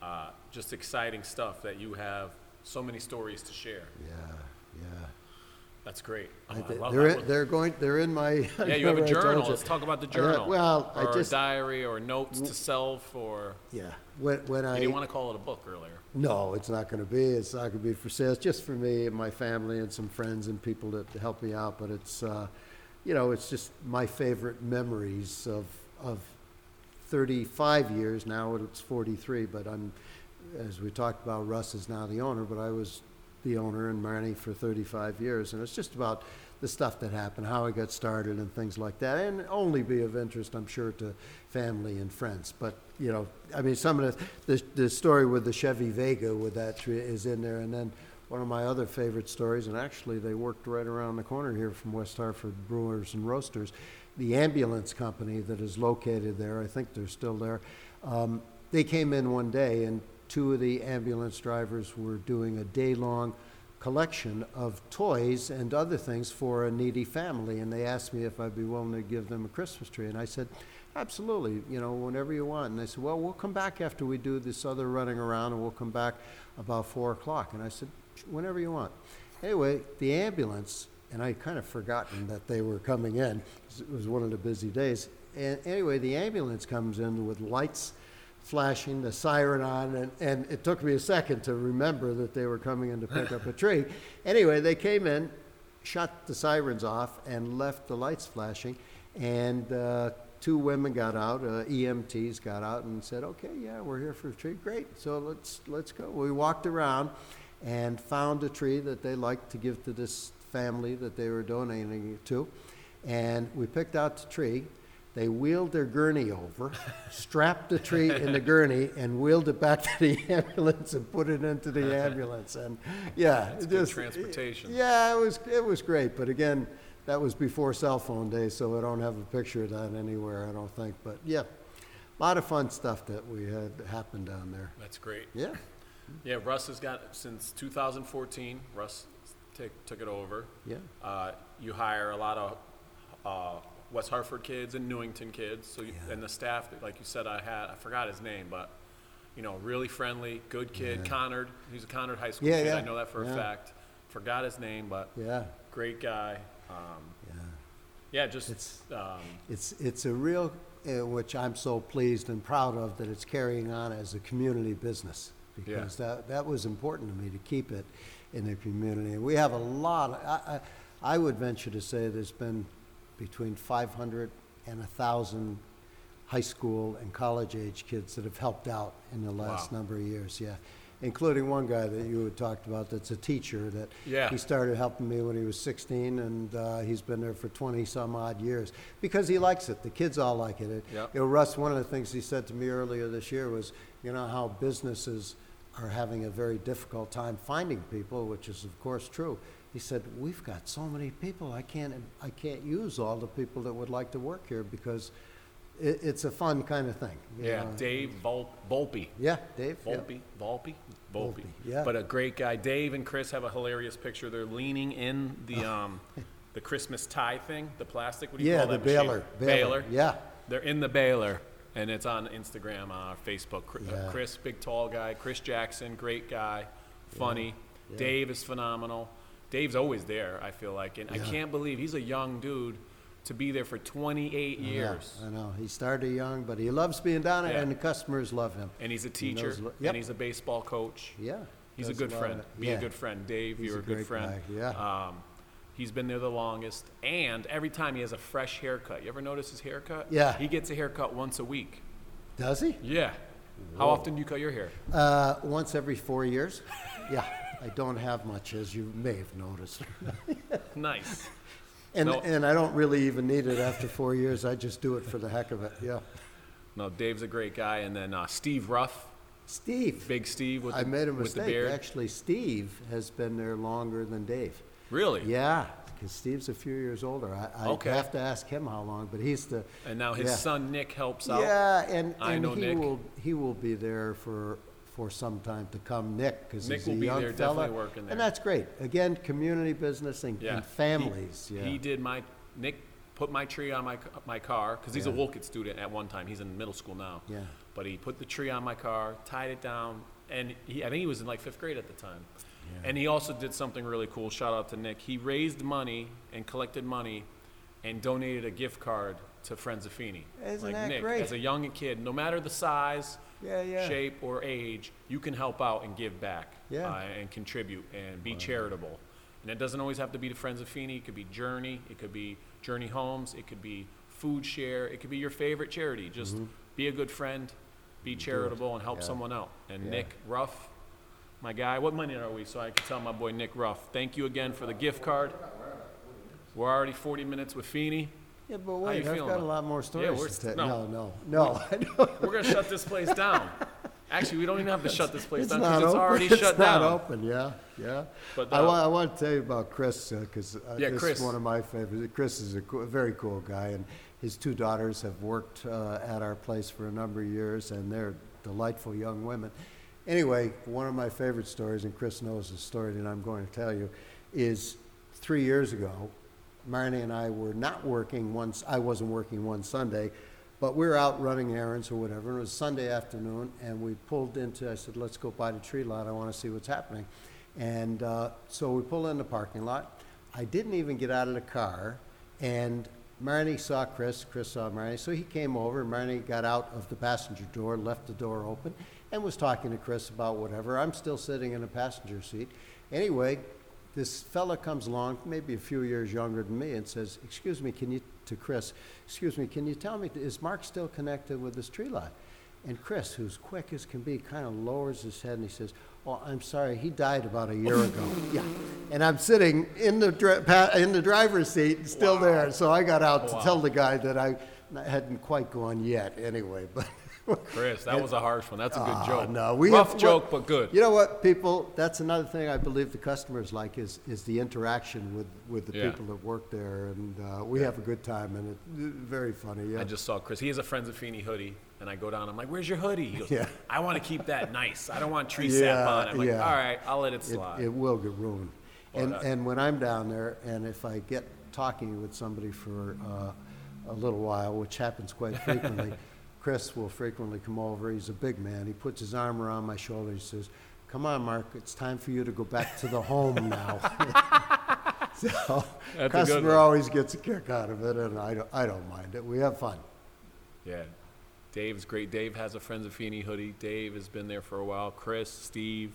[0.00, 2.30] uh, just exciting stuff that you have
[2.62, 3.88] so many stories to share.
[4.06, 4.14] Yeah,
[4.80, 4.86] yeah.
[5.84, 6.28] That's great.
[6.50, 7.18] Oh, I I love They're, that.
[7.20, 8.30] in- they're going, they're in my.
[8.58, 9.48] yeah, you have a I journal.
[9.48, 10.40] Let's talk about the journal.
[10.40, 14.74] have- well, I just- a diary or notes to self or Yeah, when, when I.
[14.74, 15.98] you didn't want to call it a book earlier.
[16.14, 17.24] No, it's not going to be.
[17.24, 18.32] It's not going to be for sale.
[18.32, 21.54] It's just for me and my family and some friends and people that help me
[21.54, 21.78] out.
[21.78, 22.48] But it's, uh,
[23.04, 25.64] you know, it's just my favorite memories of
[26.02, 26.18] of
[27.08, 28.54] 35 years now.
[28.56, 29.92] It's 43, but I'm,
[30.58, 33.02] as we talked about, Russ is now the owner, but I was
[33.44, 36.22] the owner and Marnie for 35 years, and it's just about
[36.60, 40.02] the stuff that happened, how I got started, and things like that, and only be
[40.02, 41.14] of interest, I'm sure, to
[41.50, 42.52] family and friends.
[42.58, 46.34] But you know, I mean, some of the the, the story with the Chevy Vega
[46.34, 47.92] with that tree is in there, and then
[48.28, 51.70] one of my other favorite stories, and actually they worked right around the corner here
[51.70, 53.72] from West Hartford Brewers and Roasters,
[54.16, 56.60] the ambulance company that is located there.
[56.60, 57.60] I think they're still there.
[58.04, 62.64] Um, they came in one day, and two of the ambulance drivers were doing a
[62.64, 63.32] day-long
[63.80, 68.40] collection of toys and other things for a needy family, and they asked me if
[68.40, 70.48] I'd be willing to give them a Christmas tree, and I said,
[70.96, 72.72] absolutely, you know, whenever you want.
[72.72, 75.62] And they said, well, we'll come back after we do this other running around, and
[75.62, 76.14] we'll come back
[76.58, 77.52] about four o'clock.
[77.54, 77.88] And I said,
[78.30, 78.92] whenever you want.
[79.42, 83.42] Anyway, the ambulance, and I kind of forgotten that they were coming in.
[83.78, 85.08] it was one of the busy days.
[85.36, 87.92] And anyway, the ambulance comes in with lights
[88.40, 92.46] flashing, the siren on, and, and it took me a second to remember that they
[92.46, 93.84] were coming in to pick up a tree.
[94.24, 95.30] Anyway, they came in,
[95.82, 98.76] shut the sirens off, and left the lights flashing.
[99.20, 100.10] And uh,
[100.40, 104.28] two women got out, uh, EMTs got out, and said, "Okay, yeah, we're here for
[104.28, 104.54] a tree.
[104.54, 107.10] Great, so let's let's go." We walked around
[107.64, 111.42] and found a tree that they liked to give to this family that they were
[111.42, 112.48] donating it to,
[113.06, 114.64] and we picked out the tree.
[115.14, 116.70] They wheeled their gurney over,
[117.10, 121.28] strapped the tree in the gurney, and wheeled it back to the ambulance and put
[121.28, 122.54] it into the ambulance.
[122.54, 122.78] And
[123.16, 124.72] yeah, That's just- transportation.
[124.72, 126.16] Yeah, it was it was great.
[126.16, 126.68] But again,
[127.06, 130.46] that was before cell phone days, so I don't have a picture of that anywhere.
[130.48, 130.94] I don't think.
[131.02, 134.70] But yeah, a lot of fun stuff that we had happened down there.
[134.78, 135.26] That's great.
[135.34, 135.54] Yeah,
[136.24, 138.60] Yeah, Russ has got since 2014.
[138.74, 139.06] Russ
[139.54, 140.44] take, took it over.
[140.66, 142.58] yeah, Uh, you hire a lot of
[143.26, 143.60] uh,
[143.92, 145.66] West Hartford kids and Newington kids.
[145.66, 146.12] So you, Yeah.
[146.14, 148.70] and the staff, like you said, I had I forgot his name, but
[149.36, 151.00] you know, really friendly, good kid.
[151.04, 151.10] Yeah.
[151.10, 152.72] Conard, he's a Conard High School Yeah, kid.
[152.74, 153.32] I know that for yeah.
[153.32, 153.72] a fact.
[154.08, 156.38] Forgot his name, but yeah, great guy.
[156.70, 157.34] Um, yeah.
[158.12, 160.52] yeah, just It's- um, It's, it's a real,
[160.88, 164.72] uh, which I'm so pleased and proud of, that it's carrying on as a community
[164.74, 165.32] business.
[165.64, 167.84] Because that, that was important to me, to keep it
[168.32, 169.12] in the community.
[169.12, 170.60] And we have a lot, of- I,
[171.02, 172.64] I, I would venture to say there's been
[173.18, 174.30] between 500
[174.66, 175.58] and 1,000
[176.26, 179.78] high school and college-age kids that have helped out in the last Wow.
[179.78, 180.56] number of years, yeah.
[181.00, 184.28] Including one guy that you had talked about that's a teacher that Yeah.
[184.28, 187.84] he started helping me when he was 16, and uh, he's been there for 20
[187.84, 189.82] some odd years because he likes it.
[189.82, 190.70] The kids all like it.
[190.70, 191.14] It- Yep.
[191.14, 193.72] You know, Russ, one of the things he said to me earlier this year was,
[194.02, 195.36] you know, how businesses
[195.82, 199.38] are having a very difficult time finding people, which is of course true.
[199.72, 201.52] He said, "We've got so many people.
[201.52, 205.12] I can't, I can't use all the people that would like to work here because
[205.80, 207.70] it, it's a fun kind of thing." yeah, know.
[207.76, 209.08] Dave Vol- Volpe.
[209.18, 209.76] Yeah, Dave.
[209.86, 209.96] yeah.
[209.96, 210.74] Volpe, Volpe,
[211.14, 211.34] Volpe.
[211.34, 211.84] Volpe, yeah.
[211.84, 212.56] But a great guy.
[212.56, 214.30] Dave and Chris have a hilarious picture.
[214.30, 216.00] They're leaning in the um,
[216.54, 218.32] the Christmas tie thing, the plastic.
[218.32, 218.96] What do you Yeah, call the that machine?
[219.06, 219.24] baler.
[219.38, 219.84] Baler.
[219.90, 220.14] Yeah.
[220.48, 221.42] They're in the baler,
[221.78, 223.66] and it's on Instagram, uh, Facebook.
[223.66, 224.08] Chris, Yeah.
[224.10, 225.14] Chris, big tall guy.
[225.14, 226.66] Chris Jackson, great guy,
[227.08, 227.54] funny.
[227.90, 227.96] Yeah.
[227.98, 229.08] Dave is phenomenal.
[229.50, 230.38] Dave's always there.
[230.42, 232.76] I feel like, and I can't believe he's a young dude
[233.24, 235.20] to be there for 28 years.
[235.24, 235.52] I know.
[235.58, 238.70] He started young, but he loves being down there, and the customers love him.
[238.80, 241.12] And he's a He teacher, knows lo- and he's a baseball coach.
[241.18, 241.38] Yeah.
[241.76, 242.42] He's a good friend.
[242.58, 242.72] Be Yeah.
[242.74, 243.58] a good friend, Dave.
[243.58, 244.32] He's you're a a, good friend.
[244.48, 245.06] guy, yeah.
[245.08, 245.22] Um,
[245.78, 249.02] he's been there the longest, and every time he has a fresh haircut.
[249.02, 250.08] You ever notice his haircut?
[250.10, 250.36] Yeah.
[250.36, 251.80] He gets a haircut once a week.
[252.36, 252.76] Does he?
[252.82, 253.12] Yeah.
[253.78, 254.70] How often do you cut your hair?
[254.92, 256.60] Uh, once every four years.
[257.10, 257.24] Yeah,
[257.64, 259.80] I don't have much, as you may have noticed.
[260.74, 261.26] Nice.
[261.94, 262.20] And, No.
[262.20, 264.44] and I don't really even need it after four years.
[264.44, 265.72] I just do it for the heck of it.
[265.82, 266.00] Yeah.
[266.76, 269.06] No, Dave's a great guy, and then uh, Steve Ruff,
[269.46, 270.06] Steve.
[270.06, 271.56] Big Steve with I the, made a mistake.
[271.72, 274.62] Actually, Steve has been there longer than Dave.
[274.90, 275.22] Really?
[275.24, 277.34] Yeah, because Steve's a few years older.
[277.34, 277.90] I, I Okay.
[277.90, 279.64] have to ask him how long, but he's the.
[279.86, 280.36] And now his yeah.
[280.36, 281.40] son Nick helps out.
[281.40, 282.78] Yeah, and, I and know he Nick.
[282.78, 284.58] will he will be there for
[284.92, 286.16] for some time to come.
[286.16, 288.12] Nick, because he's a will be young there, fella, definitely working there.
[288.12, 288.66] and that's great.
[288.80, 290.56] Again, community business and, Yeah.
[290.56, 291.46] and families.
[291.48, 291.64] He, yeah.
[291.64, 292.22] he did my
[292.56, 292.82] Nick
[293.14, 295.16] put my tree on my my car because he's a Yeah.
[295.16, 296.26] Wolcott student at one time.
[296.26, 297.22] He's in middle school now.
[297.28, 297.40] Yeah.
[297.74, 300.98] But he put the tree on my car, tied it down, and he, I think
[301.00, 302.24] he was in like fifth grade at the time.
[302.84, 304.30] And he also did something really cool.
[304.30, 304.98] Shout out to Nick.
[305.00, 307.24] He raised money and collected money,
[307.84, 310.26] and donated a gift card to Friends of Feeney.
[310.44, 311.22] Isn't like that Nick, great?
[311.22, 313.86] as a young kid, no matter the size, Yeah, yeah.
[313.86, 316.88] shape, or age, you can help out and give back Yeah.
[316.90, 318.98] uh, and contribute and be charitable.
[319.42, 320.96] And it doesn't always have to be to Friends of Feeney.
[320.96, 321.80] It could be Journey.
[321.88, 323.34] It could be Journey Homes.
[323.34, 324.88] It could be Food Share.
[324.88, 326.10] It could be your favorite charity.
[326.10, 326.36] Just
[326.74, 327.50] be a good friend,
[328.02, 329.02] be charitable, and help Mm-hmm.
[329.02, 329.06] Yeah.
[329.06, 329.50] someone out.
[329.70, 329.90] And Yeah.
[329.90, 330.68] Nick Ruff,
[331.40, 332.44] my guy, what money are we?
[332.44, 333.78] So I can tell my boy Nick Ruff.
[333.92, 335.32] Thank you again for the gift card.
[336.54, 338.08] We're already 40 minutes with Feeney.
[338.48, 340.18] yeah, but wait, I've got a lot more stories.
[340.18, 340.86] we're to no.
[340.86, 341.62] no, no,
[341.98, 342.08] no.
[342.20, 343.48] We're gonna shut this place down.
[344.10, 346.26] Actually, we don't even have to shut this place It's down not because it's already
[346.26, 346.92] it's shut not down.
[346.92, 347.22] open.
[347.22, 348.04] Yeah, yeah.
[348.34, 350.98] But, I, uh, wa- I want to tell you about Chris because uh, Yeah, this
[350.98, 351.18] Chris.
[351.18, 352.10] is one of my favorites.
[352.14, 353.84] Chris is a, co- a very cool guy, and
[354.22, 357.92] his two daughters have worked uh, at our place for a number of years, and
[357.92, 359.50] they're delightful young women.
[360.08, 363.52] Anyway, one of my favorite stories, and Chris knows the story that I'm going to
[363.52, 363.90] tell you,
[364.32, 364.78] is
[365.12, 366.08] three years ago.
[366.68, 368.64] Marnie and I were not working once.
[368.66, 370.10] I wasn't working one Sunday,
[370.60, 372.30] but we were out running errands or whatever.
[372.30, 374.70] And it was Sunday afternoon, and we pulled into.
[374.70, 376.06] I said, "Let's go by the tree lot.
[376.06, 377.04] I want to see what's happening."
[377.58, 380.00] And uh, so we pull in the parking lot.
[380.34, 381.98] I didn't even get out of the car,
[382.40, 382.88] and
[383.22, 384.24] Marnie saw Chris.
[384.24, 385.84] Chris saw Marnie, so he came over.
[385.84, 388.72] Marnie got out of the passenger door, left the door open,
[389.12, 390.78] and was talking to Chris about whatever.
[390.78, 392.48] I'm still sitting in a passenger seat.
[392.92, 393.38] Anyway,
[393.94, 397.72] this fella comes along, maybe a few years younger than me, and says, "Excuse me,
[397.72, 398.74] can you?" To Chris,
[399.06, 402.12] "Excuse me, can you tell me is Mark still connected with this tree lot?"
[402.66, 405.72] And Chris, who's quick as can be, kind of lowers his head and he says,
[406.06, 408.42] "Oh, I'm sorry, he died about a year ago." yeah,
[408.90, 412.50] and I'm sitting in the dri- pa- in the driver's seat, still there.
[412.50, 413.42] So I got out to oh, Wow.
[413.44, 414.36] tell the guy that I
[414.84, 416.68] hadn't quite gone yet, anyway.
[416.74, 416.86] But
[417.36, 418.58] Chris, that was a harsh one.
[418.58, 419.30] That's a good Ah, joke.
[419.30, 420.70] no, we Rough have- joke, but good.
[420.72, 424.38] You know what, people, that's another thing I believe the customers like is, is the
[424.40, 425.90] interaction with, with the Yeah.
[425.90, 426.86] people that work there.
[426.86, 428.60] And uh, we have a good time and it's
[429.08, 429.80] very funny, yeah.
[429.80, 430.40] I just saw Chris.
[430.40, 432.28] He has a Friends of Feeney hoodie, and I go down.
[432.28, 433.46] I'm like, "Where's your hoodie?" He goes, Yeah.
[433.70, 434.90] "I want to keep that nice.
[434.90, 436.44] I don't want tree Yeah, sap on it." I'm like, yeah.
[436.44, 438.50] "All right, I'll let it It, slide." it will get ruined.
[438.94, 442.96] And, that- and when I'm down there, and if I get talking with somebody for
[443.06, 443.32] uh,
[443.90, 445.92] a little while, which happens quite frequently,
[446.40, 447.90] Chris will frequently come over.
[447.90, 448.66] He's a big man.
[448.66, 450.12] He puts his arm around my shoulder.
[450.12, 450.48] He says,
[450.88, 451.46] "Come on, Mark.
[451.54, 453.78] It's time for you to go back to the home now."
[455.16, 455.64] so,
[455.96, 459.14] That's customer always gets a kick out of it, and I don't, I don't mind
[459.14, 459.24] it.
[459.24, 459.78] We have fun.
[460.64, 460.82] yeah,
[461.52, 462.10] Dave's great.
[462.10, 463.54] Dave has a Friends of Feeney hoodie.
[463.58, 464.90] Dave has been there for a while.
[464.90, 465.92] Chris, Steve,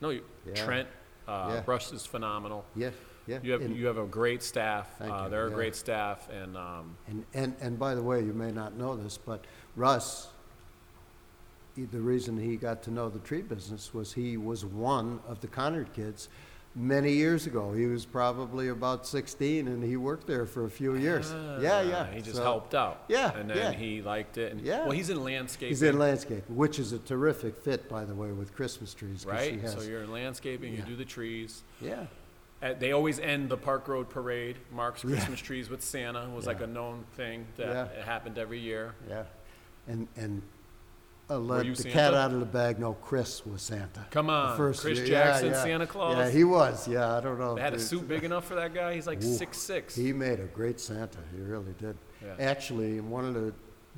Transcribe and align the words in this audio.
no, 0.00 0.10
you, 0.10 0.22
Yeah. 0.46 0.54
Trent. 0.64 0.88
Uh, 1.26 1.50
Yeah. 1.54 1.62
Russ 1.66 1.92
is 1.92 2.06
phenomenal. 2.06 2.64
Yeah, 2.74 2.90
yeah. 3.26 3.38
You 3.42 3.52
have 3.52 3.62
And- 3.62 3.76
you 3.76 3.86
have 3.86 3.98
a 3.98 4.06
great 4.06 4.42
staff. 4.42 4.88
Uh, 5.00 5.28
they're 5.28 5.46
a 5.46 5.50
great 5.50 5.74
staff, 5.76 6.28
and 6.30 6.56
um, 6.56 6.96
And, 7.08 7.24
and, 7.34 7.56
and 7.60 7.78
by 7.78 7.94
the 7.94 8.02
way, 8.02 8.20
you 8.22 8.32
may 8.32 8.50
not 8.52 8.76
know 8.76 8.96
this, 8.96 9.18
but 9.18 9.44
Russ, 9.76 10.28
he- 11.76 11.84
the 11.84 12.00
reason 12.00 12.36
he 12.38 12.56
got 12.56 12.82
to 12.84 12.90
know 12.90 13.08
the 13.08 13.18
tree 13.20 13.42
business 13.42 13.94
was 13.94 14.12
he 14.12 14.36
was 14.36 14.64
one 14.64 15.20
of 15.28 15.40
the 15.40 15.46
Conard 15.48 15.92
kids 15.92 16.28
many 16.74 17.12
years 17.12 17.46
ago. 17.46 17.72
He 17.72 17.86
was 17.86 18.04
probably 18.06 18.68
about 18.68 19.06
16 19.06 19.66
and 19.66 19.82
he 19.82 19.96
worked 19.96 20.26
there 20.26 20.46
for 20.46 20.64
a 20.66 20.70
few 20.70 20.94
years. 20.96 21.30
yeah, 21.60 21.78
ah, 21.78 21.80
yeah. 21.80 22.06
he 22.12 22.20
just 22.20 22.36
So, 22.36 22.42
helped 22.42 22.74
out. 22.74 23.04
Yeah, 23.08 23.36
and 23.36 23.50
then 23.50 23.56
yeah. 23.56 23.72
he 23.72 24.02
liked 24.02 24.38
it. 24.38 24.52
And, 24.52 24.60
Yeah. 24.60 24.82
well, 24.82 24.92
he's 24.92 25.10
in 25.10 25.22
landscaping. 25.24 25.68
He's 25.70 25.82
in 25.82 25.98
landscaping, 25.98 26.54
which 26.56 26.78
is 26.78 26.92
a 26.92 26.98
terrific 27.00 27.56
fit, 27.56 27.88
by 27.88 28.04
the 28.04 28.14
way, 28.14 28.30
with 28.32 28.54
Christmas 28.54 28.94
trees. 28.94 29.26
right? 29.26 29.60
has- 29.60 29.72
So 29.72 29.82
you're 29.82 30.02
in 30.02 30.12
landscaping. 30.12 30.72
You 30.74 30.82
do 30.82 30.96
the 30.96 31.04
trees. 31.04 31.62
yeah. 31.80 32.06
Uh, 32.62 32.74
they 32.74 32.92
always 32.92 33.18
end 33.18 33.48
the 33.48 33.56
Park 33.56 33.88
Road 33.88 34.10
Parade, 34.10 34.56
Mark's 34.70 35.02
Yeah. 35.02 35.12
Christmas 35.16 35.40
trees 35.40 35.70
with 35.70 35.82
Santa. 35.82 36.24
It 36.28 36.30
was 36.36 36.46
like 36.46 36.60
a 36.60 36.66
known 36.66 37.04
thing 37.14 37.46
that 37.56 37.66
Yeah. 37.68 37.84
it 37.86 38.04
happened 38.04 38.36
every 38.36 38.58
year. 38.60 38.94
Yeah. 39.08 39.24
And, 39.88 40.06
and 40.16 40.42
uh, 41.28 41.34
I'll 41.34 41.40
let 41.40 41.66
you 41.66 41.74
the 41.74 41.82
Santa? 41.82 41.92
cat 41.94 42.14
out 42.14 42.32
of 42.32 42.40
the 42.40 42.46
bag. 42.46 42.78
No, 42.78 42.94
Chris 42.94 43.44
was 43.46 43.62
Santa. 43.62 44.06
Come 44.10 44.26
The 44.26 44.32
on, 44.32 44.56
first 44.56 44.80
Chris 44.82 44.98
year. 44.98 45.06
Yeah, 45.08 45.24
Jackson, 45.24 45.48
yeah. 45.50 45.62
Santa 45.62 45.86
Claus. 45.86 46.16
Yeah, 46.16 46.30
he 46.30 46.44
was. 46.44 46.88
Yeah, 46.88 47.16
I 47.16 47.20
don't 47.20 47.38
know. 47.38 47.54
They 47.54 47.60
had 47.62 47.72
a 47.72 47.76
if 47.76 47.82
suit 47.82 48.08
big 48.08 48.24
enough 48.24 48.46
for 48.46 48.54
that 48.56 48.74
guy. 48.74 48.94
He's 48.94 49.06
like 49.06 49.18
Ooh, 49.22 49.36
six 49.36 49.58
six. 49.58 49.94
He 49.94 50.12
made 50.12 50.40
a 50.40 50.46
great 50.46 50.80
Santa. 50.80 51.18
He 51.34 51.40
really 51.40 51.74
did. 51.78 51.96
Yeah. 52.24 52.34
Actually, 52.38 52.98
in 52.98 53.08
one 53.10 53.24
of 53.24 53.34
the 53.34 53.52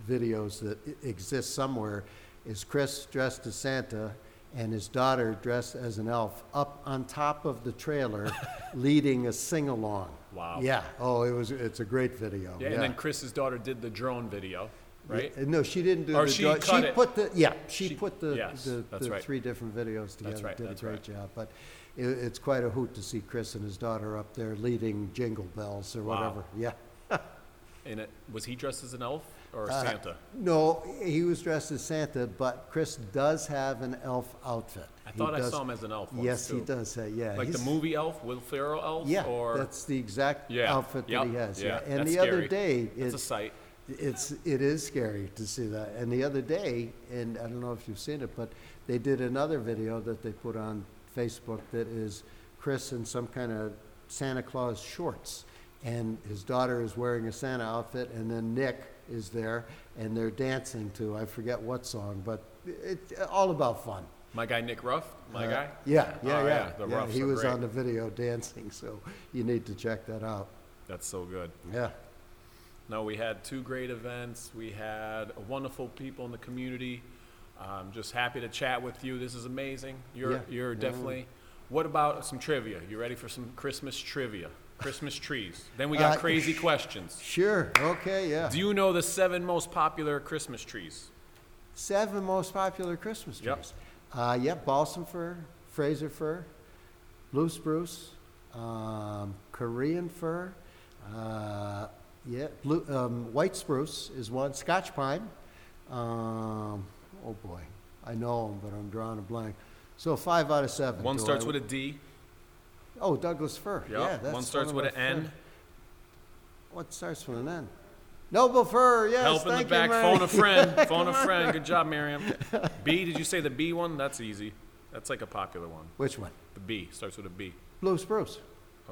videos 0.09 0.61
that 0.61 0.79
i- 0.87 1.07
exists 1.07 1.53
somewhere 1.55 2.05
is 2.47 2.65
Chris 2.65 3.07
dressed 3.07 3.47
as 3.47 3.55
Santa 3.55 4.13
and 4.55 4.73
his 4.73 4.87
daughter 4.89 5.37
dressed 5.43 5.75
as 5.75 5.97
an 5.99 6.09
elf 6.09 6.45
up 6.53 6.83
on 6.85 7.05
top 7.07 7.45
of 7.47 7.65
the 7.65 7.73
trailer 7.73 8.31
leading 8.75 9.27
a 9.29 9.33
sing 9.33 9.69
along. 9.71 10.11
Wow. 10.35 10.59
Yeah. 10.63 10.83
Oh, 11.01 11.23
it 11.23 11.31
was. 11.33 11.51
It's 11.51 11.81
a 11.81 11.85
great 11.85 12.17
video. 12.19 12.57
yeah, 12.61 12.69
and 12.69 12.83
then 12.83 12.95
Chris's 12.95 13.33
daughter 13.33 13.57
did 13.59 13.81
the 13.83 13.91
drone 13.91 14.29
video, 14.29 14.69
right? 15.09 15.33
Yeah, 15.37 15.45
No, 15.47 15.63
she 15.63 15.83
didn't 15.83 16.07
do 16.07 16.17
Or 16.17 16.27
the 16.27 16.33
she 16.33 16.43
drawing. 16.43 16.61
cut 16.61 16.85
it. 16.85 16.95
put 16.95 17.15
the 17.15 17.31
yeah. 17.35 17.53
She, 17.69 17.89
She- 17.89 17.95
put 17.95 18.21
the 18.21 18.35
yes, 18.35 18.65
the, 18.65 18.85
that's 18.91 19.05
the 19.07 19.11
right. 19.13 19.23
three 19.23 19.41
different 19.41 19.75
videos 19.77 20.17
together. 20.17 20.43
right, 20.45 20.57
Did 20.57 20.69
that's 20.69 20.81
a 20.83 20.85
great 20.85 20.93
right. 20.93 21.03
job. 21.03 21.31
But 21.35 21.51
it, 21.97 22.07
it's 22.07 22.39
quite 22.39 22.65
a 22.65 22.71
hoot 22.71 22.95
to 22.95 23.03
see 23.03 23.21
Chris 23.21 23.55
and 23.55 23.65
his 23.65 23.77
daughter 23.77 24.17
up 24.17 24.35
there 24.35 24.55
leading 24.57 25.11
Jingle 25.13 25.47
Bells 25.57 25.95
or 25.97 26.03
Wow. 26.03 26.17
whatever. 26.17 26.45
Yeah. 26.57 26.73
And 27.85 27.99
it, 27.99 28.11
was 28.33 28.45
he 28.45 28.55
dressed 28.55 28.85
as 28.85 28.95
an 28.95 29.03
elf 29.03 29.25
or 29.53 29.69
Uh, 29.69 29.83
Santa? 29.83 30.15
No, 30.35 30.85
he 31.03 31.25
was 31.25 31.43
dressed 31.43 31.73
as 31.73 31.83
Santa, 31.83 32.29
but 32.29 32.69
Chris 32.71 32.95
does 33.11 33.45
have 33.49 33.83
an 33.83 33.97
elf 34.05 34.37
outfit. 34.47 34.87
I 35.05 35.11
He 35.11 35.19
thought 35.19 35.35
I 35.35 35.39
does- 35.39 35.51
saw 35.51 35.63
him 35.63 35.71
as 35.71 35.83
an 35.83 35.91
elf. 35.91 36.13
Once 36.13 36.25
Yes, 36.25 36.47
too. 36.47 36.59
he 36.59 36.61
does. 36.61 36.97
Uh, 36.97 37.07
yeah, 37.13 37.31
Like 37.35 37.51
the 37.51 37.59
he's- 37.59 37.67
movie 37.67 37.97
Elf, 37.97 38.23
Will 38.23 38.39
Ferrell 38.39 38.81
Elf. 38.85 39.09
Yeah, 39.09 39.25
or 39.25 39.59
that's 39.59 39.83
the 39.85 39.99
exact 39.99 40.49
Yeah, 40.49 40.73
outfit 40.73 41.09
yep, 41.09 41.23
that 41.25 41.29
he 41.31 41.35
has. 41.35 41.61
yeah, 41.61 41.81
and 41.85 41.99
that's 41.99 42.11
the 42.13 42.21
other 42.21 42.47
scary. 42.47 42.49
day, 42.49 42.91
it's 42.97 43.17
a 43.17 43.19
sight. 43.19 43.53
It's 43.89 44.33
it 44.45 44.63
is 44.63 44.87
scary 44.87 45.31
to 45.37 45.47
see 45.47 45.67
that. 45.67 45.91
And 45.99 46.11
the 46.13 46.23
other 46.25 46.41
day, 46.43 46.93
and 47.13 47.37
I 47.39 47.43
don't 47.43 47.61
know 47.61 47.73
if 47.73 47.87
you've 47.89 47.99
seen 47.99 48.21
it, 48.23 48.31
but 48.37 48.51
they 48.87 48.99
did 48.99 49.21
another 49.21 49.59
video 49.59 50.01
that 50.01 50.23
they 50.23 50.33
put 50.33 50.57
on 50.57 50.85
Facebook 51.17 51.61
that 51.73 51.89
is 51.89 52.23
Chris 52.61 52.93
in 52.93 53.05
some 53.05 53.27
kind 53.27 53.53
of 53.53 53.73
Santa 54.09 54.43
Claus 54.43 54.81
shorts, 54.81 55.45
and 55.85 56.17
his 56.29 56.43
daughter 56.45 56.81
is 56.83 56.97
wearing 56.97 57.27
a 57.29 57.33
Santa 57.33 57.65
outfit, 57.65 58.11
and 58.15 58.31
then 58.31 58.55
Nick 58.55 58.83
is 59.11 59.29
there, 59.31 59.65
and 59.99 60.17
they're 60.17 60.31
dancing 60.31 60.91
to 60.95 61.17
I 61.17 61.25
forget 61.27 61.61
what 61.61 61.85
song, 61.85 62.23
but 62.25 62.43
it's 62.67 63.13
all 63.31 63.51
about 63.51 63.85
fun. 63.85 64.05
My 64.35 64.47
guy 64.47 64.61
Nick 64.63 64.83
Ruff, 64.85 65.13
my 65.33 65.47
Uh, 65.47 65.51
guy. 65.51 65.69
Yeah, 65.85 66.15
Oh, 66.23 66.29
yeah, 66.29 66.45
yeah. 66.45 66.73
The 66.79 66.87
yeah 66.89 67.07
he 67.09 67.23
was 67.25 67.41
great. 67.41 67.53
on 67.53 67.61
the 67.61 67.67
video 67.69 68.09
dancing, 68.11 68.71
so 68.71 68.99
you 69.35 69.45
need 69.45 69.67
to 69.67 69.75
check 69.75 70.07
that 70.07 70.23
out. 70.23 70.49
That's 70.87 71.07
so 71.07 71.25
good. 71.25 71.51
Yeah. 71.73 71.91
No, 72.93 73.03
we 73.05 73.17
had 73.17 73.43
two 73.43 73.63
great 73.63 73.89
events. 73.89 74.51
We 74.55 74.71
had 74.71 75.33
wonderful 75.49 75.89
people 75.89 76.27
in 76.27 76.31
the 76.31 76.37
community. 76.37 77.03
I'm 77.59 77.91
just 77.91 78.13
happy 78.13 78.39
to 78.43 78.49
chat 78.49 78.83
with 78.83 79.03
you. 79.03 79.19
This 79.19 79.35
is 79.35 79.47
amazing. 79.47 79.97
You're 80.15 80.33
Yeah. 80.33 80.41
you're 80.51 80.73
Yeah. 80.75 80.79
definitely. 80.81 81.27
What 81.71 81.87
about 81.87 82.27
some 82.27 82.39
trivia? 82.39 82.83
You 82.91 83.01
ready 83.01 83.15
for 83.15 83.31
some 83.31 83.51
Christmas 83.57 83.97
trivia? 83.99 84.51
Christmas 84.77 85.15
trees. 85.15 85.65
Then 85.79 85.89
we 85.89 85.97
got 86.07 86.19
Uh, 86.19 86.21
crazy 86.21 86.53
questions. 86.67 87.19
Sure. 87.23 87.73
Okay. 87.79 88.29
Yeah. 88.29 88.51
Do 88.51 88.59
you 88.59 88.75
know 88.75 88.93
the 88.93 89.03
seven 89.03 89.43
most 89.43 89.71
popular 89.73 90.21
Christmas 90.21 90.63
trees? 90.63 91.09
Seven 91.75 92.23
most 92.23 92.53
popular 92.53 92.99
Christmas 92.99 93.39
trees. 93.39 93.47
Yep. 93.47 93.65
Uh, 94.13 94.39
yep. 94.39 94.67
Balsam 94.67 95.07
fir, 95.07 95.39
Fraser 95.71 96.11
fir, 96.11 96.45
blue 97.33 97.49
spruce, 97.49 98.11
um, 98.53 99.35
Korean 99.51 100.11
fir. 100.11 100.53
Uh, 101.17 101.87
yeah. 102.27 102.47
Blue, 102.63 102.85
um, 102.89 103.33
white 103.33 103.57
spruce 103.57 104.11
is 104.17 104.31
one. 104.31 104.55
Scotch 104.55 104.95
pine. 104.95 105.29
Um, 105.91 106.85
oh 107.27 107.37
boy, 107.45 107.61
I 108.07 108.15
know 108.15 108.49
them, 108.49 108.61
but 108.63 108.77
I'm 108.77 108.89
drawing 108.91 109.19
a 109.19 109.23
blank. 109.23 109.55
So 109.97 110.17
five 110.17 110.51
out 110.51 110.65
of 110.65 110.71
seven. 110.71 111.03
One 111.03 111.17
Do 111.17 111.23
starts 111.23 111.45
I- 111.45 111.47
with 111.49 111.57
a 111.57 111.61
D. 111.61 111.99
Oh, 113.01 113.17
Douglas 113.17 113.57
fir. 113.57 113.85
Yep. 113.91 113.99
Yeah. 113.99 114.17
That's 114.23 114.33
One 114.35 114.43
starts 114.43 114.73
with 114.73 114.85
an 114.87 114.95
N. 114.95 115.25
fir- 115.25 115.31
What 116.73 116.93
starts 116.93 117.27
with 117.27 117.39
an 117.39 117.49
N? 117.49 117.69
Noble 118.31 118.65
fir. 118.65 119.09
Yes. 119.09 119.23
Help 119.25 119.43
in 119.43 119.49
the 119.49 119.55
thank 119.57 119.67
you, 119.67 119.71
back. 119.71 119.91
Mary. 119.91 120.03
Phone 120.03 120.23
a 120.23 120.29
friend. 120.29 120.71
Phone 120.89 121.09
a 121.09 121.13
friend. 121.13 121.53
Good 121.53 121.65
job, 121.65 121.87
Miriam. 121.89 122.23
B. 122.85 123.05
Did 123.05 123.19
you 123.19 123.25
say 123.25 123.41
the 123.41 123.51
B 123.51 123.73
one? 123.73 123.97
That's 123.97 124.21
easy. 124.21 124.53
That's 124.93 125.11
like 125.11 125.21
a 125.23 125.27
popular 125.27 125.69
one. 125.69 125.87
Which 125.97 126.19
one? 126.19 126.31
The 126.55 126.61
B 126.61 126.89
starts 126.93 127.17
with 127.17 127.27
a 127.27 127.31
B. 127.31 127.53
Blue 127.81 127.99
spruce. 127.99 128.39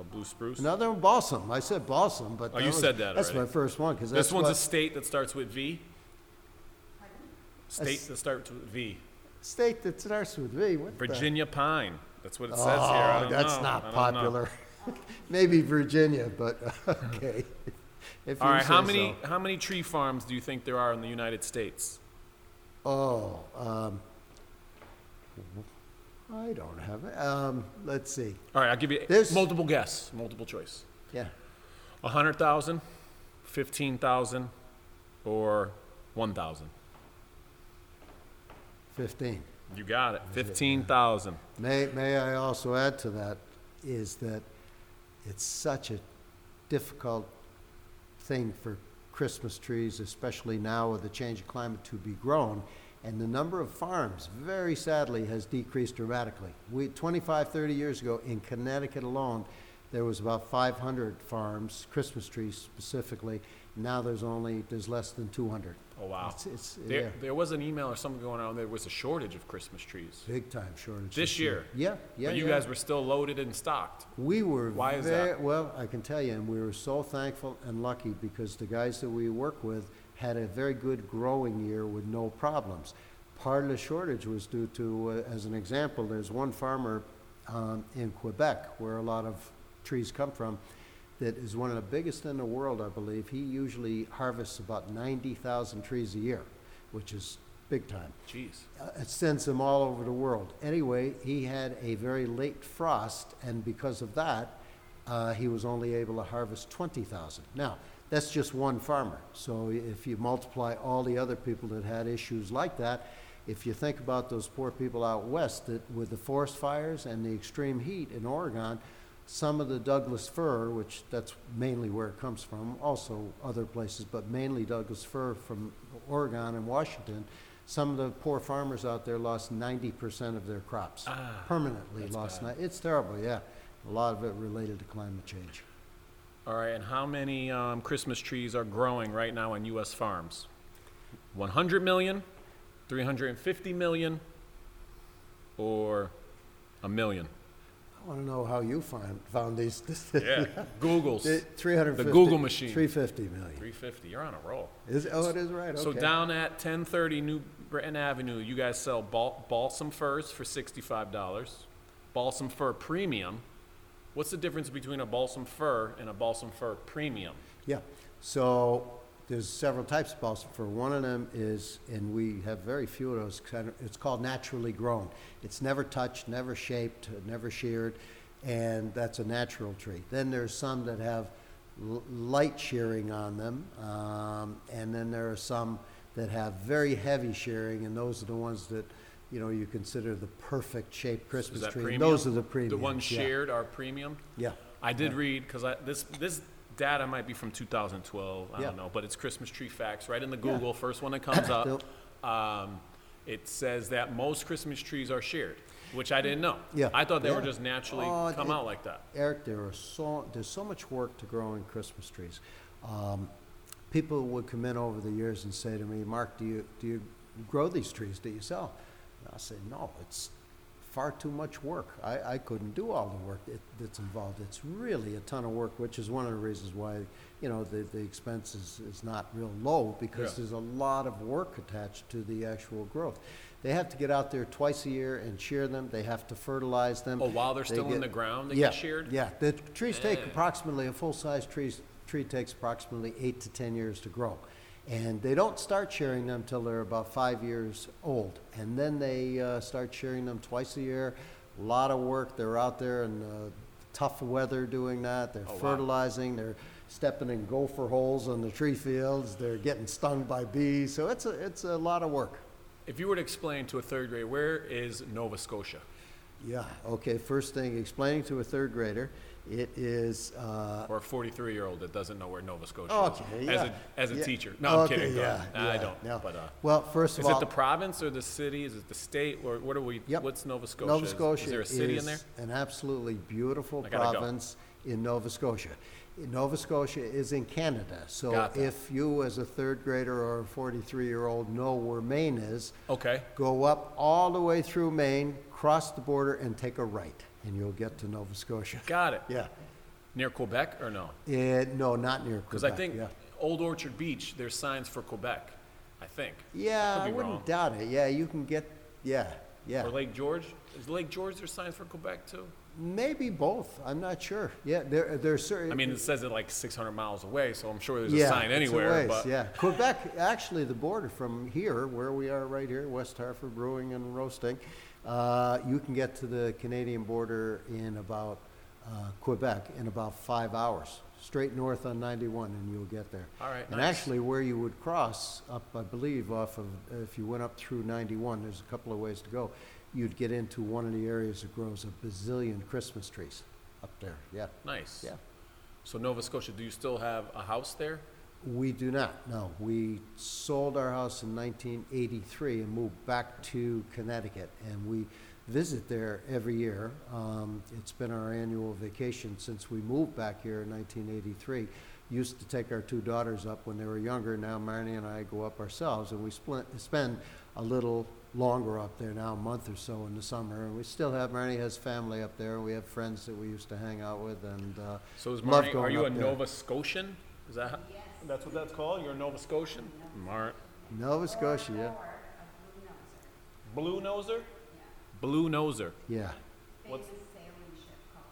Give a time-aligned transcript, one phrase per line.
[0.01, 0.59] Oh, blue spruce.
[0.59, 1.51] Another one, balsam.
[1.51, 3.41] I said balsam, but Oh, that you was- said that That's already.
[3.47, 5.79] my first one because This that's one's what, a state that starts with V.
[7.69, 8.99] State That's- that starts with V.
[9.43, 10.77] state that starts with V.
[10.79, 11.99] What the- Virginia pine.
[12.23, 13.03] That's what it says Oh, here.
[13.03, 13.63] I don't that's know.
[13.63, 13.99] not don't know.
[13.99, 14.51] popular.
[15.31, 17.45] Maybe Virginia, but okay.
[18.27, 19.29] If All you right, how say many so.
[19.29, 21.99] how many tree farms do you think there are in the United States?
[22.87, 24.01] Oh, um,
[26.33, 27.17] I don't have it.
[27.19, 28.35] Um, let's see.
[28.55, 30.85] All right, I'll give you There's- multiple guess, multiple choice.
[31.13, 31.27] Yeah,
[32.03, 32.81] 100,000,
[33.45, 34.49] 15,000,
[35.25, 35.71] or
[36.15, 36.71] 1,000.
[38.97, 39.43] fifteen.
[39.77, 40.23] You got it.
[40.33, 41.37] 15,000.
[41.59, 43.39] May, may I also add to that
[43.85, 44.43] is that
[45.27, 46.01] it's such a
[46.69, 47.27] difficult
[48.21, 48.77] thing for
[49.13, 52.63] Christmas trees, especially now with the change of climate, to be grown.
[53.03, 56.51] And the number of farms, very sadly, has decreased dramatically.
[56.71, 59.47] We, 25, 30 years ago, in Connecticut alone,
[59.91, 63.41] there was about 500 farms, Christmas trees specifically.
[63.75, 65.75] Now there's only, there's less than 200.
[66.03, 66.29] Oh, wow.
[66.33, 68.91] It's, it's, yeah, There, there was an email or something going on, there was a
[68.91, 70.23] shortage of Christmas trees.
[70.29, 71.15] big time shortage.
[71.17, 71.65] This year?
[71.75, 72.51] Yeah, yeah, But you yeah.
[72.55, 74.07] guys were still loaded and stocked.
[74.19, 75.41] We were Why is ver- that?
[75.41, 79.01] Well, I can tell you, and we were so thankful and lucky because the guys
[79.01, 79.91] that we work with
[80.21, 82.93] had a very good growing year with no problems.
[83.39, 87.03] Part of the shortage was due to, uh, as an example, there's one farmer
[87.49, 89.51] um, in Quebec where a lot of
[89.83, 90.59] trees come from
[91.21, 93.31] that is one of the biggest in the world, I believe.
[93.31, 96.43] He usually harvests about 90,000 trees a year,
[96.93, 97.39] which is
[97.71, 98.65] big time Jeez.
[98.79, 100.53] uh, it sends them all over the world.
[100.63, 104.59] Anyway, he had a very late frost, and because of that,
[105.07, 107.43] uh, he was only able to harvest 20,000.
[107.55, 107.79] Now,
[108.11, 109.19] that's just one farmer.
[109.33, 113.07] So if you multiply all the other people that had issues like that,
[113.47, 117.25] if you think about those poor people out west that with the forest fires and
[117.25, 118.79] the extreme heat in Oregon,
[119.27, 124.05] some of the Douglas fir, which that's mainly where it comes from, also other places,
[124.05, 125.73] but mainly Douglas fir from
[126.09, 127.25] Oregon and Washington,
[127.67, 131.05] some of the poor farmers out there lost ninety percent of their crops.
[131.07, 133.39] Ah, Permanently lost, ni- it's terrible, yeah.
[133.89, 135.63] A lot of it related to climate change.
[136.47, 139.93] All right, and how many um, Christmas trees are growing right now on U.S.
[139.93, 140.49] farms?
[141.35, 142.23] 100 million,
[142.89, 144.21] 350 million,
[145.59, 146.11] or
[146.83, 147.29] a million?
[148.03, 149.83] I wanna know how you find, found these.
[150.15, 150.47] Yeah,
[150.81, 152.05] Google's Three hundred The.
[152.05, 152.73] Google machine.
[152.73, 153.51] Three fifty million.
[153.59, 154.09] 350.
[154.09, 154.71] You're on a roll.
[154.89, 155.83] Is, oh, it is right, okay.
[155.83, 161.51] So down at 1030 New Britain Avenue, you guys sell bal- balsam firs for $65.
[162.15, 163.43] Balsam fir premium.
[164.15, 167.35] What's the difference between a balsam fir and a balsam fir premium?
[167.67, 167.79] Yeah,
[168.21, 168.91] so
[169.29, 170.65] there's several types of balsam fir.
[170.65, 174.21] One of them is, and we have very few of those, kind of, it's called
[174.21, 175.09] naturally grown.
[175.45, 177.95] It's never touched, never shaped, never sheared,
[178.43, 180.03] and that's a natural tree.
[180.11, 181.31] Then there's some that have
[181.89, 185.79] l- light shearing on them, um, and then there are some
[186.17, 188.85] that have very heavy shearing, and those are the ones that,
[189.31, 191.83] you know, you consider the perfect shaped Christmas that tree.
[191.83, 192.01] premium?
[192.01, 192.71] Those are the premiums.
[192.73, 193.19] The ones yeah.
[193.21, 194.17] shared are premium?
[194.37, 194.53] Yeah.
[194.83, 196.41] I did read, because I, this, this
[196.77, 198.67] data might be from 2012, I Yeah.
[198.67, 200.43] don't know, but it's Christmas tree facts, right in the Yeah.
[200.55, 201.83] Google, first one that comes up.
[202.25, 202.81] Um,
[203.27, 205.57] it says that most Christmas trees are shared,
[205.93, 206.57] which I didn't know.
[206.75, 206.89] Yeah.
[206.93, 207.45] I thought they were Yeah.
[207.45, 209.03] just naturally Oh, come it- out like that.
[209.15, 212.41] Eric, there are so, there's so much work to growing Christmas trees.
[212.83, 213.29] Um,
[213.93, 216.87] people would come in over the years and say to me, Mark, do you, do
[216.87, 217.03] you
[217.49, 218.19] grow these trees?
[218.19, 218.73] Do you sell?
[219.25, 220.31] And I say, no, it's
[220.93, 221.89] far too much work.
[222.03, 224.41] I, I couldn't do all the work that, that's involved.
[224.41, 226.99] It's really a ton of work, which is one of the reasons why,
[227.41, 230.37] you know, the, the expense is, is not real low because Yeah.
[230.39, 233.21] there's a lot of work attached to the actual growth.
[233.63, 235.89] They have to get out there twice a year and shear them.
[235.93, 237.21] They have to fertilize them.
[237.23, 239.13] Oh, while they're They still in get- the ground, they yeah, get sheared?
[239.13, 244.01] Yeah, the trees take approximately, a full-size trees, tree takes approximately eight to 10 years
[244.01, 244.39] to grow.
[244.89, 248.39] And they don't start shearing them till they're about five years old.
[248.55, 251.15] And then they uh, start shearing them twice a year.
[251.59, 253.51] A Lot of work, they're out there in uh,
[253.93, 255.33] tough weather doing that.
[255.33, 255.59] They're Oh, wow.
[255.59, 256.57] fertilizing, they're
[256.89, 260.93] stepping in gopher holes on the tree fields, they're getting stung by bees.
[260.93, 262.41] So it's a, it's a lot of work.
[262.89, 265.79] If you were to explain to a third grader, where is Nova Scotia?
[266.45, 269.11] Yeah, okay, first thing, explaining to a third grader,
[269.51, 273.25] it is, uh, Or a 43 year old that doesn't know where Nova Scotia Okay,
[273.41, 273.47] is?
[273.47, 273.53] yeah.
[273.53, 274.25] As a, as a Yeah.
[274.25, 274.55] teacher.
[274.61, 275.15] No, I'm kidding.
[275.15, 275.45] Go yeah.
[275.55, 276.03] I don't.
[276.05, 276.21] no.
[276.23, 277.33] But uh, Well, first of is all.
[277.33, 278.65] Is it the province or the city?
[278.65, 279.39] Is it the state?
[279.45, 280.01] Or what are we?
[280.07, 280.23] Yep.
[280.23, 280.87] What's Nova Scotia?
[280.93, 282.15] Nova Scotia Is there a city in there?
[282.17, 284.11] is an absolutely beautiful gotta go.
[284.13, 285.71] province in Nova Scotia.
[286.17, 291.49] Nova Scotia is in Canada, so if you, as a third grader or a 43-year-old,
[291.55, 293.23] know where Maine is, Okay.
[293.37, 297.57] go up all the way through Maine, cross the border, and take a right, and
[297.57, 298.81] you'll get to Nova Scotia.
[298.87, 299.23] Got it.
[299.29, 299.47] Yeah.
[300.15, 301.11] Near Quebec or no?
[301.31, 302.51] Eh, no, not near Quebec.
[302.51, 303.07] Because I think yeah.
[303.39, 305.51] Old Orchard Beach, there's signs for Quebec.
[306.03, 306.35] I think.
[306.55, 307.43] Yeah, could I wouldn't wrong.
[307.45, 307.89] doubt it.
[307.89, 308.69] Yeah, you can get.
[309.05, 309.27] Yeah,
[309.67, 309.85] yeah.
[309.85, 310.45] Or Lake George.
[310.79, 312.47] Is Lake George there signs for Quebec too?
[312.79, 313.81] Maybe both.
[313.85, 314.53] I'm not sure.
[314.65, 315.73] Yeah, there, there's certain.
[315.73, 318.29] I mean, it says it like 600 miles away, so I'm sure there's yeah, a
[318.29, 318.91] sign anywhere.
[318.91, 323.19] ways, but yeah, Quebec, actually, the border from here, where we are right here, West
[323.19, 324.59] Hartford Brewing and Roasting,
[325.07, 328.39] uh, you can get to the Canadian border in about
[328.87, 333.27] uh, Quebec in about five hours, straight north on 91, and you'll get there.
[333.41, 333.97] All right, And nice.
[333.99, 336.67] actually, where you would cross up, I believe, off of
[337.03, 339.51] if you went up through 91, there's a couple of ways to go.
[339.95, 343.43] You'd get into one of the areas that grows a bazillion Christmas trees
[343.83, 344.17] up there.
[344.33, 345.03] Yeah, nice.
[345.05, 345.13] yeah.
[345.85, 348.01] So Nova Scotia, do you still have a house there?
[348.47, 349.51] We do not, no.
[349.61, 354.49] We sold our house in 1983 and moved back to Connecticut.
[354.71, 355.07] And we
[355.49, 356.91] visit there every year.
[357.13, 361.69] Um, it's been our annual vacation since we moved back here in 1983.
[362.11, 364.37] Used to take our two daughters up when they were younger.
[364.39, 367.19] Now Marnie and I go up ourselves, and we split, spend
[367.57, 370.65] a little longer up there now, a month or so in the summer.
[370.65, 372.61] And we still have Marnie has family up there.
[372.61, 375.67] We have friends that we used to hang out with, and uh, So is Love
[375.67, 376.23] Marnie, are going you a up there.
[376.23, 377.17] Nova Scotian?
[377.51, 377.79] Is that, how-
[378.27, 379.03] that's what that's called?
[379.03, 379.85] You're a Nova Scotian?
[380.25, 380.53] Mar,
[380.99, 381.91] Nova Scotia, yeah,
[383.75, 384.41] blue noser?
[385.21, 386.31] Blue noser, yeah.
[386.85, 388.25] Famous sailing ship called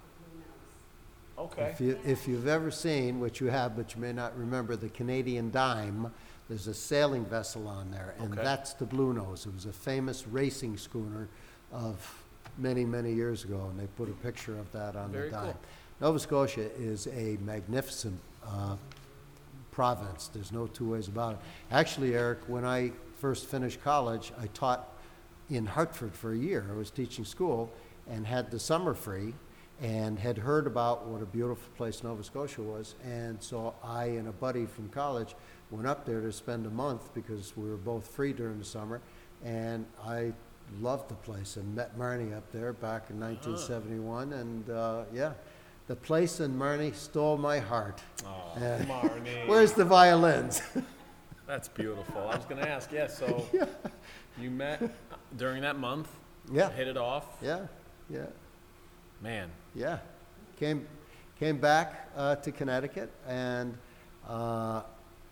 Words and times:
the 1.36 1.42
Bluenose. 1.44 1.52
okay. 1.52 1.70
If 1.72 1.80
you, 1.80 1.98
if 2.04 2.26
you've 2.28 2.48
ever 2.48 2.70
seen, 2.70 3.20
which 3.20 3.40
you 3.40 3.48
have, 3.48 3.76
but 3.76 3.94
you 3.94 4.00
may 4.00 4.12
not 4.12 4.36
remember, 4.38 4.74
the 4.76 4.88
Canadian 4.88 5.50
Dime, 5.50 6.12
there's 6.48 6.66
a 6.66 6.74
sailing 6.74 7.24
vessel 7.26 7.68
on 7.68 7.90
there, 7.90 8.14
and 8.18 8.32
Okay. 8.32 8.42
that's 8.42 8.72
the 8.72 8.86
Bluenose. 8.86 9.46
It 9.46 9.54
was 9.54 9.66
a 9.66 9.72
famous 9.72 10.26
racing 10.26 10.76
schooner 10.78 11.28
of 11.72 12.24
many, 12.56 12.84
many 12.84 13.12
years 13.12 13.44
ago, 13.44 13.68
and 13.70 13.78
they 13.78 13.86
put 13.98 14.08
a 14.08 14.12
picture 14.12 14.58
of 14.58 14.70
that 14.72 14.96
on 14.96 15.12
the 15.12 15.18
Very 15.18 15.30
dime. 15.30 15.44
cool. 15.44 15.56
Nova 16.00 16.18
Scotia 16.18 16.70
is 16.80 17.06
a 17.08 17.36
magnificent 17.44 18.18
uh, 18.46 18.76
province. 19.78 20.28
There's 20.34 20.50
no 20.50 20.66
two 20.66 20.90
ways 20.90 21.06
about 21.06 21.34
it. 21.34 21.38
Actually, 21.70 22.16
Eric, 22.16 22.40
when 22.48 22.64
I 22.64 22.90
first 23.20 23.46
finished 23.46 23.80
college, 23.80 24.32
I 24.36 24.48
taught 24.48 24.92
in 25.50 25.66
Hartford 25.66 26.16
for 26.16 26.32
a 26.32 26.36
year. 26.36 26.66
I 26.68 26.74
was 26.74 26.90
teaching 26.90 27.24
school 27.24 27.70
and 28.10 28.26
had 28.26 28.50
the 28.50 28.58
summer 28.58 28.92
free 28.92 29.34
and 29.80 30.18
had 30.18 30.36
heard 30.36 30.66
about 30.66 31.06
what 31.06 31.22
a 31.22 31.26
beautiful 31.26 31.70
place 31.76 32.02
Nova 32.02 32.24
Scotia 32.24 32.60
was. 32.60 32.96
And 33.04 33.40
so 33.40 33.72
I 33.84 34.06
and 34.06 34.26
a 34.26 34.32
buddy 34.32 34.66
from 34.66 34.88
college 34.88 35.36
went 35.70 35.86
up 35.86 36.04
there 36.04 36.22
to 36.22 36.32
spend 36.32 36.66
a 36.66 36.70
month 36.70 37.14
because 37.14 37.56
we 37.56 37.70
were 37.70 37.76
both 37.76 38.08
free 38.08 38.32
during 38.32 38.58
the 38.58 38.64
summer. 38.64 39.00
And 39.44 39.86
I 40.04 40.32
loved 40.80 41.08
the 41.08 41.14
place 41.14 41.56
and 41.56 41.72
met 41.76 41.96
Marnie 41.96 42.36
up 42.36 42.50
there 42.50 42.72
back 42.72 43.10
in 43.10 43.20
1971. 43.20 44.32
And 44.32 44.70
uh, 44.70 45.04
yeah, 45.14 45.34
the 45.88 45.96
place 45.96 46.38
and 46.40 46.58
Marnie 46.60 46.94
stole 46.94 47.36
my 47.38 47.58
heart. 47.58 48.00
Oh, 48.24 48.52
Uh, 48.56 48.78
Marnie. 48.84 49.46
Where's 49.48 49.72
the 49.72 49.84
violins? 49.84 50.62
That's 51.46 51.66
beautiful. 51.68 52.28
I 52.28 52.36
was 52.36 52.44
gonna 52.44 52.66
ask, 52.66 52.92
yeah, 52.92 53.06
so 53.06 53.46
you 54.40 54.50
met 54.50 54.82
during 55.38 55.62
that 55.62 55.78
month? 55.78 56.08
Yeah. 56.52 56.70
Hit 56.70 56.88
it 56.88 56.96
off? 56.96 57.24
yeah, 57.42 57.66
yeah. 58.08 58.26
Man, 59.20 59.50
Yeah, 59.74 59.98
came, 60.60 60.86
came 61.40 61.58
back 61.58 62.08
uh, 62.16 62.36
to 62.36 62.52
Connecticut 62.52 63.10
and 63.26 63.76
uh, 64.28 64.82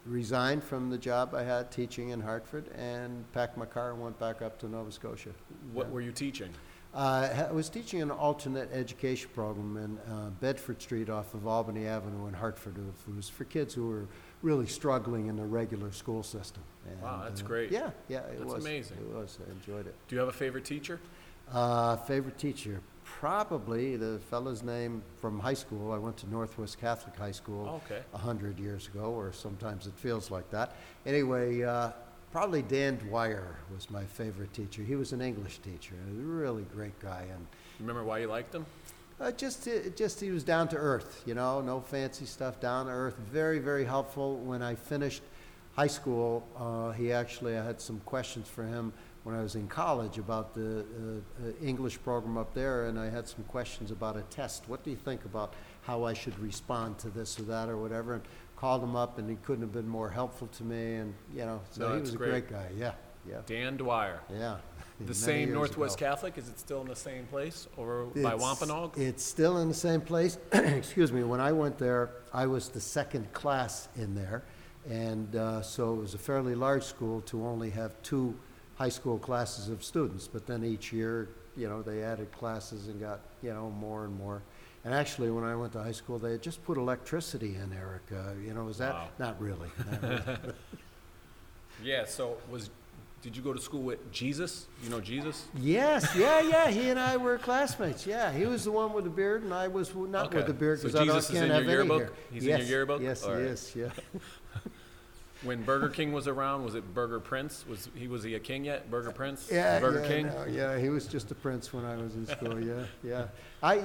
resigned 0.06 0.64
from 0.64 0.90
the 0.90 0.98
job 0.98 1.34
I 1.34 1.42
had 1.44 1.70
teaching 1.70 2.08
in 2.10 2.20
Hartford 2.20 2.68
and 2.76 3.30
packed 3.32 3.56
my 3.56 3.66
car 3.66 3.92
and 3.92 4.00
went 4.00 4.18
back 4.18 4.42
up 4.42 4.58
to 4.60 4.68
Nova 4.68 4.90
Scotia. 4.90 5.30
what 5.72 5.88
were 5.90 6.00
you 6.00 6.12
teaching? 6.12 6.48
Uh, 6.96 7.46
I 7.50 7.52
was 7.52 7.68
teaching 7.68 8.00
an 8.00 8.10
alternate 8.10 8.70
education 8.72 9.28
program 9.34 9.76
in 9.76 9.98
uh, 10.10 10.30
Bedford 10.40 10.80
Street 10.80 11.10
off 11.10 11.34
of 11.34 11.46
Albany 11.46 11.86
Avenue 11.86 12.26
in 12.26 12.32
Hartford. 12.32 12.76
It 12.78 13.14
was 13.14 13.28
for 13.28 13.44
kids 13.44 13.74
who 13.74 13.86
were 13.86 14.06
really 14.40 14.66
struggling 14.66 15.26
in 15.26 15.36
the 15.36 15.44
regular 15.44 15.92
school 15.92 16.22
system. 16.22 16.62
Wow, 17.02 17.20
that's 17.24 17.42
uh, 17.42 17.44
great. 17.44 17.70
Yeah, 17.70 17.90
yeah, 18.08 18.20
it 18.20 18.38
That's 18.38 18.54
was. 18.54 18.64
amazing. 18.64 18.96
It 18.96 19.14
was, 19.14 19.38
I 19.46 19.52
enjoyed 19.52 19.86
it. 19.86 19.94
Do 20.08 20.16
you 20.16 20.20
have 20.20 20.28
a 20.30 20.32
favorite 20.32 20.64
teacher? 20.64 20.98
Uh, 21.52 21.96
favorite 21.96 22.38
teacher? 22.38 22.80
Probably 23.04 23.96
the 23.96 24.18
fellow's 24.30 24.62
name 24.62 25.02
from 25.20 25.38
high 25.38 25.54
school. 25.54 25.92
I 25.92 25.98
went 25.98 26.16
to 26.18 26.30
Northwest 26.30 26.80
Catholic 26.80 27.14
High 27.14 27.30
School 27.32 27.80
Okay. 27.84 28.00
a 28.14 28.18
hundred 28.18 28.58
years 28.58 28.86
ago, 28.88 29.12
or 29.12 29.32
sometimes 29.34 29.86
it 29.86 29.92
feels 29.96 30.30
like 30.30 30.50
that. 30.50 30.76
Anyway, 31.04 31.62
uh, 31.62 31.90
probably 32.32 32.62
Dan 32.62 32.96
Dwyer 32.96 33.56
was 33.74 33.90
my 33.90 34.04
favorite 34.04 34.52
teacher. 34.52 34.82
He 34.82 34.96
was 34.96 35.12
an 35.12 35.20
English 35.20 35.58
teacher, 35.58 35.94
a 36.08 36.12
really 36.12 36.64
great 36.74 36.98
guy, 37.00 37.26
and 37.32 37.46
Remember 37.80 38.04
why 38.04 38.18
you 38.18 38.26
liked 38.26 38.54
him? 38.54 38.64
uh, 39.20 39.30
just, 39.32 39.66
uh, 39.68 39.88
just 39.94 40.20
he 40.20 40.30
was 40.30 40.44
down 40.44 40.68
to 40.68 40.76
earth, 40.76 41.22
you 41.26 41.34
know, 41.34 41.60
no 41.60 41.80
fancy 41.80 42.24
stuff, 42.26 42.60
down 42.60 42.86
to 42.86 42.92
earth. 42.92 43.16
Very, 43.30 43.58
very 43.58 43.84
helpful. 43.84 44.36
When 44.36 44.62
I 44.62 44.74
finished 44.74 45.22
high 45.74 45.86
school, 45.86 46.46
uh, 46.56 46.92
he 46.92 47.12
actually, 47.12 47.56
I 47.56 47.64
had 47.64 47.80
some 47.80 48.00
questions 48.00 48.48
for 48.48 48.64
him 48.64 48.92
when 49.24 49.34
I 49.34 49.42
was 49.42 49.56
in 49.56 49.66
college 49.68 50.18
about 50.18 50.54
the 50.54 50.80
uh, 50.80 51.48
uh, 51.48 51.50
English 51.62 52.00
program 52.02 52.38
up 52.38 52.54
there, 52.54 52.86
and 52.86 52.98
I 52.98 53.10
had 53.10 53.26
some 53.26 53.42
questions 53.44 53.90
about 53.90 54.16
a 54.16 54.22
test. 54.22 54.64
What 54.68 54.84
do 54.84 54.90
you 54.90 54.96
think 54.96 55.24
about 55.24 55.52
how 55.82 56.04
I 56.04 56.14
should 56.14 56.38
respond 56.38 56.98
to 57.00 57.08
this 57.10 57.38
or 57.38 57.42
that 57.44 57.68
or 57.68 57.76
whatever? 57.76 58.14
And 58.14 58.22
called 58.56 58.82
him 58.82 58.96
up, 58.96 59.18
and 59.18 59.28
he 59.28 59.36
couldn't 59.36 59.62
have 59.62 59.72
been 59.72 59.88
more 59.88 60.08
helpful 60.10 60.46
to 60.48 60.64
me, 60.64 60.94
and 60.96 61.14
you 61.34 61.44
know, 61.44 61.60
so 61.70 61.82
No, 61.82 61.88
he 61.88 61.92
that's 61.98 62.10
was 62.10 62.14
a 62.14 62.16
great. 62.18 62.48
great 62.48 62.50
guy. 62.50 62.68
Yeah, 62.76 62.92
yeah, 63.28 63.40
Dan 63.46 63.76
Dwyer. 63.76 64.20
yeah. 64.32 64.56
The 64.98 65.12
same 65.12 65.48
years 65.48 65.54
Northwest 65.54 65.98
ago. 65.98 66.06
Catholic? 66.08 66.38
Is 66.38 66.48
it 66.48 66.58
still 66.58 66.80
in 66.80 66.88
the 66.88 66.96
same 66.96 67.26
place 67.26 67.68
over 67.76 68.06
by 68.06 68.20
It's- 68.20 68.40
Wampanoag? 68.40 68.96
It's 68.98 69.22
still 69.22 69.58
in 69.58 69.68
the 69.68 69.74
same 69.74 70.00
place. 70.00 70.38
Excuse 70.52 71.12
me, 71.12 71.22
when 71.22 71.38
I 71.38 71.52
went 71.52 71.76
there, 71.76 72.08
I 72.32 72.46
was 72.46 72.70
the 72.70 72.80
second 72.80 73.30
class 73.34 73.88
in 73.96 74.14
there. 74.14 74.42
And 74.88 75.36
uh, 75.36 75.60
so 75.60 75.92
it 75.92 75.98
was 76.00 76.14
a 76.14 76.18
fairly 76.18 76.54
large 76.54 76.82
school 76.84 77.20
to 77.22 77.44
only 77.44 77.68
have 77.70 77.92
two 78.02 78.34
high 78.76 78.88
school 78.88 79.18
classes 79.18 79.68
of 79.68 79.84
students. 79.84 80.28
But 80.28 80.46
then 80.46 80.64
each 80.64 80.94
year, 80.94 81.28
you 81.58 81.68
know, 81.68 81.82
they 81.82 82.02
added 82.02 82.32
classes 82.32 82.88
and 82.88 82.98
got, 82.98 83.20
you 83.42 83.52
know, 83.52 83.68
more 83.68 84.06
and 84.06 84.16
more. 84.16 84.40
And 84.86 84.94
actually, 84.94 85.32
when 85.32 85.42
I 85.42 85.56
went 85.56 85.72
to 85.72 85.82
high 85.82 85.90
school, 85.90 86.16
they 86.20 86.30
had 86.30 86.42
just 86.42 86.62
put 86.64 86.78
electricity 86.78 87.56
in, 87.56 87.72
Eric. 87.76 88.02
Uh, 88.12 88.34
You 88.40 88.54
know, 88.54 88.68
is 88.68 88.78
that, 88.78 88.94
Wow. 88.94 89.08
not 89.18 89.40
really. 89.42 89.68
not 89.90 90.00
really. 90.00 90.22
Yeah, 91.82 92.04
so 92.04 92.36
was, 92.48 92.70
did 93.20 93.36
you 93.36 93.42
go 93.42 93.52
to 93.52 93.60
school 93.60 93.82
with 93.82 94.12
Jesus? 94.12 94.66
You 94.84 94.90
know 94.90 95.00
Jesus? 95.00 95.46
Yes, 95.58 96.14
yeah, 96.14 96.40
yeah, 96.40 96.68
he 96.70 96.88
and 96.88 97.00
I 97.00 97.16
were 97.16 97.36
classmates, 97.36 98.06
yeah. 98.06 98.30
He 98.32 98.46
was 98.46 98.62
the 98.62 98.70
one 98.70 98.92
with 98.92 99.02
the 99.02 99.10
beard, 99.10 99.42
and 99.42 99.52
I 99.52 99.66
was 99.66 99.88
w- 99.88 100.06
not 100.08 100.32
with 100.32 100.46
the 100.46 100.54
beard, 100.54 100.78
So 100.78 100.84
because 100.86 100.94
I 101.00 101.04
don't, 101.04 101.08
Jesus 101.16 101.30
is 101.30 101.34
can't 101.34 101.46
in 101.46 101.50
have 101.50 101.64
your 101.64 101.80
any 101.80 101.88
yearbook? 101.88 102.02
hair. 102.02 102.12
He's 102.30 102.42
in 102.44 102.48
your 102.50 102.58
Yes, 102.60 102.68
yearbook? 102.70 103.02
Yes, 103.02 103.20
he 103.22 103.26
All 103.26 103.32
right. 103.34 103.42
is, 103.42 103.72
yeah. 103.74 103.90
When 105.46 105.62
Burger 105.62 105.88
King 105.88 106.12
was 106.12 106.26
around, 106.26 106.64
was 106.64 106.74
it 106.74 106.92
Burger 106.92 107.20
Prince? 107.20 107.64
Was 107.68 107.88
he 107.94 108.08
was 108.08 108.24
he 108.24 108.34
a 108.34 108.40
king 108.40 108.64
yet? 108.64 108.90
Burger 108.90 109.12
Prince? 109.12 109.48
Yeah, 109.50 109.78
Burger 109.78 110.02
yeah, 110.02 110.08
King? 110.08 110.26
no, 110.26 110.44
yeah, 110.46 110.78
he 110.78 110.88
was 110.88 111.06
just 111.06 111.30
a 111.30 111.34
prince 111.34 111.72
when 111.72 111.84
I 111.84 111.96
was 111.96 112.16
in 112.16 112.26
school, 112.26 112.60
yeah, 112.62 112.84
yeah. 113.04 113.26
I 113.62 113.82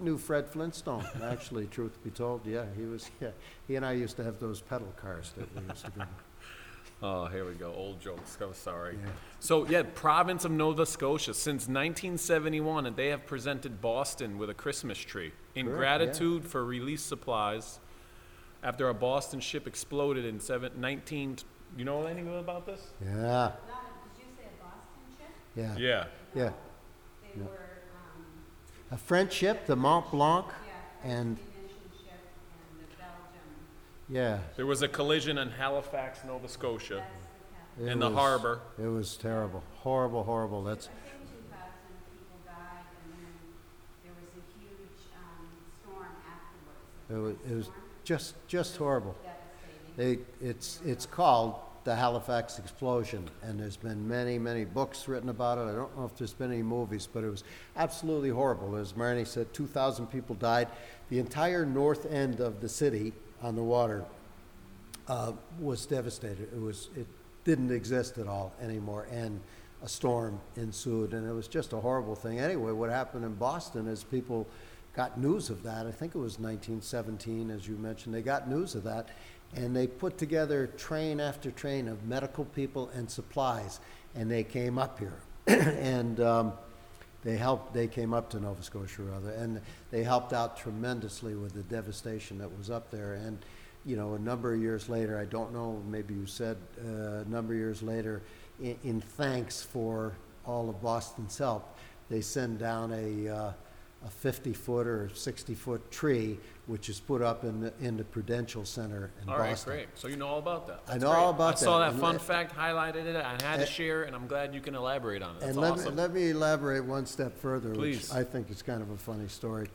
knew 0.00 0.18
Fred 0.18 0.46
Flintstone, 0.46 1.06
actually, 1.24 1.66
truth 1.66 2.02
be 2.04 2.10
told, 2.10 2.44
yeah, 2.46 2.66
he 2.76 2.84
was, 2.84 3.10
yeah. 3.20 3.30
He 3.66 3.76
and 3.76 3.86
I 3.86 3.92
used 3.92 4.16
to 4.16 4.24
have 4.24 4.38
those 4.38 4.60
pedal 4.60 4.92
cars 5.00 5.32
that 5.38 5.48
we 5.54 5.68
used 5.68 5.84
to 5.86 5.90
go. 5.92 6.04
Oh, 7.00 7.26
here 7.26 7.44
we 7.44 7.52
go. 7.52 7.72
Old 7.74 8.00
jokes. 8.00 8.36
I'm 8.40 8.52
sorry. 8.54 8.98
Yeah. 9.00 9.10
So 9.38 9.68
yeah, 9.68 9.84
province 9.94 10.44
of 10.44 10.50
Nova 10.50 10.84
Scotia 10.84 11.32
since 11.32 11.68
1971, 11.68 12.86
and 12.86 12.96
they 12.96 13.06
have 13.10 13.24
presented 13.24 13.80
Boston 13.80 14.36
with 14.36 14.50
a 14.50 14.54
Christmas 14.54 14.98
tree 14.98 15.30
in 15.54 15.66
Correct, 15.66 15.76
yeah. 15.76 15.76
gratitude 15.76 16.44
for 16.44 16.64
released 16.64 17.06
supplies 17.06 17.78
after 18.62 18.88
a 18.88 18.94
Boston 18.94 19.40
ship 19.40 19.66
exploded 19.66 20.24
in 20.24 20.40
seven, 20.40 20.72
19. 20.76 21.38
You 21.76 21.84
know 21.84 22.04
anything 22.06 22.38
about 22.38 22.66
this? 22.66 22.80
Yeah, 23.04 23.12
Not, 23.14 23.52
a- 23.52 23.56
did 24.16 24.24
you 24.26 24.32
say 24.36 24.44
a 24.46 24.62
Boston 24.62 25.16
ship? 25.18 25.28
yeah, 25.54 25.76
Yeah. 25.76 26.04
yeah. 26.34 26.50
They 27.34 27.42
were, 27.42 27.48
um, 27.48 28.24
A 28.90 28.96
French 28.96 29.32
ship, 29.32 29.66
the 29.66 29.76
Mont 29.76 30.10
Blanc, 30.10 30.46
yeah, 30.48 31.10
and, 31.10 31.12
and 31.14 31.36
the 31.36 32.96
Belgium, 32.96 34.08
yeah. 34.08 34.38
There 34.56 34.66
was 34.66 34.82
a 34.82 34.88
collision 34.88 35.38
in 35.38 35.50
Halifax, 35.50 36.20
Nova 36.26 36.48
Scotia, 36.48 36.94
that's 36.96 37.06
the 37.06 37.84
capital. 37.84 37.88
it 37.88 37.92
in 37.92 37.98
the 38.00 38.10
harbor. 38.10 38.60
It 38.82 38.86
was 38.88 39.16
terrible, 39.16 39.62
horrible, 39.76 40.24
horrible, 40.24 40.64
that's, 40.64 40.86
I 40.86 40.90
think 40.90 41.20
two 41.28 41.44
thousand 41.50 41.94
people 42.10 42.38
died 42.46 42.88
and 43.04 43.12
then 43.12 43.34
there 44.02 44.12
was 44.18 44.32
a 44.34 44.44
huge, 44.58 45.12
um, 45.14 45.46
storm 45.82 46.16
afterwards. 46.26 47.10
it 47.10 47.14
was, 47.46 47.52
it 47.52 47.56
was 47.56 47.64
Storm, 47.66 47.82
just, 48.08 48.34
just 48.48 48.78
horrible. 48.78 49.14
They, 49.98 50.20
it's, 50.40 50.80
it's 50.86 51.04
called 51.04 51.56
the 51.84 51.94
Halifax 51.94 52.58
Explosion, 52.58 53.28
and 53.42 53.60
there's 53.60 53.76
been 53.76 54.08
many, 54.08 54.38
many 54.38 54.64
books 54.64 55.08
written 55.08 55.28
about 55.28 55.58
it. 55.58 55.70
I 55.70 55.74
don't 55.74 55.94
know 55.94 56.06
if 56.06 56.16
there's 56.16 56.32
been 56.32 56.50
any 56.50 56.62
movies, 56.62 57.06
but 57.12 57.22
it 57.22 57.28
was 57.28 57.44
absolutely 57.76 58.30
horrible. 58.30 58.76
As 58.76 58.94
Marnie 58.94 59.26
said, 59.26 59.52
2,000 59.52 60.06
people 60.06 60.36
died. 60.36 60.68
The 61.10 61.18
entire 61.18 61.66
north 61.66 62.10
end 62.10 62.40
of 62.40 62.62
the 62.62 62.68
city 62.68 63.12
on 63.42 63.56
the 63.56 63.62
water 63.62 64.06
uh, 65.06 65.32
was 65.60 65.84
devastated. 65.84 66.48
It 66.50 66.60
was, 66.62 66.88
it 66.96 67.06
didn't 67.44 67.70
exist 67.70 68.16
at 68.16 68.26
all 68.26 68.54
anymore, 68.62 69.06
and 69.12 69.38
a 69.82 69.88
storm 69.88 70.40
ensued, 70.56 71.12
and 71.12 71.28
it 71.28 71.32
was 71.34 71.46
just 71.46 71.74
a 71.74 71.76
horrible 71.78 72.14
thing. 72.14 72.40
Anyway, 72.40 72.72
what 72.72 72.88
happened 72.88 73.26
in 73.26 73.34
Boston 73.34 73.86
is 73.86 74.02
people 74.02 74.46
got 74.98 75.16
news 75.16 75.48
of 75.48 75.62
that. 75.62 75.86
I 75.86 75.92
think 75.92 76.16
it 76.16 76.18
was 76.18 76.40
1917, 76.40 77.52
as 77.52 77.68
you 77.68 77.76
mentioned. 77.76 78.12
They 78.12 78.20
got 78.20 78.50
news 78.50 78.74
of 78.74 78.82
that, 78.82 79.10
and 79.54 79.74
they 79.74 79.86
put 79.86 80.18
together 80.18 80.66
train 80.76 81.20
after 81.20 81.52
train 81.52 81.86
of 81.86 82.04
medical 82.04 82.44
people 82.46 82.90
and 82.92 83.08
supplies, 83.08 83.78
and 84.16 84.28
they 84.28 84.42
came 84.42 84.76
up 84.76 84.98
here. 84.98 85.20
and 85.46 86.18
um, 86.18 86.52
they 87.22 87.36
helped, 87.36 87.72
they 87.72 87.86
came 87.86 88.12
up 88.12 88.28
to 88.30 88.40
Nova 88.40 88.60
Scotia 88.60 89.02
rather, 89.02 89.30
and 89.30 89.60
they 89.92 90.02
helped 90.02 90.32
out 90.32 90.56
tremendously 90.56 91.36
with 91.36 91.52
the 91.52 91.62
devastation 91.62 92.36
that 92.38 92.58
was 92.58 92.68
up 92.68 92.90
there. 92.90 93.14
And, 93.14 93.38
you 93.86 93.94
know, 93.94 94.14
a 94.14 94.18
number 94.18 94.52
of 94.52 94.60
years 94.60 94.88
later, 94.88 95.16
I 95.16 95.26
don't 95.26 95.52
know, 95.52 95.80
maybe 95.88 96.12
you 96.12 96.26
said, 96.26 96.56
uh, 96.84 97.22
a 97.24 97.24
number 97.28 97.52
of 97.52 97.58
years 97.60 97.84
later, 97.84 98.20
in, 98.60 98.76
in 98.82 99.00
thanks 99.00 99.62
for 99.62 100.14
all 100.44 100.68
of 100.68 100.82
Boston's 100.82 101.38
help, 101.38 101.78
they 102.10 102.20
send 102.20 102.58
down 102.58 102.90
a, 102.92 103.28
uh, 103.28 103.52
a 104.06 104.08
50-foot 104.26 104.86
or 104.86 105.10
60-foot 105.12 105.90
tree, 105.90 106.38
which 106.66 106.88
is 106.88 107.00
put 107.00 107.20
up 107.20 107.42
in 107.42 107.60
the, 107.60 107.72
in 107.80 107.96
the 107.96 108.04
Prudential 108.04 108.64
Center 108.64 109.10
in 109.22 109.28
All 109.28 109.38
right, 109.38 109.50
Boston. 109.50 109.72
great. 109.72 109.88
So 109.96 110.06
you 110.06 110.16
know 110.16 110.28
all 110.28 110.38
about 110.38 110.68
that. 110.68 110.82
I 110.86 110.92
That's 110.92 111.02
know 111.02 111.10
great. 111.10 111.18
all 111.20 111.30
about 111.30 111.56
that. 111.56 111.62
I 111.62 111.64
saw 111.64 111.78
that. 111.80 111.92
that 111.94 112.00
fun 112.00 112.18
fact, 112.18 112.56
highlighted 112.56 113.06
it, 113.06 113.16
I 113.16 113.36
had 113.42 113.58
to 113.58 113.66
share, 113.66 114.04
and 114.04 114.14
I'm 114.14 114.28
glad 114.28 114.54
you 114.54 114.60
can 114.60 114.76
elaborate 114.76 115.22
on 115.22 115.36
it. 115.36 115.40
That's 115.40 115.52
And 115.52 115.60
let, 115.60 115.72
awesome. 115.72 115.96
me, 115.96 116.00
let 116.02 116.12
me 116.12 116.30
elaborate 116.30 116.84
one 116.84 117.06
step 117.06 117.36
further, 117.40 117.74
Please. 117.74 118.08
which 118.10 118.12
I 118.18 118.22
think 118.22 118.50
is 118.50 118.62
kind 118.62 118.82
of 118.82 118.90
a 118.90 118.96
funny 118.96 119.26
story. 119.28 119.68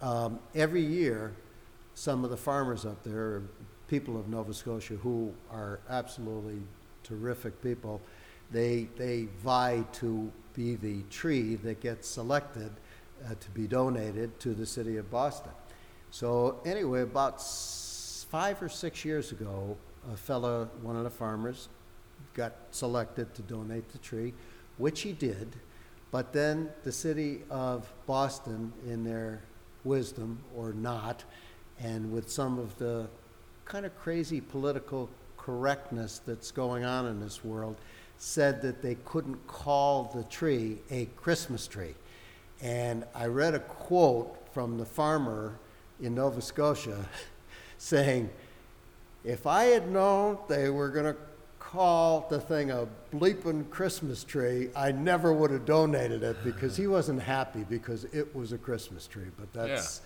Um, 0.00 0.38
every 0.54 0.82
year, 0.84 1.32
some 1.94 2.22
of 2.24 2.30
the 2.30 2.36
farmers 2.36 2.86
up 2.86 3.02
there, 3.02 3.42
people 3.88 4.16
of 4.18 4.28
Nova 4.28 4.54
Scotia 4.54 4.94
who 4.94 5.34
are 5.50 5.80
absolutely 5.90 6.60
terrific 7.02 7.60
people, 7.60 8.00
they, 8.52 8.86
they 8.96 9.26
vie 9.42 9.84
to 9.94 10.30
be 10.54 10.76
the 10.76 11.02
tree 11.10 11.56
that 11.56 11.80
gets 11.80 12.06
selected 12.08 12.70
uh, 13.24 13.34
to 13.38 13.50
be 13.50 13.66
donated 13.66 14.38
to 14.40 14.54
the 14.54 14.66
city 14.66 14.96
of 14.96 15.10
Boston. 15.10 15.52
So 16.10 16.60
anyway, 16.64 17.02
about 17.02 17.34
s- 17.34 18.26
five 18.30 18.62
or 18.62 18.68
six 18.68 19.04
years 19.04 19.32
ago, 19.32 19.76
a 20.12 20.16
fellow, 20.16 20.68
one 20.82 20.96
of 20.96 21.04
the 21.04 21.10
farmers, 21.10 21.68
got 22.34 22.52
selected 22.70 23.34
to 23.34 23.42
donate 23.42 23.88
the 23.90 23.98
tree, 23.98 24.32
which 24.78 25.02
he 25.02 25.12
did. 25.12 25.56
But 26.10 26.32
then 26.32 26.70
the 26.84 26.92
city 26.92 27.42
of 27.50 27.90
Boston, 28.06 28.72
in 28.86 29.04
their 29.04 29.42
wisdom 29.84 30.38
or 30.56 30.72
not, 30.72 31.24
and 31.80 32.12
with 32.12 32.30
some 32.30 32.58
of 32.58 32.76
the 32.78 33.08
kind 33.64 33.84
of 33.84 33.96
crazy 33.98 34.40
political 34.40 35.10
correctness 35.36 36.20
that's 36.24 36.50
going 36.50 36.84
on 36.84 37.06
in 37.06 37.20
this 37.20 37.44
world, 37.44 37.76
said 38.16 38.62
that 38.62 38.82
they 38.82 38.96
couldn't 39.04 39.46
call 39.46 40.10
the 40.14 40.24
tree 40.24 40.78
a 40.90 41.06
Christmas 41.16 41.66
tree. 41.66 41.94
And 42.62 43.04
I 43.14 43.26
read 43.26 43.54
a 43.54 43.60
quote 43.60 44.36
from 44.52 44.78
the 44.78 44.84
farmer 44.84 45.58
in 46.00 46.14
Nova 46.14 46.40
Scotia 46.40 47.04
saying, 47.78 48.30
if 49.24 49.46
I 49.46 49.64
had 49.64 49.90
known 49.90 50.38
they 50.48 50.70
were 50.70 50.88
going 50.88 51.04
to 51.04 51.16
call 51.58 52.26
the 52.30 52.40
thing 52.40 52.70
a 52.70 52.86
bleeping 53.12 53.68
Christmas 53.70 54.24
tree, 54.24 54.70
I 54.74 54.90
never 54.92 55.32
would 55.32 55.50
have 55.50 55.64
donated 55.66 56.22
it 56.22 56.42
because 56.42 56.76
he 56.76 56.86
wasn't 56.86 57.20
happy 57.22 57.64
because 57.68 58.04
it 58.06 58.34
was 58.34 58.52
a 58.52 58.58
Christmas 58.58 59.06
tree. 59.06 59.26
But 59.38 59.52
that's 59.52 60.00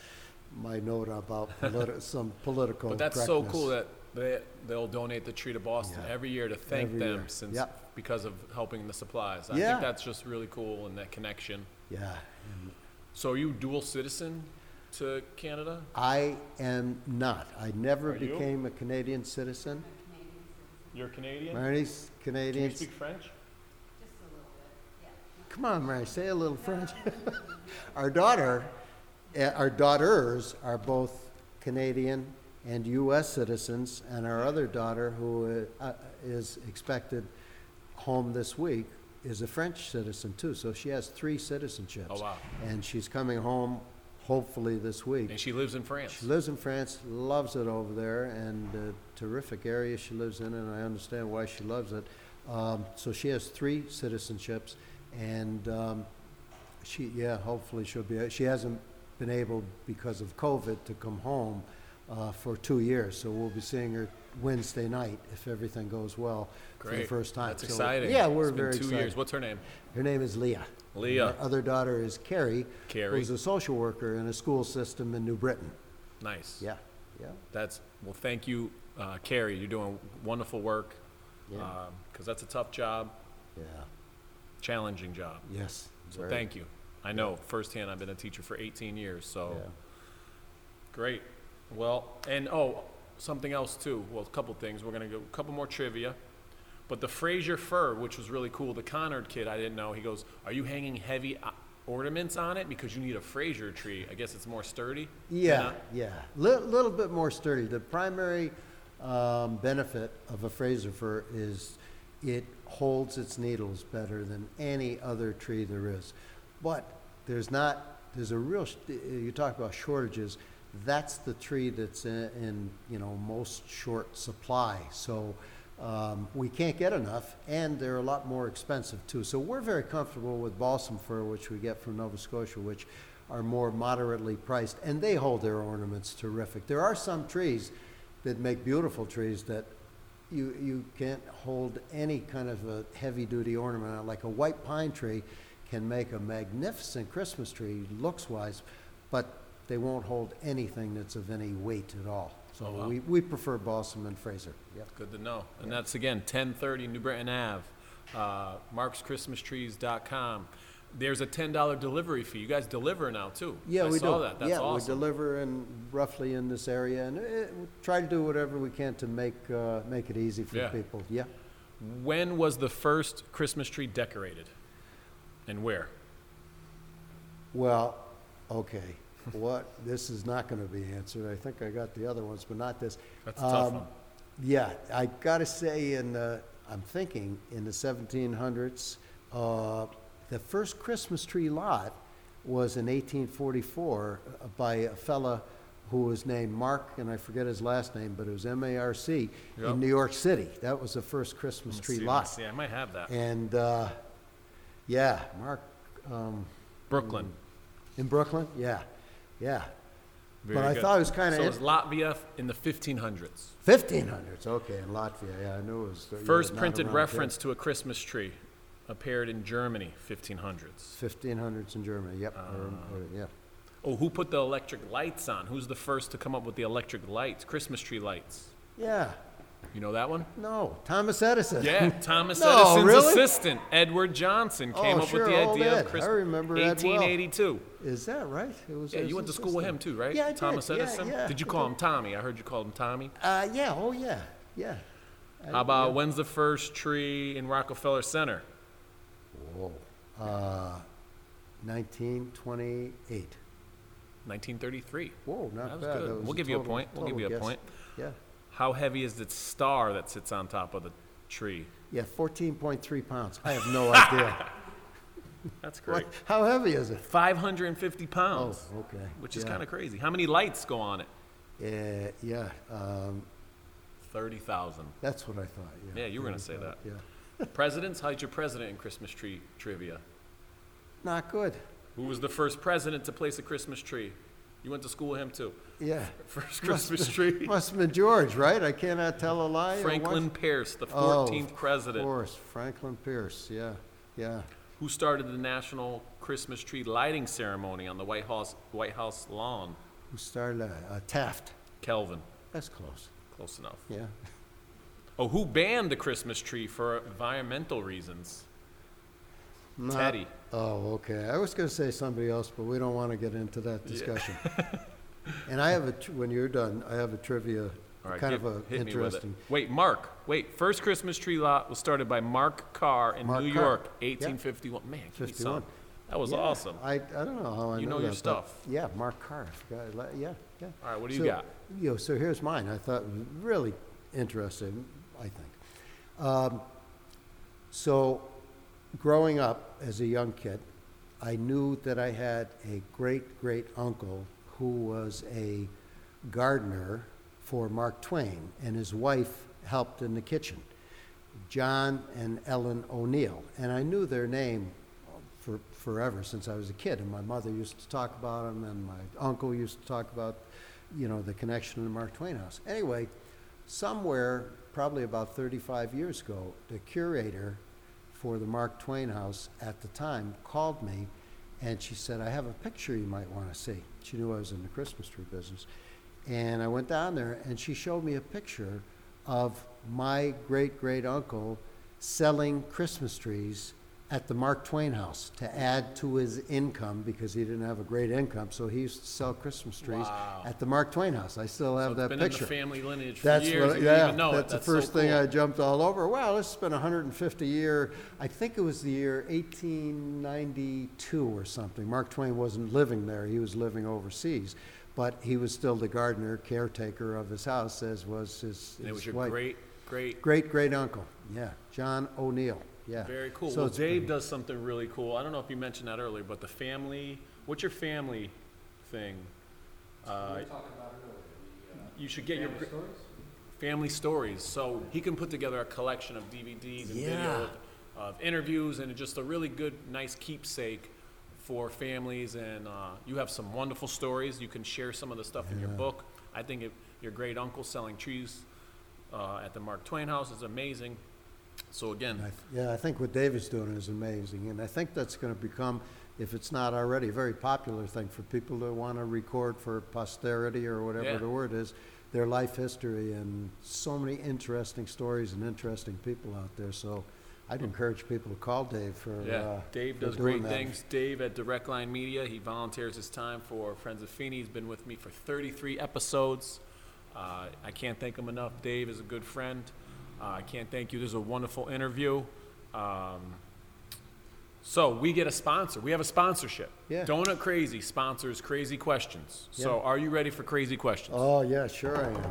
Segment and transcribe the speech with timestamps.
[0.61, 5.33] my note about politi- some political But that's so cool that they, they'll donate the
[5.33, 6.13] tree to Boston Yeah.
[6.13, 7.25] every year to thank Every them year.
[7.29, 7.95] since, Yep.
[7.95, 9.49] because of helping the supplies.
[9.49, 9.71] I Yeah.
[9.73, 11.65] think that's just really cool and that connection.
[11.93, 12.15] Yeah.
[13.13, 14.43] So are you dual citizen
[14.93, 15.83] to Canada?
[15.95, 17.49] I am not.
[17.61, 18.33] I never Are you?
[18.33, 19.85] became a Canadian citizen.
[20.95, 21.55] You're Canadian?
[21.55, 22.71] Marnie's Can Canadian.
[22.71, 23.23] you speak French?
[23.23, 23.33] Just
[24.21, 25.09] a little bit, yeah.
[25.51, 26.91] Come on, Mary, say a little French.
[27.97, 28.65] our daughter,
[29.35, 31.31] eh, our daughters are both
[31.61, 32.27] Canadian
[32.67, 33.29] and U.S.
[33.29, 35.93] citizens, and our other daughter, who uh,
[36.25, 37.27] is expected
[37.97, 38.87] home this week,
[39.25, 40.55] is a French citizen too.
[40.55, 42.07] So she has three citizenships.
[42.11, 42.37] Oh, wow.
[42.67, 43.81] And she's coming home
[44.25, 45.31] hopefully this week.
[45.31, 46.13] And she lives in France.
[46.13, 50.55] She lives in France, loves it over there, and a terrific area she lives in,
[50.55, 52.05] and I understand why she loves it.
[52.49, 54.75] Um, so she has three citizenships,
[55.19, 56.07] and um,
[56.85, 58.29] she, yeah, hopefully she'll be.
[58.31, 58.81] She hasn't
[59.19, 61.63] been able because of COVID to come home
[62.11, 64.09] uh, for two years, so we'll be seeing her
[64.41, 67.09] Wednesday night if everything goes well for the Great.
[67.09, 67.49] first time.
[67.51, 68.11] That's So, exciting.
[68.11, 68.99] Yeah, we're It's been very two excited.
[69.01, 69.17] years.
[69.17, 69.59] What's her name?
[69.95, 70.65] Her name is Leah.
[70.95, 71.27] Leah.
[71.27, 73.19] Our other daughter is Carrie, Carrie.
[73.19, 75.71] who's a social worker in a school system in New Britain.
[76.23, 76.61] Nice.
[76.63, 76.77] Yeah,
[77.21, 77.27] yeah.
[77.53, 79.57] That's, well, thank you, uh, Carrie.
[79.59, 80.95] You're doing wonderful work.
[81.51, 81.87] Yeah.
[82.11, 83.11] Because that's a tough job,
[83.59, 83.65] Yeah,
[84.63, 85.41] challenging job.
[85.51, 85.89] yes.
[86.11, 86.31] So very.
[86.31, 86.65] thank you.
[87.05, 89.69] I know firsthand, I've been a teacher for 18 years, so Yeah.
[90.93, 91.23] great.
[91.75, 92.85] Well, and oh,
[93.19, 94.05] something else too.
[94.13, 94.85] Well, a couple things.
[94.85, 96.15] We're gonna go a couple more trivia.
[96.89, 99.93] But the Fraser fir, which was really cool, the Connard kid, I didn't know.
[99.93, 101.51] He goes, "Are you hanging heavy uh,
[101.87, 104.07] ornaments on it because you need a Fraser tree?
[104.11, 107.63] I guess it's more sturdy." Yeah, Not- yeah, Li- little bit more sturdy.
[107.63, 108.51] The primary
[109.01, 111.79] um, benefit of a Fraser fir is
[112.23, 116.13] it holds its needles better than any other tree there is.
[116.63, 116.85] But
[117.27, 120.39] there's not, there's a real, sh- you talk about shortages,
[120.85, 124.79] that's the tree that's in, in you know, most short supply.
[124.91, 125.35] So
[125.81, 129.25] um, we can't get enough, and they're a lot more expensive too.
[129.25, 132.87] So we're very comfortable with balsam fir, which we get from Nova Scotia, which
[133.31, 136.67] are more moderately priced, and they hold their ornaments terrific.
[136.67, 137.73] There are some trees
[138.25, 139.65] that make beautiful trees that
[140.31, 144.07] you, you can't hold any kind of a heavy-duty ornament on.
[144.07, 145.23] Like a white pine tree
[145.71, 148.63] can make a magnificent Christmas tree, looks-wise,
[149.11, 149.42] but
[149.73, 152.31] they won't hold anything that's of any weight at all.
[152.53, 152.89] So Oh, wow.
[152.91, 154.87] we, we prefer balsam and Fraser, yep.
[154.97, 155.47] Good to know.
[155.63, 157.63] And that's again 1030 New Britain Ave,
[158.15, 160.47] uh, markschristmastrees.com.
[160.99, 162.41] There's a $10 delivery fee.
[162.41, 163.57] You guys deliver now too.
[163.67, 164.25] Yeah, I we saw do.
[164.25, 164.39] that.
[164.41, 164.93] That's yeah, awesome.
[164.95, 167.23] we deliver in roughly in this area, and uh,
[167.59, 170.69] we try to do whatever we can to make uh, make it easy for Yeah.
[170.69, 171.03] people.
[171.09, 171.25] Yeah.
[172.03, 174.51] When was the first Christmas tree decorated?
[175.49, 175.89] And where?
[177.55, 177.97] Well,
[178.51, 178.97] okay.
[179.33, 181.31] What this is not going to be answered.
[181.31, 182.99] I think I got the other ones, but not this.
[183.25, 183.87] That's a tough Um, one.
[184.43, 188.97] Yeah, I got to say, in the, I'm thinking in the 1700s,
[189.33, 189.87] uh,
[190.31, 191.95] the first Christmas tree lot
[192.45, 195.43] was in 1844 uh, by a fella
[195.91, 199.69] who was named Mark, and I forget his last name, but it was M-A-R-C Yep.
[199.71, 200.49] in New York City.
[200.63, 202.21] That was the first Christmas tree lot.
[202.21, 202.39] let's.
[202.39, 203.11] I might have that.
[203.11, 203.91] And, uh,
[204.87, 205.61] yeah, Mark,
[206.11, 206.47] um,
[206.89, 207.31] Brooklyn.
[207.99, 208.49] In Brooklyn?
[208.57, 208.81] Yeah,
[209.43, 209.65] yeah.
[210.45, 210.83] Very But I good.
[210.83, 213.51] thought it was kinda So it was Latvia in the 1500s.
[213.67, 216.09] 1500s, okay, in Latvia, yeah, I knew it was.
[216.13, 218.33] uh, First printed reference to a Christmas tree
[218.89, 220.97] appeared in Germany, 1500s.
[221.01, 222.43] 1500s in Germany, yep, uh,
[223.15, 223.27] yeah.
[223.85, 225.47] Oh, who put the electric lights on?
[225.47, 228.49] Who's the first to come up with the electric lights, Christmas tree lights?
[228.79, 229.13] Yeah,
[229.75, 230.27] You know that one?
[230.37, 231.65] no, Thomas Edison.
[231.65, 233.09] Yeah, Thomas No, Edison's really?
[233.09, 236.09] assistant, Edward Johnson, came Oh, up sure, with the idea of I Christmas.
[236.09, 236.93] remember Ed well.
[236.93, 237.61] 1882.
[237.85, 238.55] Is that right?
[238.69, 240.15] It was Yeah, you went to school with him too, right?
[240.15, 240.33] Yeah, I.
[240.33, 241.09] Thomas Yeah, Edison.
[241.09, 241.27] yeah, yeah.
[241.27, 242.15] did you call him Tommy?
[242.15, 243.11] I heard you called him Tommy.
[243.23, 244.21] Uh, yeah, oh, yeah,
[244.57, 244.77] yeah.
[245.47, 245.95] I- How about yeah.
[245.95, 248.43] when's the first tree in Rockefeller Center?
[249.57, 249.73] Whoa,
[250.21, 250.81] uh,
[251.65, 253.37] 1928.
[254.27, 255.13] 1933.
[255.25, 255.99] Whoa, not That was bad.
[255.99, 256.11] good.
[256.11, 256.89] That was We'll give you a point.
[256.95, 257.59] We'll give you a point.
[257.99, 258.11] Yeah,
[258.53, 260.93] How heavy is the star that sits on top of the
[261.29, 261.67] tree?
[261.93, 263.39] yeah, 14.3 pounds.
[263.45, 264.47] I have no idea.
[265.63, 266.07] That's great.
[266.07, 267.01] What, how heavy is it?
[267.01, 268.65] 550 pounds.
[268.75, 269.05] Oh, okay.
[269.21, 269.51] which is yeah.
[269.51, 269.99] kind of crazy.
[269.99, 271.07] How many lights go on it?
[271.63, 273.23] Uh, yeah, um,
[274.13, 274.85] 30,000.
[275.01, 276.03] that's what I thought, yeah.
[276.03, 276.79] Yeah, you were gonna say that.
[276.85, 277.45] Yeah.
[277.55, 278.01] Presidents?
[278.01, 279.99] How'd your president in Christmas tree trivia?
[281.05, 281.55] Not good.
[281.97, 284.13] Who was the first president to place a Christmas tree?
[284.63, 285.53] You went to school with him too.
[285.81, 286.05] Yeah.
[286.27, 287.33] First Christmas have- tree.
[287.47, 288.63] Must have been George, right?
[288.63, 289.83] I cannot tell a lie.
[289.83, 292.05] Franklin Pierce, the 14th Oh, 14th Of president.
[292.05, 293.73] course, Franklin Pierce, yeah,
[294.17, 294.43] yeah.
[294.79, 299.75] Who started the national Christmas tree lighting ceremony on the White House, White House lawn?
[300.11, 300.85] Who started that?
[300.91, 301.53] Uh, Taft.
[301.81, 302.21] Calvin.
[302.53, 303.79] That's close, Close enough.
[303.89, 304.07] yeah.
[305.19, 308.45] Oh, who banned the Christmas tree for environmental reasons?
[309.77, 310.27] Not- Teddy.
[310.53, 311.29] Oh, okay.
[311.31, 314.35] I was gonna say somebody else, but we don't wanna get into that discussion.
[315.49, 317.71] And I have a, tr- when you're done, I have a trivia,
[318.05, 318.91] All right, kind hit- of a hit me with it.
[318.91, 319.37] interesting.
[319.49, 320.11] Wait, Mark.
[320.27, 323.63] Wait, first Christmas tree lot was started by Mark Carr in Mark New Carr.
[323.63, 324.09] York, Yeah.
[324.09, 324.83] 1851.
[324.91, 325.35] Man, give me 51.
[325.63, 325.63] some.
[326.11, 326.77] That was Yeah, awesome.
[326.83, 328.55] I, I don't know how I You know know your that, but- stuff.
[328.69, 330.69] Yeah, Mark Carr, I forgot, Like, yeah, yeah.
[330.85, 331.45] All right, what do you So, got?
[331.81, 332.69] You know, so here's mine.
[332.69, 333.75] I thought was really
[334.13, 334.85] interesting,
[335.21, 335.49] I think.
[336.19, 336.61] Um,
[337.71, 338.23] so,
[338.99, 340.61] growing up as a young kid,
[341.21, 344.27] I knew that I had a great great uncle
[344.59, 345.69] who was a
[346.31, 347.07] gardener
[347.41, 350.61] for Mark Twain, and his wife helped in the kitchen.
[351.49, 354.71] John and Ellen O'Neill, and I knew their name
[355.39, 357.01] for forever since I was a kid.
[357.01, 360.39] And my mother used to talk about them, and my uncle used to talk about,
[360.97, 362.61] you know, the connection to the Mark Twain house.
[362.67, 363.09] Anyway,
[363.67, 367.59] somewhere, probably about 35 years ago, the curator
[368.23, 371.09] for the Mark Twain house at the time called me,
[371.61, 374.37] and she said, "I have a picture you might want to see." She knew I
[374.37, 375.67] was in the Christmas tree business,
[376.29, 378.81] and I went down there, and she showed me a picture
[379.27, 381.59] of my great great uncle
[381.99, 383.75] selling Christmas trees
[384.13, 387.83] at the Mark Twain house to add to his income because he didn't have a
[387.83, 388.49] great income.
[388.51, 390.43] So he used to sell Christmas trees Wow.
[390.45, 391.39] at the Mark Twain house.
[391.39, 392.25] I still have So that picture.
[392.27, 393.69] in the family lineage for That's years.
[393.73, 394.59] what, yeah, didn't even know that's it.
[394.59, 395.19] the so first thing cool.
[395.19, 396.07] I jumped all over.
[396.07, 397.93] Wow, this has been 150 year.
[398.21, 401.89] I think it was the year 1892 or something.
[401.89, 404.57] Mark Twain wasn't living there; he was living overseas,
[404.95, 408.93] but he was still the gardener, caretaker of his house, as was his, And it
[408.93, 409.31] was your wife.
[409.31, 409.57] great,
[409.89, 411.07] great, great great uncle.
[411.35, 412.61] Yeah, John O'Neill.
[412.87, 413.51] Yeah, very cool.
[413.51, 415.17] So well, it's Dave does something really cool.
[415.17, 417.19] I don't know if you mentioned that earlier, but the family.
[417.47, 418.31] What's your family
[418.91, 419.17] thing?
[420.07, 420.41] Uh,
[421.99, 422.65] you should get your gr-
[423.59, 424.43] family stories.
[424.43, 427.17] So he can put together a collection of DVDs and Yeah.
[427.17, 427.51] video of,
[427.97, 430.91] of interviews and just a really good, nice keepsake
[431.39, 432.35] for families.
[432.35, 434.41] And uh, you have some wonderful stories.
[434.41, 436.05] You can share some of the stuff in your book.
[436.35, 438.41] I think it, your great uncle selling trees
[439.13, 440.97] uh, at the Mark Twain house is amazing.
[441.71, 444.95] So again, I th- Yeah, I think what David's doing is amazing, and I think
[444.95, 445.81] that's going to become,
[446.19, 449.81] if it's not already, a very popular thing for people to want to record for
[449.81, 451.17] posterity or whatever Yeah.
[451.19, 451.73] the word is,
[452.13, 456.73] their life history, and so many interesting stories and interesting people out there.
[456.73, 457.05] So
[457.49, 459.23] I'd encourage people to call Dave for.
[459.27, 460.49] Yeah, uh, Dave for does doing great that.
[460.51, 460.85] things.
[460.91, 464.37] Dave at Directline Media, he volunteers his time for Friends of Feeney.
[464.37, 466.61] He's been with me for 33 episodes.
[467.17, 468.53] Uh, I can't thank him enough.
[468.61, 469.63] Dave is a good friend.
[470.23, 471.01] Uh, I can't thank you.
[471.01, 472.23] This is a wonderful interview.
[472.73, 473.35] Um,
[474.63, 475.81] so we get a sponsor.
[475.81, 476.71] We have a sponsorship.
[476.89, 477.05] Yeah.
[477.05, 479.49] Donut Crazy sponsors Crazy Questions.
[479.51, 481.17] So are you ready for Crazy Questions?
[481.19, 482.23] Oh, yeah, sure I am.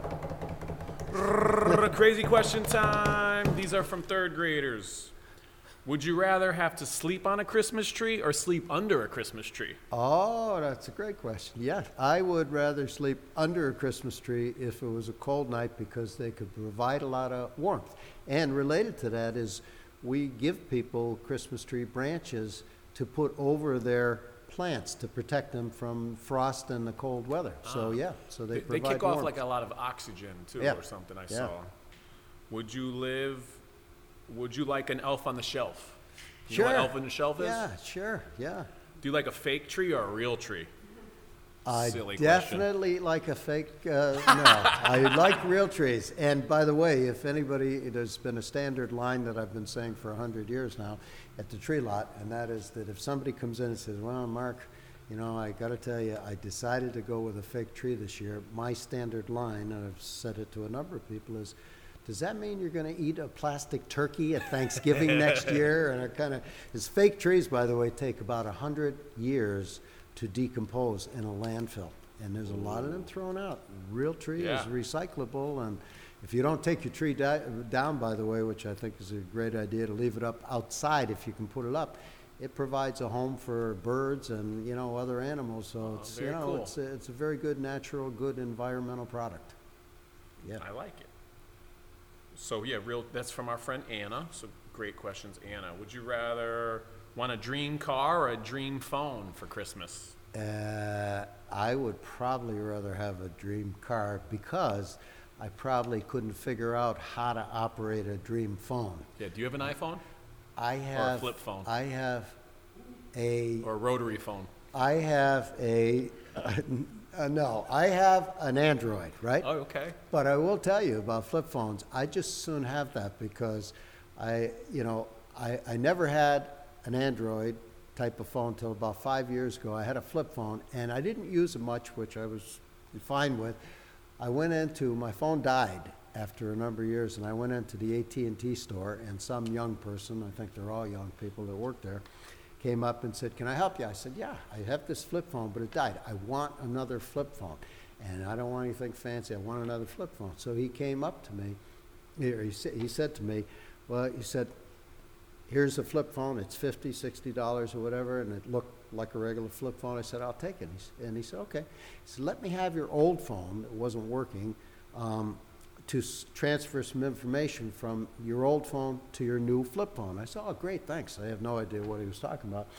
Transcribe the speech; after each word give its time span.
Crazy 1.91 2.23
question 2.23 2.63
time. 2.63 3.45
These 3.57 3.73
are 3.73 3.83
from 3.83 4.01
third 4.01 4.33
graders. 4.33 5.11
Would 5.87 6.03
you 6.03 6.15
rather 6.15 6.51
have 6.53 6.75
to 6.75 6.85
sleep 6.85 7.25
on 7.25 7.39
a 7.39 7.45
Christmas 7.45 7.87
tree 7.89 8.21
or 8.21 8.31
sleep 8.33 8.69
under 8.69 9.03
a 9.03 9.07
Christmas 9.07 9.47
tree? 9.47 9.75
Oh, 9.91 10.61
that's 10.61 10.87
a 10.87 10.91
great 10.91 11.17
question. 11.17 11.59
Yeah, 11.59 11.83
I 11.97 12.21
would 12.21 12.51
rather 12.51 12.87
sleep 12.87 13.17
under 13.35 13.69
a 13.69 13.73
Christmas 13.73 14.19
tree 14.19 14.53
if 14.59 14.83
it 14.83 14.87
was 14.87 15.09
a 15.09 15.13
cold 15.13 15.49
night 15.49 15.75
because 15.79 16.17
they 16.17 16.29
could 16.29 16.53
provide 16.53 17.01
a 17.01 17.07
lot 17.07 17.31
of 17.31 17.49
warmth. 17.57 17.95
And 18.27 18.55
related 18.55 18.99
to 18.99 19.09
that 19.09 19.35
is 19.35 19.63
we 20.03 20.27
give 20.27 20.69
people 20.69 21.19
Christmas 21.23 21.63
tree 21.63 21.83
branches 21.83 22.61
to 22.93 23.05
put 23.05 23.33
over 23.39 23.79
their 23.79 24.21
plants 24.49 24.93
to 24.95 25.07
protect 25.07 25.51
them 25.51 25.71
from 25.71 26.15
frost 26.17 26.69
and 26.69 26.85
the 26.85 26.91
cold 26.91 27.25
weather. 27.25 27.53
So, 27.63 27.87
ah. 27.87 27.91
yeah, 27.91 28.11
so 28.29 28.45
they 28.45 28.59
They, 28.59 28.79
they 28.79 28.87
kick 28.87 29.03
off 29.03 29.23
like 29.23 29.37
a 29.39 29.45
lot 29.45 29.63
of 29.63 29.71
oxygen 29.71 30.35
too, 30.45 30.59
Yeah. 30.61 30.73
or 30.75 30.83
something. 30.83 31.17
I 31.17 31.21
Yeah. 31.23 31.37
saw. 31.37 31.49
Would 32.51 32.71
you 32.71 32.85
live? 32.91 33.41
Would 34.35 34.55
you 34.55 34.65
like 34.65 34.89
an 34.89 34.99
elf 34.99 35.27
on 35.27 35.35
the 35.35 35.43
shelf? 35.43 35.95
You 36.47 36.57
Sure. 36.57 36.65
know 36.65 36.71
what 36.71 36.79
elf 36.79 36.95
on 36.95 37.03
the 37.03 37.09
shelf 37.09 37.39
is? 37.39 37.47
Yeah, 37.47 37.75
sure, 37.77 38.23
yeah. 38.37 38.63
Do 39.01 39.09
you 39.09 39.13
like 39.13 39.27
a 39.27 39.31
fake 39.31 39.67
tree 39.67 39.93
or 39.93 40.03
a 40.03 40.07
real 40.07 40.37
tree? 40.37 40.67
I 41.63 41.89
Silly 41.89 42.17
question. 42.17 42.23
definitely 42.59 42.97
like 42.99 43.27
a 43.27 43.35
fake, 43.35 43.69
uh, 43.85 43.89
no, 43.89 44.21
I 44.25 45.13
like 45.15 45.43
real 45.45 45.67
trees. 45.67 46.11
And 46.17 46.47
by 46.47 46.65
the 46.65 46.73
way, 46.73 47.03
if 47.03 47.23
anybody, 47.23 47.77
there's 47.89 48.17
been 48.17 48.39
a 48.39 48.41
standard 48.41 48.91
line 48.91 49.23
that 49.25 49.37
I've 49.37 49.53
been 49.53 49.67
saying 49.67 49.93
for 49.95 50.11
a 50.11 50.15
hundred 50.15 50.49
years 50.49 50.79
now 50.79 50.97
at 51.37 51.49
the 51.49 51.57
tree 51.57 51.79
lot, 51.79 52.15
and 52.19 52.31
that 52.31 52.49
is 52.49 52.71
that 52.71 52.89
if 52.89 52.99
somebody 52.99 53.31
comes 53.31 53.59
in 53.59 53.67
and 53.67 53.77
says, 53.77 53.99
well, 53.99 54.25
Mark, 54.25 54.57
you 55.07 55.15
know, 55.17 55.37
I 55.37 55.51
gotta 55.51 55.77
tell 55.77 56.01
you, 56.01 56.17
I 56.25 56.33
decided 56.41 56.93
to 56.93 57.01
go 57.01 57.19
with 57.19 57.37
a 57.37 57.43
fake 57.43 57.75
tree 57.75 57.93
this 57.93 58.19
year, 58.19 58.41
my 58.55 58.73
standard 58.73 59.29
line, 59.29 59.71
and 59.71 59.85
I've 59.87 60.01
said 60.01 60.39
it 60.39 60.51
to 60.53 60.65
a 60.65 60.69
number 60.69 60.95
of 60.95 61.07
people, 61.09 61.37
is, 61.37 61.53
does 62.07 62.19
that 62.19 62.35
mean 62.35 62.59
you're 62.59 62.69
gonna 62.69 62.95
eat 62.97 63.19
a 63.19 63.27
plastic 63.27 63.87
turkey 63.89 64.35
at 64.35 64.49
Thanksgiving 64.49 65.17
next 65.19 65.49
year? 65.51 65.91
And 65.91 66.01
it 66.01 66.15
kinda, 66.15 66.41
is 66.73 66.87
fake 66.87 67.19
trees, 67.19 67.47
by 67.47 67.65
the 67.65 67.75
way, 67.75 67.89
take 67.89 68.21
about 68.21 68.45
a 68.45 68.51
hundred 68.51 68.97
years 69.17 69.79
to 70.15 70.27
decompose 70.27 71.07
in 71.15 71.23
a 71.23 71.27
landfill. 71.31 71.89
And 72.23 72.35
there's 72.35 72.49
a 72.51 72.55
lot 72.55 72.83
of 72.83 72.91
them 72.91 73.03
thrown 73.03 73.37
out. 73.37 73.61
Real 73.91 74.13
tree 74.13 74.43
is 74.45 74.61
recyclable, 74.61 75.65
and 75.65 75.77
if 76.23 76.33
you 76.35 76.43
don't 76.43 76.63
take 76.63 76.83
your 76.83 76.93
tree 76.93 77.15
di- 77.15 77.41
down, 77.71 77.97
by 77.97 78.13
the 78.13 78.23
way, 78.25 78.43
which 78.43 78.67
I 78.67 78.75
think 78.75 78.93
is 78.99 79.11
a 79.11 79.15
great 79.15 79.55
idea 79.55 79.87
to 79.87 79.93
leave 79.93 80.17
it 80.17 80.23
up 80.23 80.39
outside 80.49 81.09
if 81.09 81.25
you 81.25 81.33
can 81.33 81.47
put 81.47 81.65
it 81.65 81.75
up, 81.75 81.97
it 82.39 82.53
provides 82.53 83.01
a 83.01 83.09
home 83.09 83.37
for 83.37 83.73
birds 83.83 84.29
and, 84.29 84.67
you 84.67 84.75
know, 84.75 84.95
other 84.97 85.19
animals, 85.21 85.67
so 85.67 85.79
oh, 85.79 85.99
it's, 85.99 86.19
you 86.19 86.29
know, 86.29 86.41
cool. 86.43 86.55
it's, 86.61 86.77
a- 86.77 86.93
it's 86.93 87.09
a 87.09 87.11
very 87.11 87.37
good 87.37 87.59
natural, 87.59 88.11
good 88.11 88.37
environmental 88.37 89.05
product. 89.05 89.53
Yeah. 90.47 90.57
I 90.63 90.69
like 90.71 90.93
it. 90.99 91.07
So 92.41 92.63
yeah, 92.63 92.79
real. 92.83 93.05
That's 93.13 93.29
from 93.29 93.49
our 93.49 93.57
friend 93.57 93.83
Anna. 93.89 94.27
So 94.31 94.47
great 94.73 94.97
questions, 94.97 95.39
Anna. 95.47 95.73
Would 95.79 95.93
you 95.93 96.01
rather 96.01 96.81
want 97.15 97.31
a 97.31 97.37
dream 97.37 97.77
car 97.77 98.23
or 98.23 98.29
a 98.29 98.37
dream 98.37 98.79
phone 98.79 99.31
for 99.33 99.45
Christmas? 99.45 100.15
Uh, 100.35 101.25
I 101.51 101.75
would 101.75 102.01
probably 102.01 102.55
rather 102.55 102.95
have 102.95 103.21
a 103.21 103.29
dream 103.29 103.75
car 103.79 104.21
because 104.31 104.97
I 105.39 105.49
probably 105.49 106.01
couldn't 106.01 106.33
figure 106.33 106.75
out 106.75 106.97
how 106.97 107.33
to 107.33 107.45
operate 107.53 108.07
a 108.07 108.17
dream 108.17 108.57
phone. 108.59 108.97
Yeah. 109.19 109.27
Do 109.31 109.39
you 109.39 109.45
have 109.45 109.53
an 109.53 109.61
iPhone 109.61 109.99
I 110.57 110.75
have 110.75 111.17
a 111.17 111.19
flip 111.19 111.37
phone. 111.37 111.63
I 111.67 111.81
have 111.81 112.33
a 113.15 113.61
or 113.61 113.73
a 113.73 113.77
rotary 113.77 114.17
phone? 114.17 114.47
I 114.73 114.93
have 114.93 115.53
a 115.59 116.09
uh, 117.17 117.27
no. 117.27 117.65
I 117.69 117.87
have 117.87 118.33
an 118.39 118.57
Android, 118.57 119.11
right? 119.21 119.43
Oh, 119.45 119.59
okay. 119.59 119.93
But 120.11 120.27
I 120.27 120.37
will 120.37 120.57
tell 120.57 120.81
you 120.81 120.99
about 120.99 121.25
flip 121.25 121.49
phones. 121.49 121.85
I 121.93 122.05
just 122.05 122.43
soon 122.43 122.63
have 122.63 122.93
that 122.93 123.19
because 123.19 123.73
I, 124.19 124.51
you 124.71 124.83
know, 124.83 125.07
I, 125.37 125.59
I 125.67 125.77
never 125.77 126.07
had 126.07 126.47
an 126.85 126.95
Android 126.95 127.55
type 127.95 128.19
of 128.19 128.27
phone 128.27 128.55
till 128.55 128.71
about 128.71 129.01
five 129.01 129.29
years 129.29 129.57
ago. 129.57 129.73
I 129.73 129.83
had 129.83 129.97
a 129.97 130.01
flip 130.01 130.33
phone 130.33 130.61
and 130.73 130.91
I 130.91 131.01
didn't 131.01 131.31
use 131.31 131.55
it 131.55 131.61
much, 131.61 131.89
which 131.89 132.17
I 132.17 132.25
was 132.25 132.59
fine 133.03 133.37
with. 133.37 133.55
I 134.19 134.29
went 134.29 134.53
into 134.53 134.95
my 134.95 135.11
phone 135.11 135.41
died 135.41 135.91
after 136.15 136.51
a 136.51 136.55
number 136.55 136.83
of 136.83 136.89
years, 136.89 137.17
and 137.17 137.25
I 137.25 137.33
went 137.33 137.53
into 137.53 137.77
the 137.77 137.99
AT&T 137.99 138.55
store, 138.55 138.99
and 139.07 139.19
some 139.19 139.47
young 139.47 139.75
person, 139.75 140.23
I 140.27 140.35
think 140.37 140.53
they're 140.53 140.71
all 140.71 140.87
young 140.87 141.11
people 141.19 141.45
that 141.45 141.55
work 141.55 141.81
there, 141.81 142.01
came 142.61 142.83
up 142.83 143.03
and 143.03 143.15
said, 143.15 143.35
"Can 143.35 143.47
I 143.47 143.53
help 143.55 143.79
you?" 143.79 143.85
I 143.85 143.93
said, 143.93 144.13
"Yeah, 144.15 144.35
I 144.53 144.59
have 144.59 144.85
this 144.87 145.03
flip 145.03 145.29
phone, 145.31 145.49
but 145.49 145.63
it 145.63 145.71
died. 145.71 145.99
I 146.07 146.13
want 146.13 146.53
another 146.61 146.99
flip 146.99 147.35
phone, 147.35 147.57
and 148.03 148.23
I 148.25 148.35
don't 148.35 148.51
want 148.51 148.65
anything 148.65 148.93
fancy. 148.93 149.33
I 149.33 149.37
want 149.37 149.63
another 149.63 149.85
flip 149.85 150.15
phone." 150.15 150.33
So 150.37 150.53
he 150.53 150.69
came 150.69 151.03
up 151.03 151.23
to 151.27 151.33
me. 151.33 151.55
He 152.19 152.31
he 152.79 152.87
said 152.87 153.15
to 153.15 153.23
me, 153.23 153.45
"Well," 153.87 154.11
he 154.11 154.21
said, 154.21 154.47
"Here's 155.47 155.77
a 155.77 155.83
flip 155.83 156.13
phone. 156.13 156.37
It's 156.39 156.55
fifty, 156.55 156.91
sixty 156.93 157.31
dollars 157.31 157.73
or 157.73 157.79
whatever, 157.79 158.21
and 158.21 158.31
it 158.33 158.51
looked 158.51 158.93
like 158.93 159.15
a 159.15 159.19
regular 159.19 159.49
flip 159.49 159.79
phone." 159.79 159.97
I 159.97 160.01
said, 160.01 160.21
"I'll 160.21 160.33
take 160.33 160.61
it." 160.61 160.69
And 160.69 160.71
he 160.71 160.77
s- 160.77 160.91
And 161.03 161.17
he 161.17 161.23
said, 161.23 161.39
"Okay." 161.39 161.61
He 161.61 162.05
said, 162.05 162.25
"Let 162.25 162.41
me 162.41 162.49
have 162.49 162.75
your 162.75 162.89
old 162.91 163.21
phone 163.21 163.63
that 163.63 163.71
wasn't 163.71 164.05
working." 164.05 164.55
Um, 164.95 165.37
to 165.91 166.01
transfer 166.33 166.81
some 166.81 167.03
information 167.03 167.69
from 167.69 168.07
your 168.23 168.45
old 168.45 168.65
phone 168.65 168.97
to 169.11 169.25
your 169.25 169.39
new 169.39 169.61
flip 169.61 169.93
phone. 169.93 170.17
I 170.17 170.23
said, 170.23 170.41
oh, 170.45 170.53
great, 170.53 170.87
thanks. 170.87 171.19
I 171.21 171.27
have 171.27 171.41
no 171.41 171.57
idea 171.57 171.81
what 171.81 171.99
he 171.99 172.05
was 172.05 172.17
talking 172.17 172.49
about. 172.49 172.69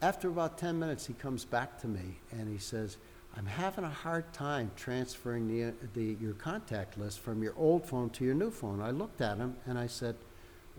After 0.00 0.28
about 0.28 0.56
10 0.56 0.78
minutes, 0.78 1.04
he 1.04 1.12
comes 1.14 1.44
back 1.44 1.80
to 1.80 1.88
me 1.88 2.20
and 2.30 2.48
he 2.48 2.58
says, 2.58 2.98
I'm 3.36 3.46
having 3.46 3.82
a 3.82 3.90
hard 3.90 4.32
time 4.32 4.70
transferring 4.76 5.48
the, 5.48 5.70
uh, 5.70 5.72
the, 5.94 6.16
your 6.20 6.34
contact 6.34 6.96
list 6.98 7.18
from 7.18 7.42
your 7.42 7.54
old 7.56 7.84
phone 7.84 8.10
to 8.10 8.24
your 8.24 8.36
new 8.36 8.52
phone. 8.52 8.80
I 8.80 8.92
looked 8.92 9.20
at 9.20 9.36
him 9.38 9.56
and 9.66 9.76
I 9.76 9.88
said, 9.88 10.14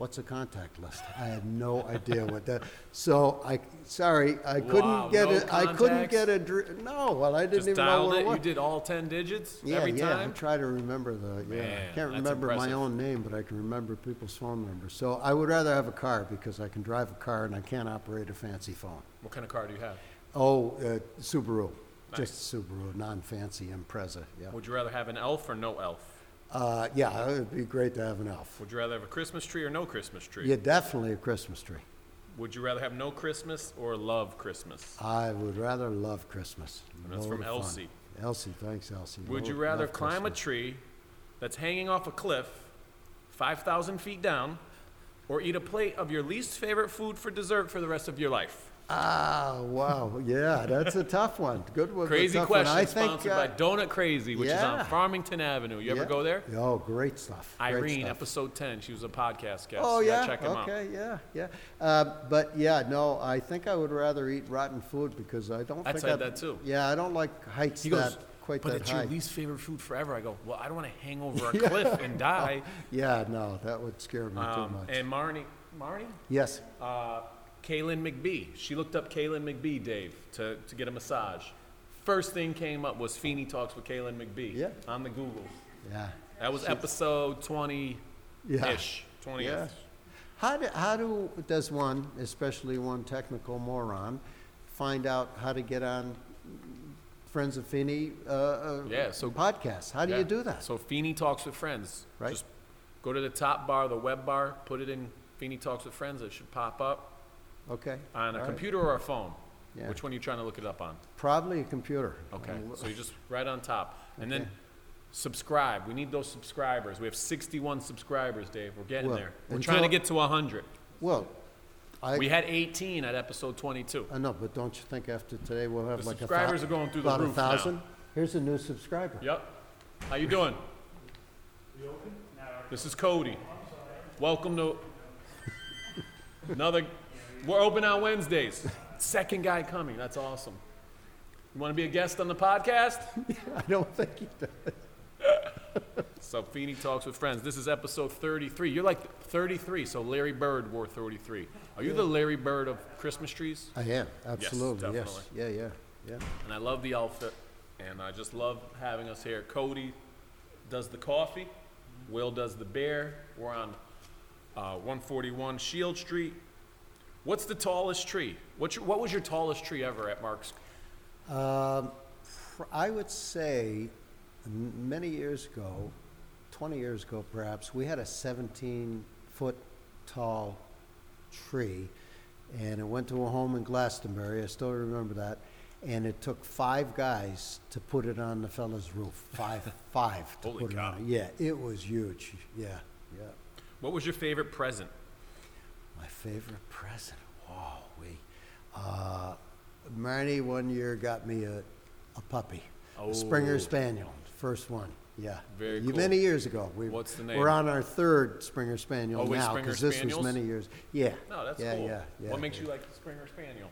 What's 0.02 0.18
a 0.18 0.23
contact 0.23 0.80
list? 0.82 1.03
I 1.15 1.26
had 1.26 1.45
no 1.45 1.84
idea 1.84 2.26
what 2.26 2.44
that. 2.48 2.64
So 2.91 3.40
I, 3.45 3.60
sorry, 3.84 4.40
I 4.44 4.60
couldn't 4.60 5.11
get 5.11 5.26
no 5.30 5.36
it. 5.36 5.53
I 5.53 5.73
couldn't 5.73 6.10
contacts? 6.10 6.11
get 6.11 6.28
a. 6.28 6.40
dr- 6.40 6.82
No, 6.84 7.11
well, 7.11 7.36
I 7.36 7.41
didn't 7.41 7.53
Just 7.57 7.68
even 7.69 7.86
know 7.86 7.91
dialed 7.91 8.07
what 8.07 8.18
it. 8.18 8.22
it 8.22 8.26
was. 8.26 8.38
You 8.38 8.41
did 8.41 8.57
all 8.57 8.82
ten 8.82 9.07
digits 9.07 9.57
Yeah, 9.64 9.76
every 9.78 9.91
yeah. 9.91 10.10
time. 10.10 10.30
I 10.32 10.34
try 10.34 10.57
to 10.57 10.65
remember 10.65 11.14
the. 11.14 11.45
Yeah, 11.48 11.61
Man, 11.61 11.82
I 11.91 11.94
can't 11.94 12.11
remember 12.14 12.48
my 12.48 12.53
impressive. 12.53 12.73
own 12.80 12.98
name, 12.98 13.22
but 13.22 13.36
I 13.38 13.44
can 13.44 13.57
remember 13.57 13.95
people's 13.95 14.36
phone 14.36 14.65
numbers. 14.65 14.94
So 14.94 15.22
I 15.23 15.36
would 15.36 15.49
rather 15.49 15.72
have 15.72 15.88
a 15.88 15.91
car 15.91 16.26
because 16.32 16.60
I 16.60 16.68
can 16.68 16.82
drive 16.82 17.11
a 17.11 17.14
car 17.14 17.45
and 17.45 17.53
I 17.53 17.61
can't 17.61 17.88
operate 17.88 18.28
a 18.32 18.34
fancy 18.34 18.73
phone. 18.73 19.03
What 19.22 19.32
kind 19.32 19.44
of 19.44 19.52
car 19.52 19.68
do 19.68 19.76
you 19.76 19.82
have? 19.82 19.98
Oh, 20.34 20.72
uh, 20.80 20.98
Subaru, 21.22 21.69
just 22.15 22.52
Subaru, 22.52 22.95
non-fancy 22.95 23.68
Impreza. 23.68 24.23
Yeah. 24.41 24.49
Would 24.49 24.65
you 24.65 24.73
rather 24.73 24.90
have 24.90 25.10
an 25.10 25.18
elf 25.18 25.48
or 25.48 25.53
no 25.53 25.78
elf? 25.78 26.20
Uh, 26.52 26.90
yeah, 26.95 27.30
it 27.30 27.40
would 27.40 27.56
be 27.56 27.64
great 27.64 27.94
to 27.95 28.06
have 28.06 28.19
an 28.19 28.28
elf. 28.28 28.60
Would 28.60 28.72
you 28.72 28.78
rather 28.78 28.94
have 28.94 29.03
a 29.03 29.07
Christmas 29.07 29.45
tree 29.45 29.64
or 29.64 29.69
no 29.69 29.86
Christmas 29.86 30.28
tree? 30.28 30.48
Yeah, 30.48 30.57
definitely 30.57 31.14
a 31.14 31.18
Christmas 31.18 31.61
tree. 31.61 31.80
Would 32.38 32.56
you 32.56 32.61
rather 32.61 32.80
have 32.82 32.94
no 32.94 33.11
Christmas 33.11 33.73
or 33.78 33.95
love 33.95 34.38
Christmas? 34.38 34.98
I 34.99 35.32
would 35.32 35.57
rather 35.57 35.90
love 35.90 36.28
Christmas. 36.30 36.82
And 37.03 37.14
that's 37.14 37.26
from 37.26 37.40
fun. 37.40 37.48
Elsie. 37.48 37.90
Elsie, 38.22 38.53
thanks, 38.60 38.91
Elsie. 38.91 39.22
Would 39.28 39.48
you 39.48 39.56
rather 39.56 39.88
climb 39.88 40.26
a 40.26 40.30
tree 40.30 40.76
that's 41.40 41.56
hanging 41.56 41.90
off 41.90 42.07
a 42.07 42.11
cliff 42.11 42.49
5,000 43.30 43.99
feet 43.99 44.22
down 44.22 44.60
or 45.30 45.41
eat 45.41 45.56
a 45.56 45.61
plate 45.61 45.95
of 45.95 46.11
your 46.11 46.23
least 46.23 46.57
favorite 46.60 46.90
food 46.90 47.18
for 47.18 47.32
dessert 47.32 47.72
for 47.72 47.80
the 47.80 47.88
rest 47.88 48.07
of 48.07 48.19
your 48.19 48.30
life? 48.30 48.70
Ah, 48.90 49.62
wow, 49.62 50.22
yeah, 50.26 50.66
that's 50.68 50.95
a 50.98 51.03
tough 51.03 51.40
one. 51.40 51.64
Good 51.74 51.95
one. 51.95 52.08
Crazy 52.08 52.38
tough 52.38 52.49
one. 52.49 52.66
question, 52.66 52.78
I 52.78 52.84
think, 52.86 53.22
sponsored 53.22 53.32
uh, 53.32 53.48
by 53.48 53.48
Donut 53.48 53.88
Crazy, 53.88 54.36
which 54.36 54.49
is 54.49 54.62
on 54.62 54.84
Farmington 54.86 55.40
Avenue. 55.40 55.80
You 55.80 55.91
ever 55.91 56.02
yeah. 56.02 56.08
go 56.10 56.24
there? 56.24 56.44
Oh, 56.58 56.78
great 56.78 57.18
stuff. 57.18 57.56
great 57.58 57.68
Irene, 57.76 57.99
stuff. 58.02 58.18
episode 58.18 58.56
10. 58.56 58.82
She 58.82 58.91
was 58.91 59.03
a 59.03 59.08
podcast 59.10 59.70
guest. 59.70 59.78
Oh 59.82 60.02
yeah, 60.02 60.26
check 60.28 60.41
him 60.41 60.52
out. 60.52 60.68
okay, 60.68 60.90
yeah, 60.91 61.20
yeah. 61.34 61.48
Uh, 61.80 62.16
but 62.30 62.52
yeah, 62.58 62.84
no, 62.90 63.18
I 63.22 63.40
think 63.40 63.66
I 63.68 63.76
would 63.76 63.91
rather 63.91 64.28
eat 64.30 64.44
rotten 64.49 64.82
food 64.82 65.16
because 65.16 65.52
I 65.52 65.64
don't 65.64 65.88
I'd 65.88 65.94
think 65.95 66.06
I'd- 66.06 66.24
that 66.24 66.36
too. 66.36 66.60
Yeah, 66.66 66.90
I 66.90 66.95
don't 66.95 67.14
like 67.14 67.48
heights 67.48 67.84
He 67.84 67.91
goes, 67.91 68.16
that 68.16 68.24
quite 68.41 68.62
but 68.62 68.74
that 68.74 68.82
it's 68.82 68.90
high. 68.90 69.03
your 69.03 69.12
least 69.12 69.32
favorite 69.32 69.60
food 69.60 69.80
forever. 69.80 70.16
I 70.16 70.20
go, 70.20 70.36
well, 70.45 70.60
I 70.62 70.66
don't 70.66 70.76
want 70.76 70.88
to 70.88 71.06
hang 71.08 71.22
over 71.28 71.49
a 71.52 71.53
Yeah. 71.58 71.70
cliff 71.70 72.02
and 72.02 72.20
die. 72.20 72.62
yeah, 72.91 73.24
no, 73.30 73.58
that 73.64 73.80
would 73.82 74.02
scare 74.02 74.26
me 74.30 74.36
too 74.41 74.48
Um, 74.48 74.74
much. 74.74 74.90
and 74.98 75.10
Marnie, 75.10 75.45
Marnie, 75.80 76.08
yes, 76.28 76.60
uh, 76.82 77.22
Kaylin 77.63 78.01
McBee. 78.01 78.47
She 78.55 78.75
looked 78.75 78.95
up 78.95 79.11
Kaylin 79.13 79.43
McBee, 79.43 79.83
Dave, 79.83 80.15
to, 80.33 80.57
to 80.67 80.75
get 80.75 80.88
a 80.88 80.91
massage. 80.91 81.43
First 82.03 82.33
thing 82.33 82.53
came 82.53 82.83
up 82.85 82.97
was 82.97 83.15
Feeney 83.15 83.45
Talks 83.45 83.75
with 83.75 83.85
Kaylin 83.85 84.17
McBee 84.17 84.55
Yeah. 84.55 84.69
on 84.88 85.03
the 85.03 85.09
Google. 85.09 85.43
yeah, 85.91 86.09
That 86.39 86.51
was 86.51 86.67
episode 86.67 87.41
20 87.43 87.97
yeah. 88.47 88.67
ish. 88.71 89.03
20 89.21 89.45
Yeah. 89.45 89.67
How 90.38 90.57
do, 90.57 90.67
how 90.73 90.97
do, 90.97 91.29
does 91.47 91.71
one, 91.71 92.07
especially 92.19 92.79
one 92.79 93.03
technical 93.03 93.59
moron, 93.59 94.19
find 94.73 95.05
out 95.05 95.29
how 95.39 95.53
to 95.53 95.61
get 95.61 95.83
on 95.83 96.15
Friends 97.31 97.55
of 97.57 97.67
Feeney, 97.67 98.11
uh, 98.27 98.31
uh, 98.31 98.83
Yeah, 98.89 99.11
so- 99.11 99.29
podcasts? 99.29 99.91
How 99.91 100.05
do 100.07 100.17
you 100.17 100.23
do 100.23 100.41
that? 100.43 100.63
So 100.63 100.77
Feeney 100.77 101.13
Talks 101.13 101.45
with 101.45 101.53
Friends. 101.55 102.05
Right. 102.17 102.31
Just 102.31 102.45
go 103.03 103.13
to 103.13 103.21
the 103.21 103.29
top 103.29 103.67
bar, 103.67 103.88
the 103.88 103.95
web 103.95 104.25
bar, 104.25 104.55
put 104.65 104.81
it 104.81 104.89
in 104.89 105.09
Feeney 105.38 105.57
Talks 105.57 105.85
with 105.85 105.93
Friends. 105.93 106.23
It 106.23 106.33
should 106.33 106.49
pop 106.51 106.81
up 106.81 107.10
Okay. 107.69 107.97
on 108.15 108.23
a 108.23 108.27
all 108.33 108.33
right. 108.39 108.45
computer 108.45 108.79
or 108.79 108.95
a 108.95 108.99
phone. 108.99 109.31
Yeah. 109.77 109.88
Which 109.88 110.03
one 110.03 110.11
are 110.11 110.15
you 110.15 110.19
trying 110.19 110.38
to 110.39 110.43
look 110.43 110.57
it 110.57 110.65
up 110.65 110.81
on? 110.81 110.97
Probably 111.15 111.61
a 111.61 111.63
computer. 111.63 112.15
Okay, 112.33 112.57
so 112.75 112.88
you 112.88 112.93
just 112.93 113.13
right 113.29 113.47
on 113.47 113.61
top. 113.61 113.97
And 114.19 114.29
then 114.31 114.41
Okay. 114.41 114.49
subscribe. 115.13 115.88
We 115.88 115.93
need 115.93 116.11
those 116.11 116.27
subscribers. 116.29 116.99
We 116.99 117.05
have 117.07 117.15
61 117.15 117.79
subscribers, 117.79 118.49
Dave. 118.49 118.73
We're 118.77 118.83
getting 118.83 119.07
Well, 119.09 119.17
there. 119.17 119.33
We're 119.49 119.55
until- 119.57 119.73
trying 119.75 119.83
to 119.83 119.89
get 119.89 120.03
to 120.05 120.15
100. 120.15 120.65
Well, 120.99 121.27
I. 122.03 122.17
We 122.17 122.27
had 122.27 122.43
18 122.45 123.05
at 123.05 123.15
episode 123.15 123.55
22. 123.57 124.07
I 124.11 124.17
know, 124.17 124.33
but 124.33 124.53
don't 124.53 124.75
you 124.75 124.83
think 124.83 125.07
after 125.07 125.38
today 125.38 125.67
we'll 125.67 125.88
have 125.88 126.01
The 126.01 126.07
like 126.07 126.17
a 126.17 126.19
thou- 126.21 126.27
subscribers 126.27 126.63
are 126.63 126.67
going 126.67 126.89
through 126.89 127.03
the 127.03 127.07
about 127.09 127.21
roof 127.21 127.38
a 127.38 127.41
now. 127.41 127.51
thousand? 127.51 127.81
Here's 128.15 128.35
a 128.35 128.41
new 128.41 128.57
subscriber. 128.57 129.17
Yep. 129.21 129.45
How 130.09 130.15
you 130.15 130.27
doing? 130.27 130.55
This 132.69 132.85
is 132.85 132.93
Cody. 132.95 133.38
Welcome 134.19 134.57
to 134.57 134.77
another. 136.49 136.85
We're 137.45 137.59
open 137.59 137.84
on 137.84 138.01
Wednesdays. 138.01 138.68
Second 138.99 139.41
guy 139.41 139.63
coming. 139.63 139.97
That's 139.97 140.15
awesome. 140.15 140.53
You 141.55 141.61
want 141.61 141.72
to 141.72 141.76
be 141.76 141.84
a 141.84 141.88
guest 141.88 142.19
on 142.19 142.27
the 142.27 142.35
podcast? 142.35 143.01
I 143.55 143.61
don't 143.68 143.91
think 143.95 144.19
he 144.19 144.27
does. 144.39 144.73
So 146.19 146.41
Feeney 146.43 146.76
talks 146.76 147.05
with 147.05 147.18
friends. 147.18 147.41
This 147.41 147.57
is 147.57 147.68
episode 147.68 148.09
33. 148.09 148.72
You're 148.72 148.85
like 148.85 149.22
33, 149.23 149.85
so 149.85 150.01
Larry 150.01 150.31
Bird 150.31 150.72
wore 150.72 150.85
33. 150.85 151.45
Are 151.76 151.84
you 151.84 151.91
the 151.91 152.05
Larry 152.05 152.38
Bird 152.38 152.69
of 152.69 152.77
Christmas 152.99 153.31
trees? 153.31 153.69
I 153.76 153.81
am, 153.81 154.07
absolutely, 154.26 154.93
yes. 154.93 155.13
definitely. 155.13 155.23
Yeah, 155.35 155.63
yeah, 155.63 155.69
yeah. 156.07 156.26
And 156.45 156.53
I 156.53 156.57
love 156.57 156.84
the 156.84 156.95
outfit, 156.95 157.34
and 157.81 158.01
I 158.01 158.13
just 158.13 158.34
love 158.34 158.59
having 158.80 159.09
us 159.09 159.22
here. 159.22 159.43
Cody 159.49 159.93
does 160.69 160.88
the 160.88 160.95
coffee, 160.95 161.49
Will 162.07 162.31
does 162.31 162.55
the 162.55 162.63
bear. 162.63 163.15
We're 163.38 163.53
on 163.53 163.73
uh, 164.55 164.76
141 164.76 165.57
Shield 165.57 165.97
Street. 165.97 166.34
What's 167.23 167.45
the 167.45 167.56
tallest 167.56 168.07
tree? 168.07 168.35
What's 168.57 168.76
your, 168.76 168.85
what 168.85 168.99
was 168.99 169.11
your 169.11 169.22
tallest 169.22 169.64
tree 169.64 169.84
ever 169.84 170.10
at 170.10 170.22
Mark's? 170.22 170.53
Um, 171.30 171.91
I 172.72 172.89
would 172.89 173.10
say 173.10 173.89
many 174.45 175.07
years 175.07 175.45
ago, 175.45 175.91
20 176.52 176.77
years 176.77 177.03
ago 177.03 177.23
perhaps, 177.31 177.73
we 177.76 177.85
had 177.85 177.99
a 177.99 178.06
17 178.06 179.03
foot 179.30 179.56
tall 180.07 180.57
tree 181.31 181.88
and 182.60 182.80
it 182.80 182.84
went 182.84 183.07
to 183.10 183.23
a 183.23 183.30
home 183.30 183.56
in 183.56 183.64
Glastonbury. 183.64 184.41
I 184.41 184.48
still 184.48 184.72
remember 184.72 185.14
that. 185.14 185.38
And 185.84 186.06
it 186.06 186.22
took 186.22 186.43
five 186.43 186.95
guys 186.95 187.60
to 187.72 187.80
put 187.80 188.06
it 188.06 188.19
on 188.19 188.41
the 188.41 188.48
fella's 188.48 188.95
roof. 188.95 189.14
Five, 189.34 189.72
five 189.91 190.39
to 190.41 190.49
Holy 190.49 190.65
put 190.65 190.76
cow. 190.76 190.89
it 190.89 190.95
on. 190.95 191.07
Yeah, 191.07 191.30
it 191.39 191.57
was 191.57 191.88
huge. 191.88 192.34
Yeah, 192.57 192.80
yeah. 193.18 193.26
What 193.80 193.93
was 193.93 194.06
your 194.06 194.14
favorite 194.14 194.52
present? 194.52 194.89
My 196.02 196.07
favorite 196.07 196.69
present. 196.69 197.19
Wow, 197.48 197.84
we. 197.99 198.07
Uh, 198.76 199.36
Marnie 199.98 200.41
one 200.41 200.69
year 200.69 200.95
got 200.95 201.28
me 201.28 201.44
a, 201.44 201.60
a 202.15 202.22
puppy, 202.30 202.64
a 202.99 203.14
Springer 203.14 203.56
Oh. 203.56 203.60
Spaniel, 203.60 204.11
first 204.38 204.69
one. 204.72 204.90
Yeah, 205.18 205.40
Very 205.60 205.80
You- 205.82 205.90
cool. 205.91 205.98
Many 205.98 206.18
years 206.18 206.48
ago. 206.48 206.72
We, 206.76 206.90
What's 206.90 207.14
the 207.14 207.23
name? 207.23 207.38
We're 207.38 207.49
on 207.49 207.69
our 207.69 207.84
third 207.84 208.41
Springer 208.41 208.78
Spaniel 208.78 209.22
Oh, 209.22 209.26
now 209.26 209.53
because 209.56 209.80
this 209.80 209.98
Spaniels? 209.98 210.23
was 210.26 210.34
many 210.34 210.44
years. 210.45 210.69
Yeah. 210.94 211.14
No, 211.30 211.45
that's 211.45 211.61
yeah, 211.61 211.76
cool. 211.76 211.86
Yeah, 211.86 212.02
yeah. 212.23 212.32
what 212.32 212.40
makes 212.40 212.57
yeah. 212.57 212.64
you 212.64 212.69
like 212.69 212.88
the 212.90 212.95
Springer 212.95 213.28
Spaniel? 213.28 213.69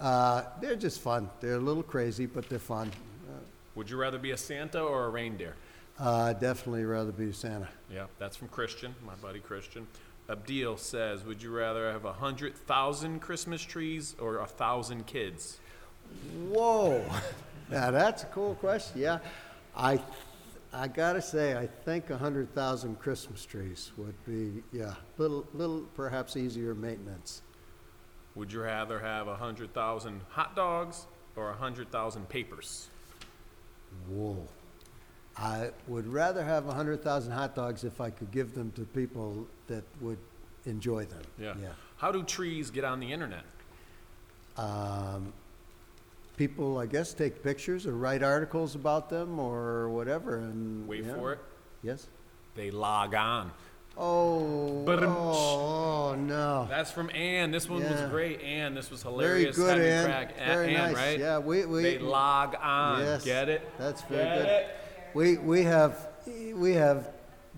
Uh, 0.00 0.44
they're 0.62 0.76
just 0.76 1.00
fun. 1.00 1.28
They're 1.40 1.56
a 1.56 1.58
little 1.58 1.82
crazy, 1.82 2.24
but 2.24 2.48
they're 2.48 2.58
fun. 2.58 2.90
Would 3.74 3.90
you 3.90 3.96
rather 3.96 4.18
be 4.18 4.30
a 4.30 4.36
Santa 4.36 4.80
or 4.80 5.04
a 5.04 5.08
reindeer? 5.10 5.54
Uh, 5.98 6.32
definitely 6.32 6.84
rather 6.84 7.12
be 7.12 7.32
Santa. 7.32 7.68
Yeah, 7.92 8.06
that's 8.18 8.36
from 8.36 8.48
Christian, 8.48 8.94
my 9.04 9.14
buddy 9.16 9.40
Christian. 9.40 9.86
Abdil 10.28 10.78
says, 10.78 11.24
"Would 11.24 11.42
you 11.42 11.50
rather 11.50 11.90
have 11.90 12.04
a 12.04 12.12
hundred 12.12 12.54
thousand 12.54 13.20
Christmas 13.20 13.62
trees 13.62 14.14
or 14.20 14.38
a 14.38 14.46
thousand 14.46 15.06
kids?" 15.06 15.58
Whoa, 16.48 17.02
now 17.70 17.90
that's 17.90 18.22
a 18.24 18.26
cool 18.26 18.54
question. 18.56 19.00
Yeah, 19.00 19.18
I, 19.76 20.00
I 20.72 20.88
gotta 20.88 21.22
say, 21.22 21.56
I 21.56 21.66
think 21.66 22.10
a 22.10 22.18
hundred 22.18 22.54
thousand 22.54 22.98
Christmas 22.98 23.44
trees 23.44 23.92
would 23.96 24.14
be, 24.26 24.62
yeah, 24.72 24.94
little, 25.16 25.46
little 25.54 25.80
perhaps 25.94 26.36
easier 26.36 26.74
maintenance. 26.74 27.42
Would 28.34 28.52
you 28.52 28.62
rather 28.62 28.98
have 28.98 29.28
a 29.28 29.36
hundred 29.36 29.72
thousand 29.72 30.20
hot 30.28 30.54
dogs 30.54 31.06
or 31.36 31.50
a 31.50 31.54
hundred 31.54 31.90
thousand 31.90 32.28
papers? 32.28 32.88
Whoa, 34.08 34.46
I 35.40 35.70
would 35.86 36.06
rather 36.08 36.44
have 36.44 36.68
a 36.68 36.72
hundred 36.72 37.02
thousand 37.02 37.32
hot 37.32 37.54
dogs 37.54 37.84
if 37.84 38.00
I 38.00 38.10
could 38.10 38.30
give 38.32 38.54
them 38.54 38.72
to 38.72 38.82
people 38.82 39.46
that 39.68 39.84
would 40.00 40.18
enjoy 40.66 41.04
them. 41.04 41.22
Yeah. 41.38 41.54
Yeah. 41.60 41.68
How 41.96 42.10
do 42.10 42.22
trees 42.22 42.70
get 42.70 42.84
on 42.84 42.98
the 43.00 43.12
internet? 43.12 43.44
Um, 44.56 45.32
people, 46.36 46.78
I 46.78 46.86
guess, 46.86 47.14
take 47.14 47.42
pictures 47.42 47.86
or 47.86 47.92
write 47.92 48.22
articles 48.22 48.74
about 48.74 49.08
them 49.10 49.38
or 49.38 49.88
whatever, 49.90 50.38
and 50.38 50.86
Wait 50.88 51.04
yeah. 51.04 51.14
for 51.14 51.32
it. 51.34 51.38
Yes. 51.82 52.08
They 52.56 52.70
log 52.72 53.14
on. 53.14 53.52
Oh, 54.00 54.84
oh, 54.86 56.12
oh, 56.12 56.14
no. 56.16 56.66
That's 56.70 56.92
from 56.92 57.10
Anne. 57.10 57.50
This 57.50 57.68
one 57.68 57.82
was 57.82 58.00
great. 58.10 58.40
Anne, 58.42 58.74
this 58.74 58.92
was 58.92 59.02
hilarious. 59.02 59.56
Very 59.56 59.76
good, 59.76 59.86
Anne. 59.86 60.28
Very 60.36 60.76
Ann, 60.76 60.92
nice. 60.92 60.94
right? 60.94 61.18
Yeah, 61.18 61.38
we, 61.38 61.64
we. 61.66 61.82
they 61.82 61.98
log 61.98 62.54
on. 62.60 63.00
Yes, 63.00 63.24
Get 63.24 63.48
it? 63.48 63.68
That's 63.76 64.02
very 64.02 64.22
Get 64.22 64.36
good. 64.36 64.46
it? 64.46 64.77
We, 65.14 65.36
we 65.38 65.62
have, 65.64 66.08
we 66.54 66.72
have 66.74 67.10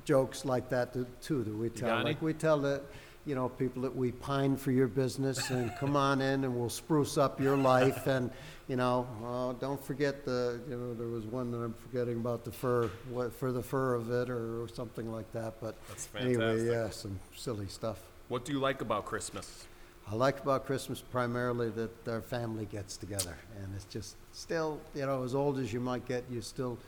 jokes 0.04 0.44
like 0.44 0.68
that 0.70 0.92
too, 1.22 1.42
that 1.44 1.54
we 1.54 1.68
tell. 1.68 1.88
got 1.88 1.96
any? 2.00 2.04
Like, 2.10 2.22
we 2.22 2.32
tell 2.32 2.58
the, 2.58 2.82
you 3.26 3.34
know, 3.34 3.48
people 3.48 3.82
that 3.82 3.94
we 3.94 4.12
pine 4.12 4.56
for 4.56 4.70
your 4.72 4.88
business 4.88 5.50
and 5.50 5.72
come 5.78 5.96
on 5.96 6.20
in 6.20 6.44
and 6.44 6.54
we'll 6.56 6.70
spruce 6.70 7.18
up 7.18 7.40
your 7.40 7.56
life 7.56 8.06
and, 8.06 8.30
you 8.68 8.76
know, 8.76 9.06
oh, 9.24 9.52
don't 9.60 9.82
forget 9.82 10.24
the, 10.24 10.60
you 10.68 10.76
know, 10.76 10.94
there 10.94 11.08
was 11.08 11.26
one 11.26 11.50
that 11.50 11.58
I'm 11.58 11.74
forgetting 11.74 12.16
about 12.16 12.44
the 12.44 12.52
fur, 12.52 12.88
what, 13.10 13.34
for 13.34 13.52
the 13.52 13.62
fur 13.62 13.94
of 13.94 14.10
it 14.10 14.30
or 14.30 14.66
something 14.72 15.10
like 15.12 15.30
that, 15.32 15.54
but. 15.60 15.74
That's 15.88 16.08
Anyway, 16.18 16.34
fantastic. 16.58 16.72
yeah, 16.72 16.90
some 16.90 17.20
silly 17.36 17.66
stuff. 17.66 17.98
What 18.28 18.44
do 18.44 18.52
you 18.52 18.60
like 18.60 18.80
about 18.80 19.06
Christmas? 19.06 19.66
I 20.10 20.14
like 20.14 20.40
about 20.40 20.66
Christmas 20.66 21.00
primarily 21.00 21.70
that 21.70 22.08
our 22.08 22.20
family 22.20 22.64
gets 22.64 22.96
together, 22.96 23.36
and 23.62 23.72
it's 23.76 23.84
just 23.84 24.16
still, 24.32 24.80
you 24.94 25.06
know, 25.06 25.22
as 25.22 25.34
old 25.36 25.58
as 25.58 25.72
you 25.72 25.78
might 25.78 26.04
get, 26.06 26.24
you 26.30 26.40
still 26.40 26.78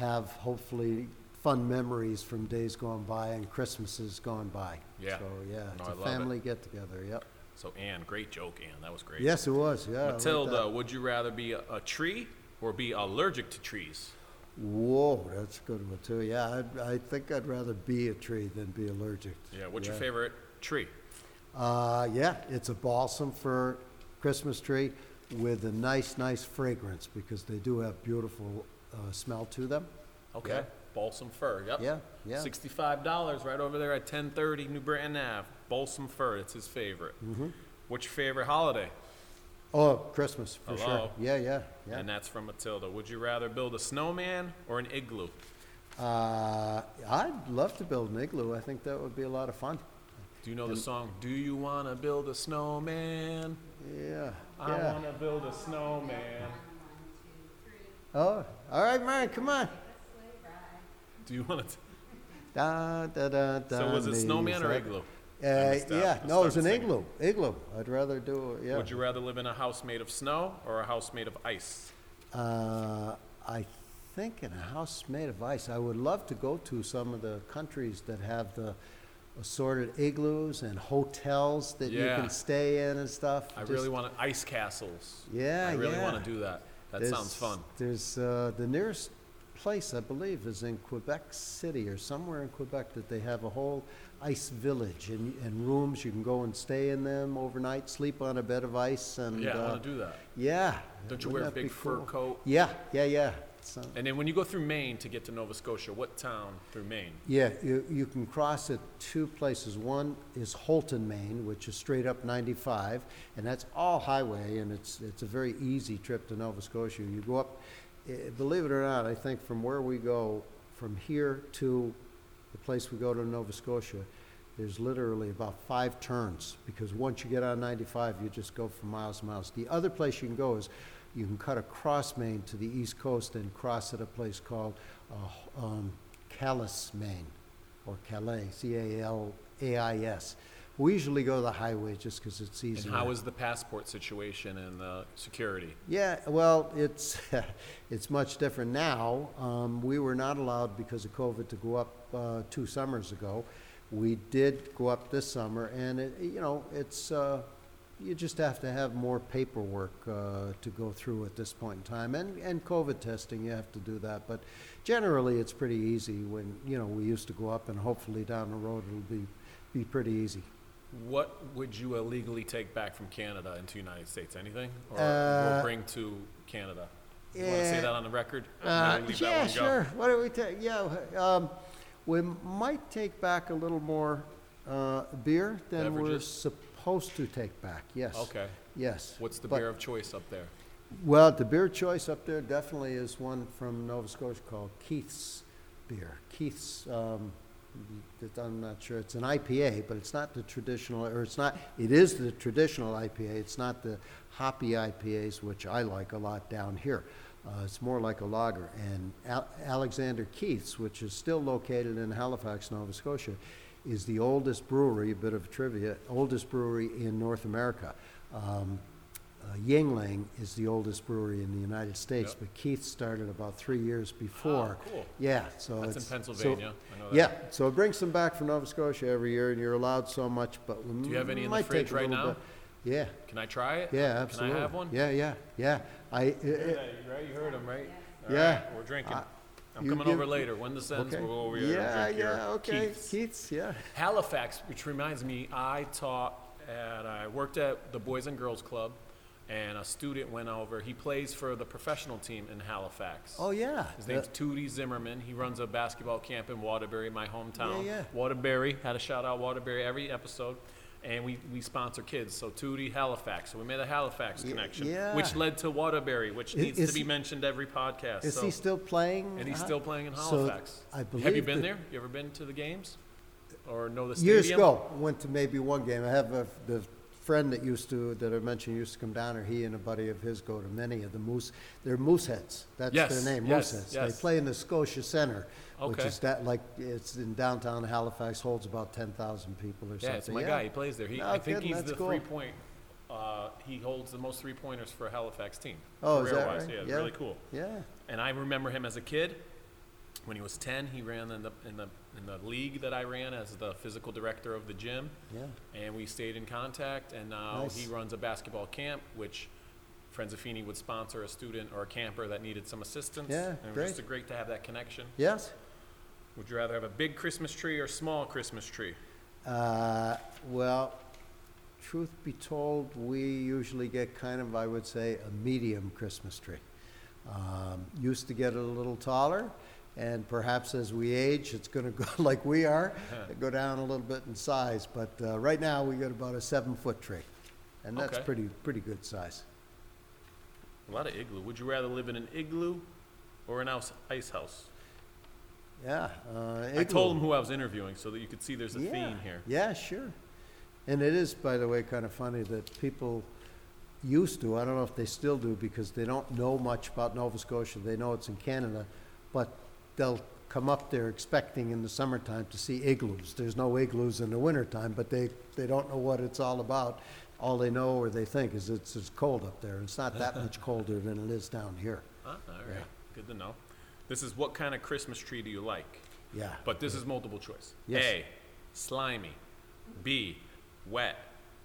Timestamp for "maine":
104.66-104.96, 106.84-107.12, 111.06-111.46, 132.16-132.42, 136.94-137.26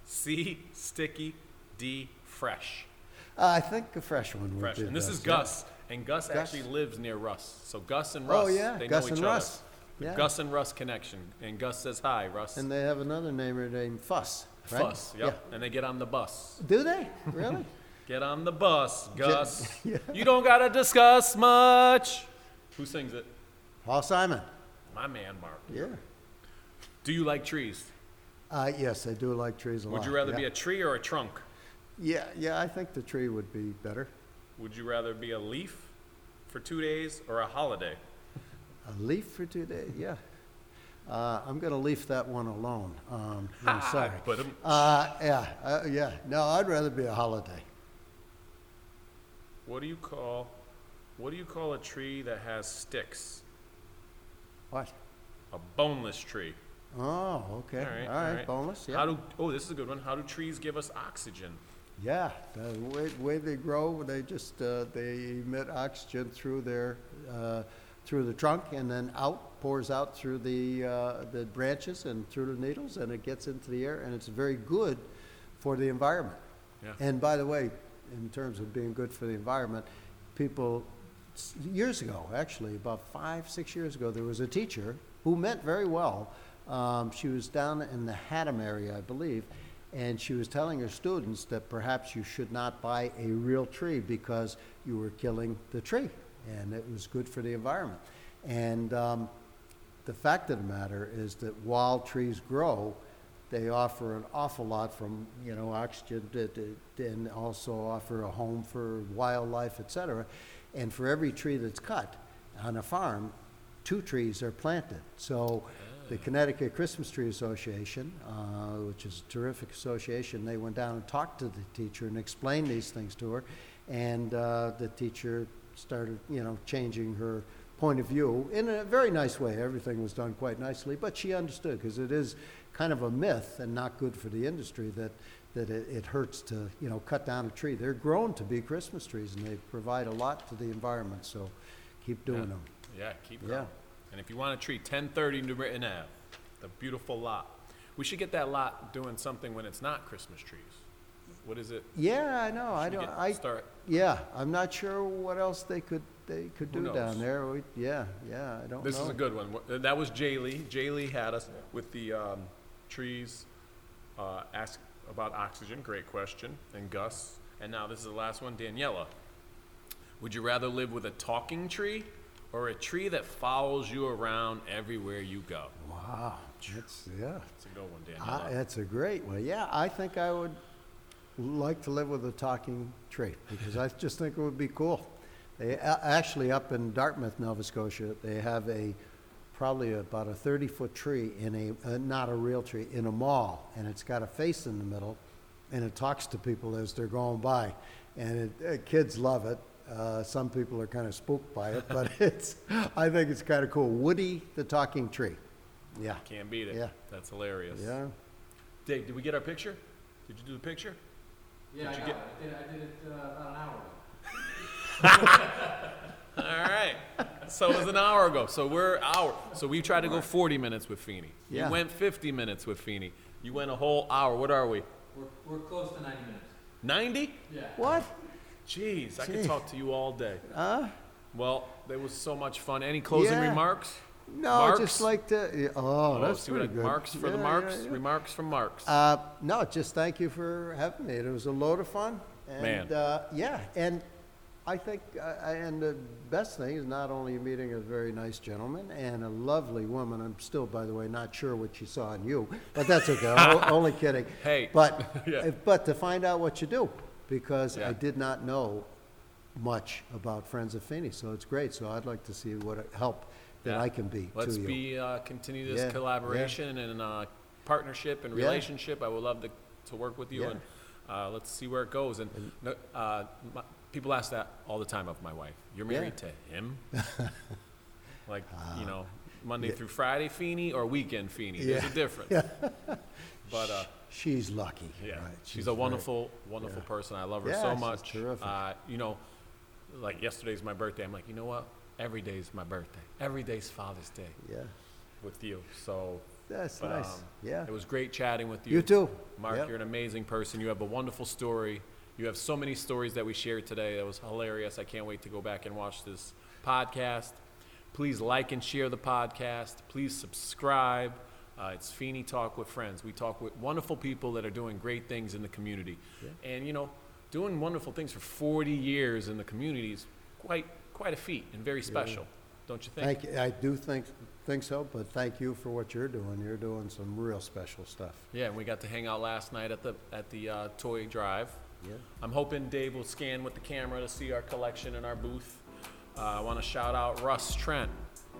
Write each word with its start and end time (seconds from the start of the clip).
C, 0.05 0.59
sticky. 0.73 1.33
D, 1.77 2.09
fresh. 2.25 2.85
Uh, 3.37 3.47
I 3.47 3.59
think 3.61 3.95
a 3.95 4.01
fresh 4.01 4.35
one 4.35 4.51
would 4.55 4.59
Fresh. 4.61 4.77
be 4.77 4.83
And 4.83 4.95
this 4.95 5.07
is 5.07 5.19
best, 5.21 5.65
yeah. 5.67 5.73
And 5.89 6.05
Gus, 6.05 6.27
Gus. 6.27 6.37
actually 6.37 6.63
lives 6.63 6.97
near 6.97 7.15
Russ. 7.15 7.61
So 7.63 7.79
Gus 7.79 8.15
and 8.15 8.27
Russ, 8.27 8.45
Oh, 8.45 8.47
yeah, 8.47 8.77
they 8.77 8.87
Gus 8.87 9.05
know 9.05 9.09
and 9.09 9.17
each 9.17 9.23
Russ. 9.23 9.59
other. 9.59 9.61
The 9.99 10.05
Yeah. 10.05 10.15
Gus 10.17 10.39
and 10.39 10.51
Russ 10.51 10.73
connection. 10.73 11.19
And 11.41 11.59
Gus 11.59 11.79
says 11.79 11.99
hi, 11.99 12.27
Russ. 12.27 12.57
And 12.57 12.71
they 12.71 12.81
have 12.81 12.99
another 12.99 13.31
neighbor 13.31 13.69
named 13.69 14.01
Fuss, 14.01 14.47
right? 14.71 14.81
Fuss, 14.81 15.13
yep. 15.17 15.45
And 15.51 15.61
they 15.61 15.69
get 15.69 15.83
on 15.83 15.99
the 15.99 16.05
bus. 16.05 16.61
Do 16.65 16.83
they? 16.83 17.07
Really? 17.27 17.65
Get 18.07 18.21
on 18.21 18.43
the 18.43 18.51
bus, 18.51 19.09
Gus. 19.15 19.79
Yeah. 19.83 19.97
You 20.13 20.25
don't 20.25 20.43
gotta 20.43 20.69
discuss 20.69 21.35
much. 21.35 22.25
Who 22.77 22.85
sings 22.85 23.15
it? 23.15 23.25
Paul 23.83 24.03
Simon. 24.03 24.41
My 24.93 25.07
man, 25.07 25.37
Mark. 25.41 25.59
Yeah. 25.73 25.85
Do 27.03 27.11
you 27.11 27.23
like 27.23 27.43
trees? 27.43 27.83
Uh, 28.51 28.71
yes, 28.77 29.07
I 29.07 29.13
do 29.13 29.33
like 29.33 29.57
trees 29.57 29.85
a 29.85 29.89
lot. 29.89 29.99
Would 29.99 30.05
you 30.05 30.13
rather 30.13 30.31
yeah. 30.31 30.37
be 30.37 30.43
a 30.45 30.49
tree 30.51 30.83
or 30.83 30.93
a 30.93 30.99
trunk? 30.99 31.31
Yeah, 31.97 32.25
yeah, 32.37 32.59
I 32.59 32.67
think 32.67 32.93
the 32.93 33.01
tree 33.01 33.27
would 33.27 33.51
be 33.51 33.73
better. 33.81 34.07
Would 34.57 34.75
you 34.75 34.83
rather 34.87 35.13
be 35.13 35.31
a 35.31 35.39
leaf 35.39 35.89
for 36.47 36.59
two 36.59 36.81
days 36.81 37.21
or 37.27 37.41
a 37.41 37.45
holiday? 37.47 37.95
A 38.87 39.01
leaf 39.01 39.25
for 39.25 39.45
two 39.45 39.65
days, 39.65 39.91
yeah. 39.97 40.15
Uh, 41.09 41.41
I'm 41.45 41.59
going 41.59 41.71
to 41.71 41.77
leave 41.77 42.07
that 42.07 42.27
one 42.27 42.47
alone. 42.47 42.95
Um, 43.11 43.49
I'm 43.65 43.81
sorry. 43.91 44.11
But 44.25 44.45
Uh, 44.63 45.11
yeah, 45.21 45.47
uh, 45.63 45.81
yeah. 45.89 46.11
No, 46.27 46.43
I'd 46.43 46.67
rather 46.67 46.89
be 46.89 47.05
a 47.05 47.13
holiday. 47.13 47.61
what 49.65 49.81
do 49.81 49.87
you 49.87 49.95
call 49.97 50.47
what 51.17 51.31
do 51.31 51.37
you 51.37 51.45
call 51.45 51.73
a 51.73 51.77
tree 51.77 52.21
that 52.23 52.39
has 52.39 52.67
sticks? 52.69 53.41
What? 54.69 54.91
A 55.53 55.59
boneless 55.77 56.17
tree. 56.19 56.53
Oh, 56.99 57.63
okay. 57.67 57.79
All 57.79 57.85
right, 57.85 58.07
All 58.07 58.15
all 58.15 58.23
right. 58.23 58.35
right. 58.35 58.47
Boneless. 58.47 58.85
Yeah. 58.89 58.97
How 58.97 59.05
do 59.05 59.17
oh 59.39 59.51
this 59.51 59.63
is 59.63 59.71
a 59.71 59.73
good 59.73 59.87
one. 59.87 59.99
How 59.99 60.15
do 60.15 60.23
trees 60.23 60.59
give 60.59 60.75
us 60.77 60.91
oxygen? 60.95 61.53
Yeah, 62.03 62.31
the 62.53 62.79
way, 62.89 63.09
way 63.19 63.37
they 63.37 63.55
grow, 63.55 64.03
they 64.03 64.21
just 64.21 64.61
uh, 64.61 64.85
they 64.93 65.41
emit 65.41 65.69
oxygen 65.69 66.29
through 66.29 66.61
their 66.61 66.97
uh, 67.31 67.63
through 68.05 68.25
the 68.25 68.33
trunk 68.33 68.63
and 68.73 68.89
then 68.89 69.11
out 69.15 69.59
pours 69.61 69.89
out 69.89 70.15
through 70.15 70.39
the 70.39 70.85
uh, 70.85 71.13
the 71.31 71.45
branches 71.45 72.05
and 72.05 72.29
through 72.29 72.55
the 72.55 72.67
needles 72.67 72.97
and 72.97 73.11
it 73.11 73.23
gets 73.23 73.47
into 73.47 73.71
the 73.71 73.85
air 73.85 74.01
and 74.01 74.13
it's 74.13 74.27
very 74.27 74.55
good 74.55 74.97
for 75.59 75.75
the 75.75 75.87
environment. 75.87 76.37
Yeah. 76.83 76.93
And 76.99 77.19
by 77.19 77.37
the 77.37 77.45
way, 77.45 77.71
in 78.13 78.29
terms 78.29 78.59
of 78.59 78.73
being 78.73 78.93
good 78.93 79.11
for 79.11 79.25
the 79.25 79.33
environment, 79.33 79.85
people 80.35 80.83
years 81.71 82.01
ago, 82.01 82.29
actually 82.33 82.75
about 82.75 83.03
five 83.11 83.49
six 83.49 83.75
years 83.75 83.95
ago, 83.95 84.11
there 84.11 84.23
was 84.23 84.39
a 84.39 84.47
teacher 84.47 84.95
who 85.23 85.35
meant 85.35 85.63
very 85.63 85.85
well. 85.85 86.31
Um, 86.67 87.11
she 87.11 87.27
was 87.27 87.47
down 87.47 87.81
in 87.81 88.05
the 88.05 88.13
Haddam 88.13 88.59
area, 88.59 88.97
I 88.97 89.01
believe, 89.01 89.43
and 89.95 90.19
she 90.19 90.33
was 90.33 90.47
telling 90.47 90.79
her 90.81 90.89
students 90.89 91.45
that 91.45 91.69
perhaps 91.69 92.15
you 92.15 92.23
should 92.23 92.51
not 92.51 92.81
buy 92.81 93.11
a 93.17 93.27
real 93.27 93.65
tree 93.65 94.01
because 94.01 94.57
you 94.85 94.97
were 94.97 95.11
killing 95.11 95.57
the 95.71 95.79
tree, 95.81 96.09
and 96.59 96.73
it 96.73 96.83
was 96.91 97.07
good 97.07 97.27
for 97.27 97.41
the 97.41 97.53
environment. 97.53 97.99
And 98.45 98.93
um, 98.93 99.29
the 100.05 100.13
fact 100.13 100.49
of 100.49 100.57
the 100.57 100.73
matter 100.73 101.09
is 101.15 101.35
that 101.35 101.55
while 101.63 101.99
trees 101.99 102.41
grow, 102.47 102.93
they 103.51 103.69
offer 103.69 104.17
an 104.17 104.25
awful 104.33 104.65
lot 104.65 104.93
from, 104.93 105.25
you 105.45 105.55
know, 105.55 105.71
oxygen 105.71 106.27
to, 106.33 106.47
to, 106.49 106.75
and 106.97 107.29
also 107.29 107.73
offer 107.73 108.23
a 108.23 108.29
home 108.29 108.63
for 108.63 109.01
wildlife, 109.13 109.79
et 109.79 109.89
cetera. 109.91 110.25
And 110.73 110.91
for 110.91 111.07
every 111.07 111.31
tree 111.31 111.55
that's 111.57 111.79
cut 111.79 112.15
on 112.61 112.77
a 112.77 112.83
farm, 112.83 113.31
two 113.83 114.01
trees 114.01 114.43
are 114.43 114.51
planted. 114.51 115.01
So 115.15 115.63
the 116.09 116.17
Connecticut 116.17 116.75
Christmas 116.75 117.09
Tree 117.09 117.29
Association, 117.29 118.11
uh, 118.27 118.77
which 118.83 119.05
is 119.05 119.23
a 119.27 119.31
terrific 119.31 119.71
association, 119.71 120.45
they 120.45 120.57
went 120.57 120.75
down 120.75 120.95
and 120.95 121.07
talked 121.07 121.39
to 121.39 121.45
the 121.45 121.63
teacher 121.73 122.07
and 122.07 122.17
explained 122.17 122.67
these 122.67 122.91
things 122.91 123.15
to 123.15 123.31
her. 123.31 123.43
And 123.89 124.33
uh, 124.33 124.71
the 124.77 124.87
teacher 124.89 125.47
started, 125.75 126.19
you 126.29 126.43
know, 126.43 126.57
changing 126.65 127.15
her 127.15 127.43
point 127.77 127.99
of 127.99 128.05
view 128.07 128.49
in 128.53 128.69
a 128.69 128.83
very 128.83 129.11
nice 129.11 129.39
way. 129.39 129.61
Everything 129.61 130.01
was 130.01 130.13
done 130.13 130.33
quite 130.35 130.59
nicely, 130.59 130.95
but 130.95 131.17
she 131.17 131.33
understood 131.33 131.79
because 131.81 131.97
it 131.97 132.11
is 132.11 132.35
kind 132.71 132.93
of 132.93 133.01
a 133.03 133.11
myth 133.11 133.59
and 133.59 133.73
not 133.73 133.97
good 133.97 134.15
for 134.15 134.29
the 134.29 134.45
industry 134.45 134.91
that 134.95 135.11
that 135.55 135.69
it, 135.69 135.87
it 135.89 136.05
hurts 136.05 136.41
to 136.41 136.69
you 136.81 136.89
know 136.89 136.99
cut 137.05 137.25
down 137.25 137.45
a 137.45 137.49
tree. 137.49 137.75
They're 137.75 137.93
grown 137.93 138.33
to 138.35 138.43
be 138.43 138.61
Christmas 138.61 139.05
trees 139.05 139.35
and 139.35 139.45
they 139.45 139.55
provide 139.71 140.07
a 140.07 140.11
lot 140.11 140.47
to 140.49 140.55
the 140.55 140.65
environment. 140.65 141.25
So 141.25 141.49
keep 142.05 142.23
doing 142.25 142.41
Yeah. 142.41 142.45
them. 142.45 142.61
Yeah, 142.97 143.13
keep 143.27 143.41
Yeah. 143.47 143.65
And 144.15 144.21
if 144.21 144.29
you 144.29 144.37
want 144.37 144.53
a 144.53 144.57
tree, 144.63 144.77
1030 144.77 145.41
New 145.41 145.55
Britain 145.55 145.83
Ave, 145.83 146.05
the 146.61 146.69
beautiful 146.79 147.19
lot. 147.19 147.47
We 147.97 148.05
should 148.05 148.17
get 148.17 148.31
that 148.31 148.47
lot 148.47 148.93
doing 148.93 149.17
something 149.17 149.53
when 149.53 149.65
it's 149.65 149.81
not 149.81 150.05
Christmas 150.05 150.39
trees. 150.39 150.61
What 151.45 151.57
is 151.57 151.71
it? 151.71 151.83
Yeah, 151.97 152.41
I 152.41 152.49
know. 152.49 152.71
I 152.73 152.85
Should 152.85 152.91
we 152.93 152.97
don't. 153.05 153.09
get- 153.09 153.19
I 153.19 153.31
start. 153.33 153.65
yeah. 153.89 154.19
I'm 154.33 154.51
not 154.51 154.73
sure 154.73 155.03
what 155.03 155.37
else 155.37 155.63
they 155.63 155.81
could 155.81 156.01
they 156.27 156.45
could 156.57 156.69
Who 156.73 156.85
do 156.85 156.93
down 156.93 157.19
there. 157.19 157.45
We, 157.45 157.61
yeah, 157.75 158.05
yeah. 158.29 158.55
I 158.63 158.67
don't 158.67 158.69
know. 158.69 158.81
This 158.89 158.97
is 158.97 159.09
a 159.09 159.13
good 159.13 159.35
one. 159.35 159.47
Wh- 159.53 159.81
That 159.81 159.97
was 159.97 160.09
Jay 160.11 160.37
Lee. 160.37 160.65
Jay 160.69 160.89
Lee 160.89 161.07
had 161.07 161.33
us 161.33 161.49
with 161.73 161.91
the 161.91 162.13
um, 162.13 162.39
trees. 162.87 163.45
Uh, 164.17 164.43
ask 164.53 164.79
about 165.11 165.33
oxygen. 165.33 165.81
Great 165.81 166.07
question. 166.09 166.57
And 166.73 166.89
Gus. 166.89 167.35
And 167.59 167.69
now 167.69 167.85
this 167.85 167.99
is 167.99 168.05
the 168.05 168.11
last 168.11 168.41
one. 168.41 168.55
Daniela. 168.55 169.07
Would 170.21 170.33
you 170.33 170.41
rather 170.41 170.67
live 170.69 170.93
with 170.93 171.05
a 171.05 171.11
talking 171.11 171.67
tree 171.67 172.05
or 172.55 172.69
a 172.69 172.73
tree 172.73 173.09
that 173.09 173.25
follows 173.25 173.91
you 173.91 174.07
around 174.07 174.61
everywhere 174.73 175.19
you 175.19 175.43
go? 175.47 175.65
Wow. 175.89 176.35
That's 176.73 177.09
yeah. 177.19 177.39
It's 177.57 177.65
a 177.65 177.69
good 177.69 177.83
one, 177.83 178.01
I, 178.21 178.53
that's 178.53 178.77
a 178.77 178.83
great 178.83 179.23
one. 179.25 179.45
Yeah, 179.45 179.67
I 179.71 179.89
think 179.89 180.17
I 180.17 180.31
would 180.31 180.55
like 181.37 181.81
to 181.83 181.89
live 181.91 182.09
with 182.09 182.25
a 182.25 182.31
talking 182.31 182.91
tree 183.09 183.35
because 183.51 183.75
I 183.75 183.89
just 183.89 184.17
think 184.17 184.37
it 184.37 184.41
would 184.41 184.57
be 184.57 184.69
cool. 184.69 185.05
They 185.59 185.75
actually 185.75 186.51
up 186.51 186.71
in 186.71 186.93
Dartmouth, 186.93 187.37
Nova 187.39 187.63
Scotia, 187.63 188.15
they 188.23 188.39
have 188.39 188.67
a 188.69 188.95
probably 189.53 189.93
about 189.93 190.27
a 190.27 190.33
30 190.33 190.67
foot 190.67 190.95
tree 190.95 191.31
in 191.39 191.55
a 191.55 191.87
uh, 191.87 191.97
not 191.97 192.29
a 192.29 192.35
real 192.35 192.63
tree 192.63 192.87
in 192.93 193.05
a 193.05 193.11
mall, 193.11 193.69
and 193.75 193.85
it's 193.85 194.03
got 194.03 194.23
a 194.23 194.27
face 194.27 194.65
in 194.65 194.79
the 194.79 194.85
middle, 194.85 195.17
and 195.73 195.83
it 195.83 195.95
talks 195.95 196.25
to 196.27 196.37
people 196.37 196.75
as 196.77 196.93
they're 196.93 197.07
going 197.07 197.37
by, 197.37 197.73
and 198.17 198.51
it, 198.61 198.65
uh, 198.65 198.77
kids 198.85 199.17
love 199.17 199.45
it. 199.45 199.57
Uh, 199.91 200.23
some 200.23 200.49
people 200.49 200.81
are 200.81 200.87
kind 200.87 201.05
of 201.07 201.13
spooked 201.13 201.53
by 201.53 201.71
it, 201.71 201.83
but 201.87 202.11
it's 202.19 202.55
I 202.95 203.09
think 203.09 203.29
it's 203.29 203.41
kind 203.41 203.63
of 203.63 203.69
cool. 203.71 203.89
Woody 203.89 204.41
the 204.55 204.63
talking 204.63 205.09
tree. 205.09 205.35
Yeah. 206.01 206.15
Can't 206.25 206.49
beat 206.49 206.67
it. 206.67 206.75
Yeah. 206.75 206.87
That's 207.11 207.29
hilarious. 207.29 207.79
Yeah. 207.83 208.07
Dave, 208.85 209.05
did 209.07 209.15
we 209.15 209.21
get 209.21 209.33
our 209.35 209.41
picture? 209.41 209.75
Did 210.27 210.37
you 210.39 210.45
do 210.47 210.53
the 210.53 210.59
picture? 210.59 210.95
Yeah, 211.75 211.89
I 211.89 211.93
Did 211.93 211.99
you 212.01 212.07
got 212.07 212.07
get- 212.07 212.15
it. 212.15 212.21
I 212.41 212.43
did, 212.43 212.69
I 212.69 212.73
did 212.73 212.81
it 212.81 212.95
uh, 213.07 213.13
about 213.13 213.47
an 213.49 213.55
hour 213.55 213.75
ago. 215.29 215.91
All 216.37 216.43
right. 216.69 216.95
So 217.47 217.69
it 217.71 217.77
was 217.77 217.87
an 217.87 217.95
hour 217.97 218.27
ago. 218.27 218.45
So 218.47 218.67
we're 218.67 218.99
hour. 219.01 219.35
So 219.53 219.67
we 219.67 219.81
tried 219.81 220.01
to 220.01 220.09
go 220.09 220.19
40 220.21 220.57
minutes 220.57 220.89
with 220.89 220.99
Feeney. 220.99 221.31
Yeah. 221.49 221.65
You 221.67 221.71
went 221.71 221.91
50 221.91 222.31
minutes 222.31 222.65
with 222.65 222.79
Feeney. 222.79 223.13
You 223.43 223.53
went 223.53 223.71
a 223.71 223.75
whole 223.75 224.07
hour. 224.09 224.35
What 224.35 224.51
are 224.51 224.67
we? 224.67 224.81
We're, 225.15 225.25
we're 225.45 225.59
close 225.59 225.93
to 225.93 226.01
90 226.01 226.17
minutes. 226.25 226.45
90? 226.83 227.33
Yeah. 227.53 227.61
What? 227.77 228.03
Jeez, 228.67 229.19
I 229.19 229.25
could 229.25 229.45
talk 229.45 229.67
to 229.71 229.77
you 229.77 229.91
all 229.93 230.11
day. 230.11 230.37
Huh? 230.53 230.87
Well, 231.35 231.67
there 231.87 231.99
was 231.99 232.11
so 232.13 232.35
much 232.35 232.59
fun. 232.61 232.81
Any 232.83 233.01
closing 233.01 233.33
Yeah. 233.33 233.49
remarks? 233.49 233.93
No, 234.27 234.49
Marks? 234.49 234.79
just 234.79 235.01
like 235.01 235.27
to. 235.27 235.51
yeah, 235.55 235.67
Oh, 235.75 236.19
that's 236.19 236.41
see 236.41 236.51
what 236.51 236.57
pretty 236.59 236.73
I- 236.73 236.75
good. 236.77 236.83
Marks 236.83 237.13
for 237.13 237.29
the 237.29 237.37
Yeah, 237.37 237.43
marks. 237.43 237.81
yeah. 237.83 237.91
Remarks 237.91 238.33
from 238.33 238.45
Marks. 238.49 238.87
Uh, 238.87 239.17
no, 239.41 239.63
just 239.65 239.93
thank 239.93 240.19
you 240.19 240.29
for 240.31 240.73
having 240.79 241.05
me. 241.05 241.13
It 241.13 241.25
was 241.31 241.45
a 241.45 241.51
load 241.51 241.79
of 241.79 241.87
fun. 241.87 242.19
And, 242.49 242.61
Man. 242.61 242.91
Uh, 242.93 243.23
yeah, 243.33 243.59
and 243.75 244.01
I 244.65 244.77
think, 244.77 245.01
uh, 245.21 245.25
and 245.45 245.79
the 245.79 245.95
best 246.31 246.57
thing 246.57 246.75
is 246.75 246.85
not 246.87 247.11
only 247.11 247.37
meeting 247.37 247.73
a 247.73 247.77
very 247.79 248.11
nice 248.11 248.39
gentleman 248.39 248.89
and 248.91 249.23
a 249.23 249.29
lovely 249.29 249.85
woman. 249.85 250.21
I'm 250.21 250.35
still, 250.39 250.65
by 250.65 250.87
the 250.87 250.93
way, 250.93 251.07
not 251.07 251.35
sure 251.35 251.55
what 251.55 251.75
she 251.75 251.85
saw 251.85 252.13
in 252.13 252.25
you, 252.25 252.47
but 252.73 252.87
that's 252.87 253.07
okay. 253.09 253.31
I'm 253.31 253.57
o- 253.63 253.75
only 253.75 253.91
kidding. 253.91 254.25
Hey. 254.43 254.71
But, 254.73 255.23
Yeah. 255.27 255.51
but 255.65 255.85
to 255.85 255.93
find 255.93 256.23
out 256.25 256.39
what 256.39 256.61
you 256.61 256.67
do, 256.67 256.89
because 257.27 257.77
Yeah. 257.77 257.89
I 257.89 257.93
did 257.93 258.17
not 258.17 258.43
know 258.43 258.83
much 259.61 260.03
about 260.13 260.47
Friends 260.47 260.75
of 260.75 260.83
Feeney, 260.83 261.11
so 261.11 261.31
it's 261.31 261.45
great. 261.45 261.73
So 261.73 261.89
I'd 261.89 262.05
like 262.05 262.23
to 262.25 262.33
see 262.33 262.55
what 262.55 262.87
help 262.93 263.25
that 263.63 263.71
Yeah. 263.71 263.81
I 263.81 263.89
can 263.89 264.07
be 264.07 264.29
Let's 264.35 264.55
to 264.55 264.61
you. 264.61 264.67
be 264.67 264.99
uh, 264.99 265.19
continue 265.19 265.65
this 265.71 265.81
Yeah, 265.81 265.91
collaboration 265.91 266.77
and 266.77 267.01
uh, 267.01 267.25
partnership 267.65 268.25
and 268.25 268.37
Yeah. 268.37 268.45
relationship. 268.45 269.01
I 269.01 269.07
would 269.07 269.23
love 269.23 269.41
to, 269.41 269.49
to 269.87 269.95
work 269.95 270.17
with 270.17 270.31
you 270.31 270.41
Yeah. 270.43 270.49
and 270.51 270.61
uh, 271.09 271.29
let's 271.29 271.49
see 271.51 271.67
where 271.67 271.83
it 271.83 271.91
goes. 271.91 272.19
And 272.19 272.51
no- 272.61 272.75
uh, 272.93 273.25
my, 273.53 273.63
people 273.91 274.13
ask 274.13 274.31
that 274.31 274.47
all 274.67 274.77
the 274.79 274.85
time 274.85 275.07
of 275.07 275.21
my 275.23 275.31
wife. 275.33 275.53
You're 275.75 275.89
Yeah. 275.91 275.99
married 275.99 276.17
to 276.17 276.31
him? 276.49 276.77
like 278.27 278.43
you 278.79 278.85
know, 278.85 279.05
Monday 279.43 279.71
through 279.71 279.87
Friday 279.87 280.27
Feeney 280.27 280.73
or 280.73 280.85
weekend 280.85 281.31
Feeney? 281.31 281.63
There's 281.63 281.83
a 281.83 281.89
difference. 281.89 282.31
But 283.51 283.69
uh, 283.69 283.83
She's 284.15 284.49
lucky. 284.49 284.89
yeah, 285.05 285.15
right? 285.15 285.35
she's, 285.43 285.63
a 285.63 285.71
very- 285.71 285.77
wonderful, 285.77 286.31
wonderful 286.49 286.81
yeah. 286.81 286.87
person. 286.87 287.17
I 287.17 287.23
love 287.25 287.43
her 287.43 287.49
Yeah, 287.49 287.61
so 287.61 287.71
she's 287.71 287.79
much. 287.81 288.11
terrific. 288.11 288.45
Uh, 288.45 288.73
you 288.87 288.97
know, 288.97 289.17
like 289.99 290.21
yesterday's 290.21 290.63
my 290.63 290.73
birthday. 290.73 291.03
I'm 291.03 291.11
like, 291.11 291.27
you 291.27 291.33
know 291.35 291.45
what? 291.45 291.67
Every 291.99 292.21
day's 292.21 292.49
my 292.53 292.63
birthday. 292.63 292.99
Every 293.19 293.43
day's 293.43 293.69
Father's 293.69 294.09
Day 294.09 294.27
Yeah, 294.49 294.57
with 295.23 295.43
you. 295.43 295.63
So 295.83 296.21
that's 296.49 296.79
But, 296.79 296.89
nice. 296.89 297.05
um, 297.15 297.23
yeah. 297.43 297.63
it 297.63 297.71
was 297.71 297.83
great 297.85 298.11
chatting 298.13 298.49
with 298.49 298.65
you. 298.67 298.77
You 298.77 298.81
too. 298.81 299.09
Mark, 299.37 299.57
Yep. 299.57 299.67
you're 299.67 299.75
an 299.77 299.81
amazing 299.81 300.23
person. 300.25 300.59
You 300.61 300.67
have 300.69 300.81
a 300.81 300.85
wonderful 300.85 301.25
story. 301.25 301.81
You 302.17 302.25
have 302.27 302.37
so 302.37 302.55
many 302.55 302.75
stories 302.75 303.13
that 303.15 303.25
we 303.25 303.33
shared 303.33 303.65
today. 303.65 303.97
That 303.97 304.05
was 304.05 304.19
hilarious. 304.19 304.79
I 304.79 304.83
can't 304.85 305.05
wait 305.05 305.21
to 305.23 305.29
go 305.29 305.41
back 305.41 305.65
and 305.65 305.75
watch 305.75 306.03
this 306.05 306.33
podcast. 306.65 307.31
Please 307.93 308.19
like 308.21 308.51
and 308.53 308.63
share 308.63 308.87
the 308.89 308.97
podcast. 308.97 309.75
Please 309.89 310.15
subscribe. 310.15 311.13
Uh, 311.57 311.71
it's 311.73 311.91
Feeney 311.91 312.23
Talk 312.23 312.57
with 312.57 312.67
Friends. 312.67 313.03
We 313.03 313.11
talk 313.11 313.41
with 313.41 313.55
wonderful 313.57 313.95
people 313.95 314.33
that 314.33 314.45
are 314.45 314.49
doing 314.49 314.77
great 314.77 315.07
things 315.07 315.35
in 315.35 315.41
the 315.41 315.47
community. 315.47 315.97
And, 316.43 316.67
you 316.67 316.73
know, 316.73 316.89
doing 317.31 317.59
wonderful 317.59 317.93
things 317.93 318.11
for 318.11 318.19
40 318.19 318.71
years 318.71 319.29
in 319.29 319.37
the 319.37 319.43
community 319.43 319.93
is 319.93 320.05
quite, 320.39 320.65
quite 320.93 321.13
a 321.13 321.17
feat 321.17 321.45
and 321.53 321.63
very 321.63 321.81
special, 321.81 322.27
don't 322.67 322.85
you 322.85 322.91
think? 322.93 323.21
Thank 323.21 323.23
you. 323.23 323.39
I 323.39 323.49
do 323.49 323.75
think 323.75 324.05
think 324.45 324.61
so, 324.61 324.87
but 324.93 325.09
thank 325.09 325.41
you 325.41 325.55
for 325.55 325.69
what 325.71 325.93
you're 325.93 326.07
doing. 326.07 326.39
You're 326.43 326.55
doing 326.55 326.87
some 326.87 327.17
real 327.17 327.39
special 327.39 327.83
stuff. 327.85 328.13
Yeah, 328.31 328.45
and 328.45 328.55
we 328.55 328.63
got 328.63 328.79
to 328.81 328.87
hang 328.87 329.07
out 329.07 329.19
last 329.19 329.51
night 329.51 329.71
at 329.71 329.81
the, 329.81 329.95
at 330.13 330.29
the 330.29 330.49
uh, 330.49 330.67
toy 330.77 331.05
drive. 331.05 331.49
Yeah. 331.83 331.93
I'm 332.21 332.31
hoping 332.31 332.69
Dave 332.69 332.93
will 332.93 333.03
scan 333.03 333.43
with 333.43 333.55
the 333.55 333.59
camera 333.59 334.01
to 334.01 334.07
see 334.07 334.31
our 334.31 334.43
collection 334.43 334.95
in 334.95 335.03
our 335.03 335.15
booth. 335.15 335.57
Uh, 336.17 336.21
I 336.21 336.39
want 336.41 336.59
to 336.59 336.65
shout 336.65 336.95
out 336.95 337.21
Russ 337.21 337.55
Trent, 337.55 337.89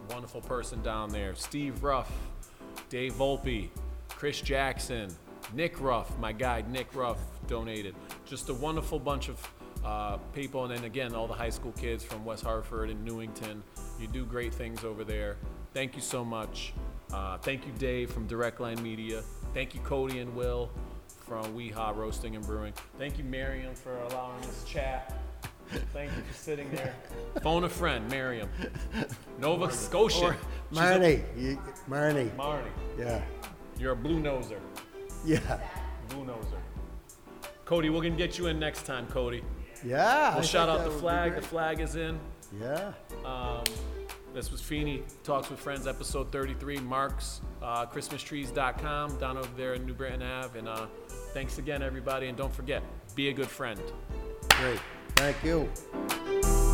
wonderful 0.09 0.41
person 0.41 0.81
down 0.81 1.09
there. 1.09 1.33
Steve 1.35 1.83
Ruff, 1.83 2.11
Dave 2.89 3.13
Volpe, 3.13 3.69
Chris 4.09 4.41
Jackson, 4.41 5.13
Nick 5.53 5.79
Ruff, 5.79 6.17
my 6.19 6.31
guy 6.31 6.63
Nick 6.69 6.93
Ruff 6.95 7.19
donated. 7.47 7.95
Just 8.25 8.49
a 8.49 8.53
wonderful 8.53 8.99
bunch 8.99 9.29
of 9.29 9.51
uh, 9.83 10.17
people, 10.33 10.65
and 10.65 10.75
then 10.75 10.83
again, 10.83 11.13
all 11.13 11.27
the 11.27 11.33
high 11.33 11.49
school 11.49 11.71
kids 11.73 12.03
from 12.03 12.25
West 12.25 12.43
Hartford 12.43 12.89
and 12.89 13.03
Newington. 13.03 13.63
You 13.99 14.07
do 14.07 14.25
great 14.25 14.53
things 14.53 14.83
over 14.83 15.03
there. 15.03 15.37
Thank 15.73 15.95
you 15.95 16.01
so 16.01 16.25
much. 16.25 16.73
Uh, 17.13 17.37
thank 17.37 17.65
you, 17.65 17.71
Dave 17.77 18.11
from 18.11 18.27
Directline 18.27 18.81
Media. 18.81 19.21
Thank 19.53 19.73
you, 19.73 19.79
Cody 19.81 20.19
and 20.19 20.35
Will 20.35 20.71
from 21.07 21.45
WeHa 21.55 21.95
Roasting 21.95 22.35
and 22.35 22.45
Brewing. 22.45 22.73
Thank 22.97 23.17
you, 23.17 23.23
Marion, 23.23 23.75
for 23.75 23.97
allowing 23.97 24.43
us 24.45 24.63
chat. 24.67 25.13
Thank 25.93 26.11
you 26.15 26.21
for 26.23 26.33
sitting 26.33 26.69
there. 26.71 26.93
Phone 27.41 27.63
a 27.63 27.69
friend, 27.69 28.07
Miriam. 28.09 28.49
Nova 29.39 29.71
Scotia. 29.71 30.35
She's 30.69 30.79
a- 30.79 30.81
Marnie, 30.81 31.23
you, 31.37 31.59
Marnie, 31.89 32.29
Marnie, 32.35 32.63
yeah, 32.97 33.21
you're 33.77 33.93
a 33.93 33.95
Bluenoser. 33.95 34.59
yeah, 35.25 35.39
Bluenoser. 36.09 36.59
Cody, 37.65 37.89
we're 37.89 38.01
gonna 38.01 38.15
get 38.15 38.37
you 38.37 38.47
in 38.47 38.59
next 38.59 38.85
time, 38.85 39.07
Cody. 39.07 39.43
yeah. 39.83 40.31
I 40.31 40.35
We'll 40.35 40.43
shout 40.43 40.67
think 40.67 40.79
out 40.79 40.83
that 40.83 40.89
the 40.89 40.95
be 40.95 41.01
flag. 41.01 41.31
The 41.31 41.39
great. 41.39 41.49
flag 41.49 41.79
is 41.79 41.95
in. 41.95 42.19
Yeah, 42.61 42.91
Um, 43.25 43.63
this 44.33 44.51
was 44.51 44.61
Feeney 44.61 45.03
Talks 45.23 45.49
with 45.49 45.59
Friends, 45.59 45.87
episode 45.87 46.31
33. 46.31 46.77
Mark's 46.79 47.41
uh, 47.61 47.85
ChristmasTrees.com 47.87 49.17
down 49.17 49.37
over 49.37 49.49
there 49.57 49.73
in 49.73 49.85
New 49.85 49.93
Britain 49.95 50.21
Ave. 50.21 50.59
And 50.59 50.67
uh, 50.69 50.85
thanks 51.33 51.57
again, 51.57 51.81
everybody. 51.81 52.27
And 52.27 52.37
don't 52.37 52.53
forget, 52.53 52.83
be 53.15 53.29
a 53.29 53.33
good 53.33 53.47
friend. 53.47 53.79
great. 54.49 54.79
Thank 55.15 55.43
you. 55.43 56.64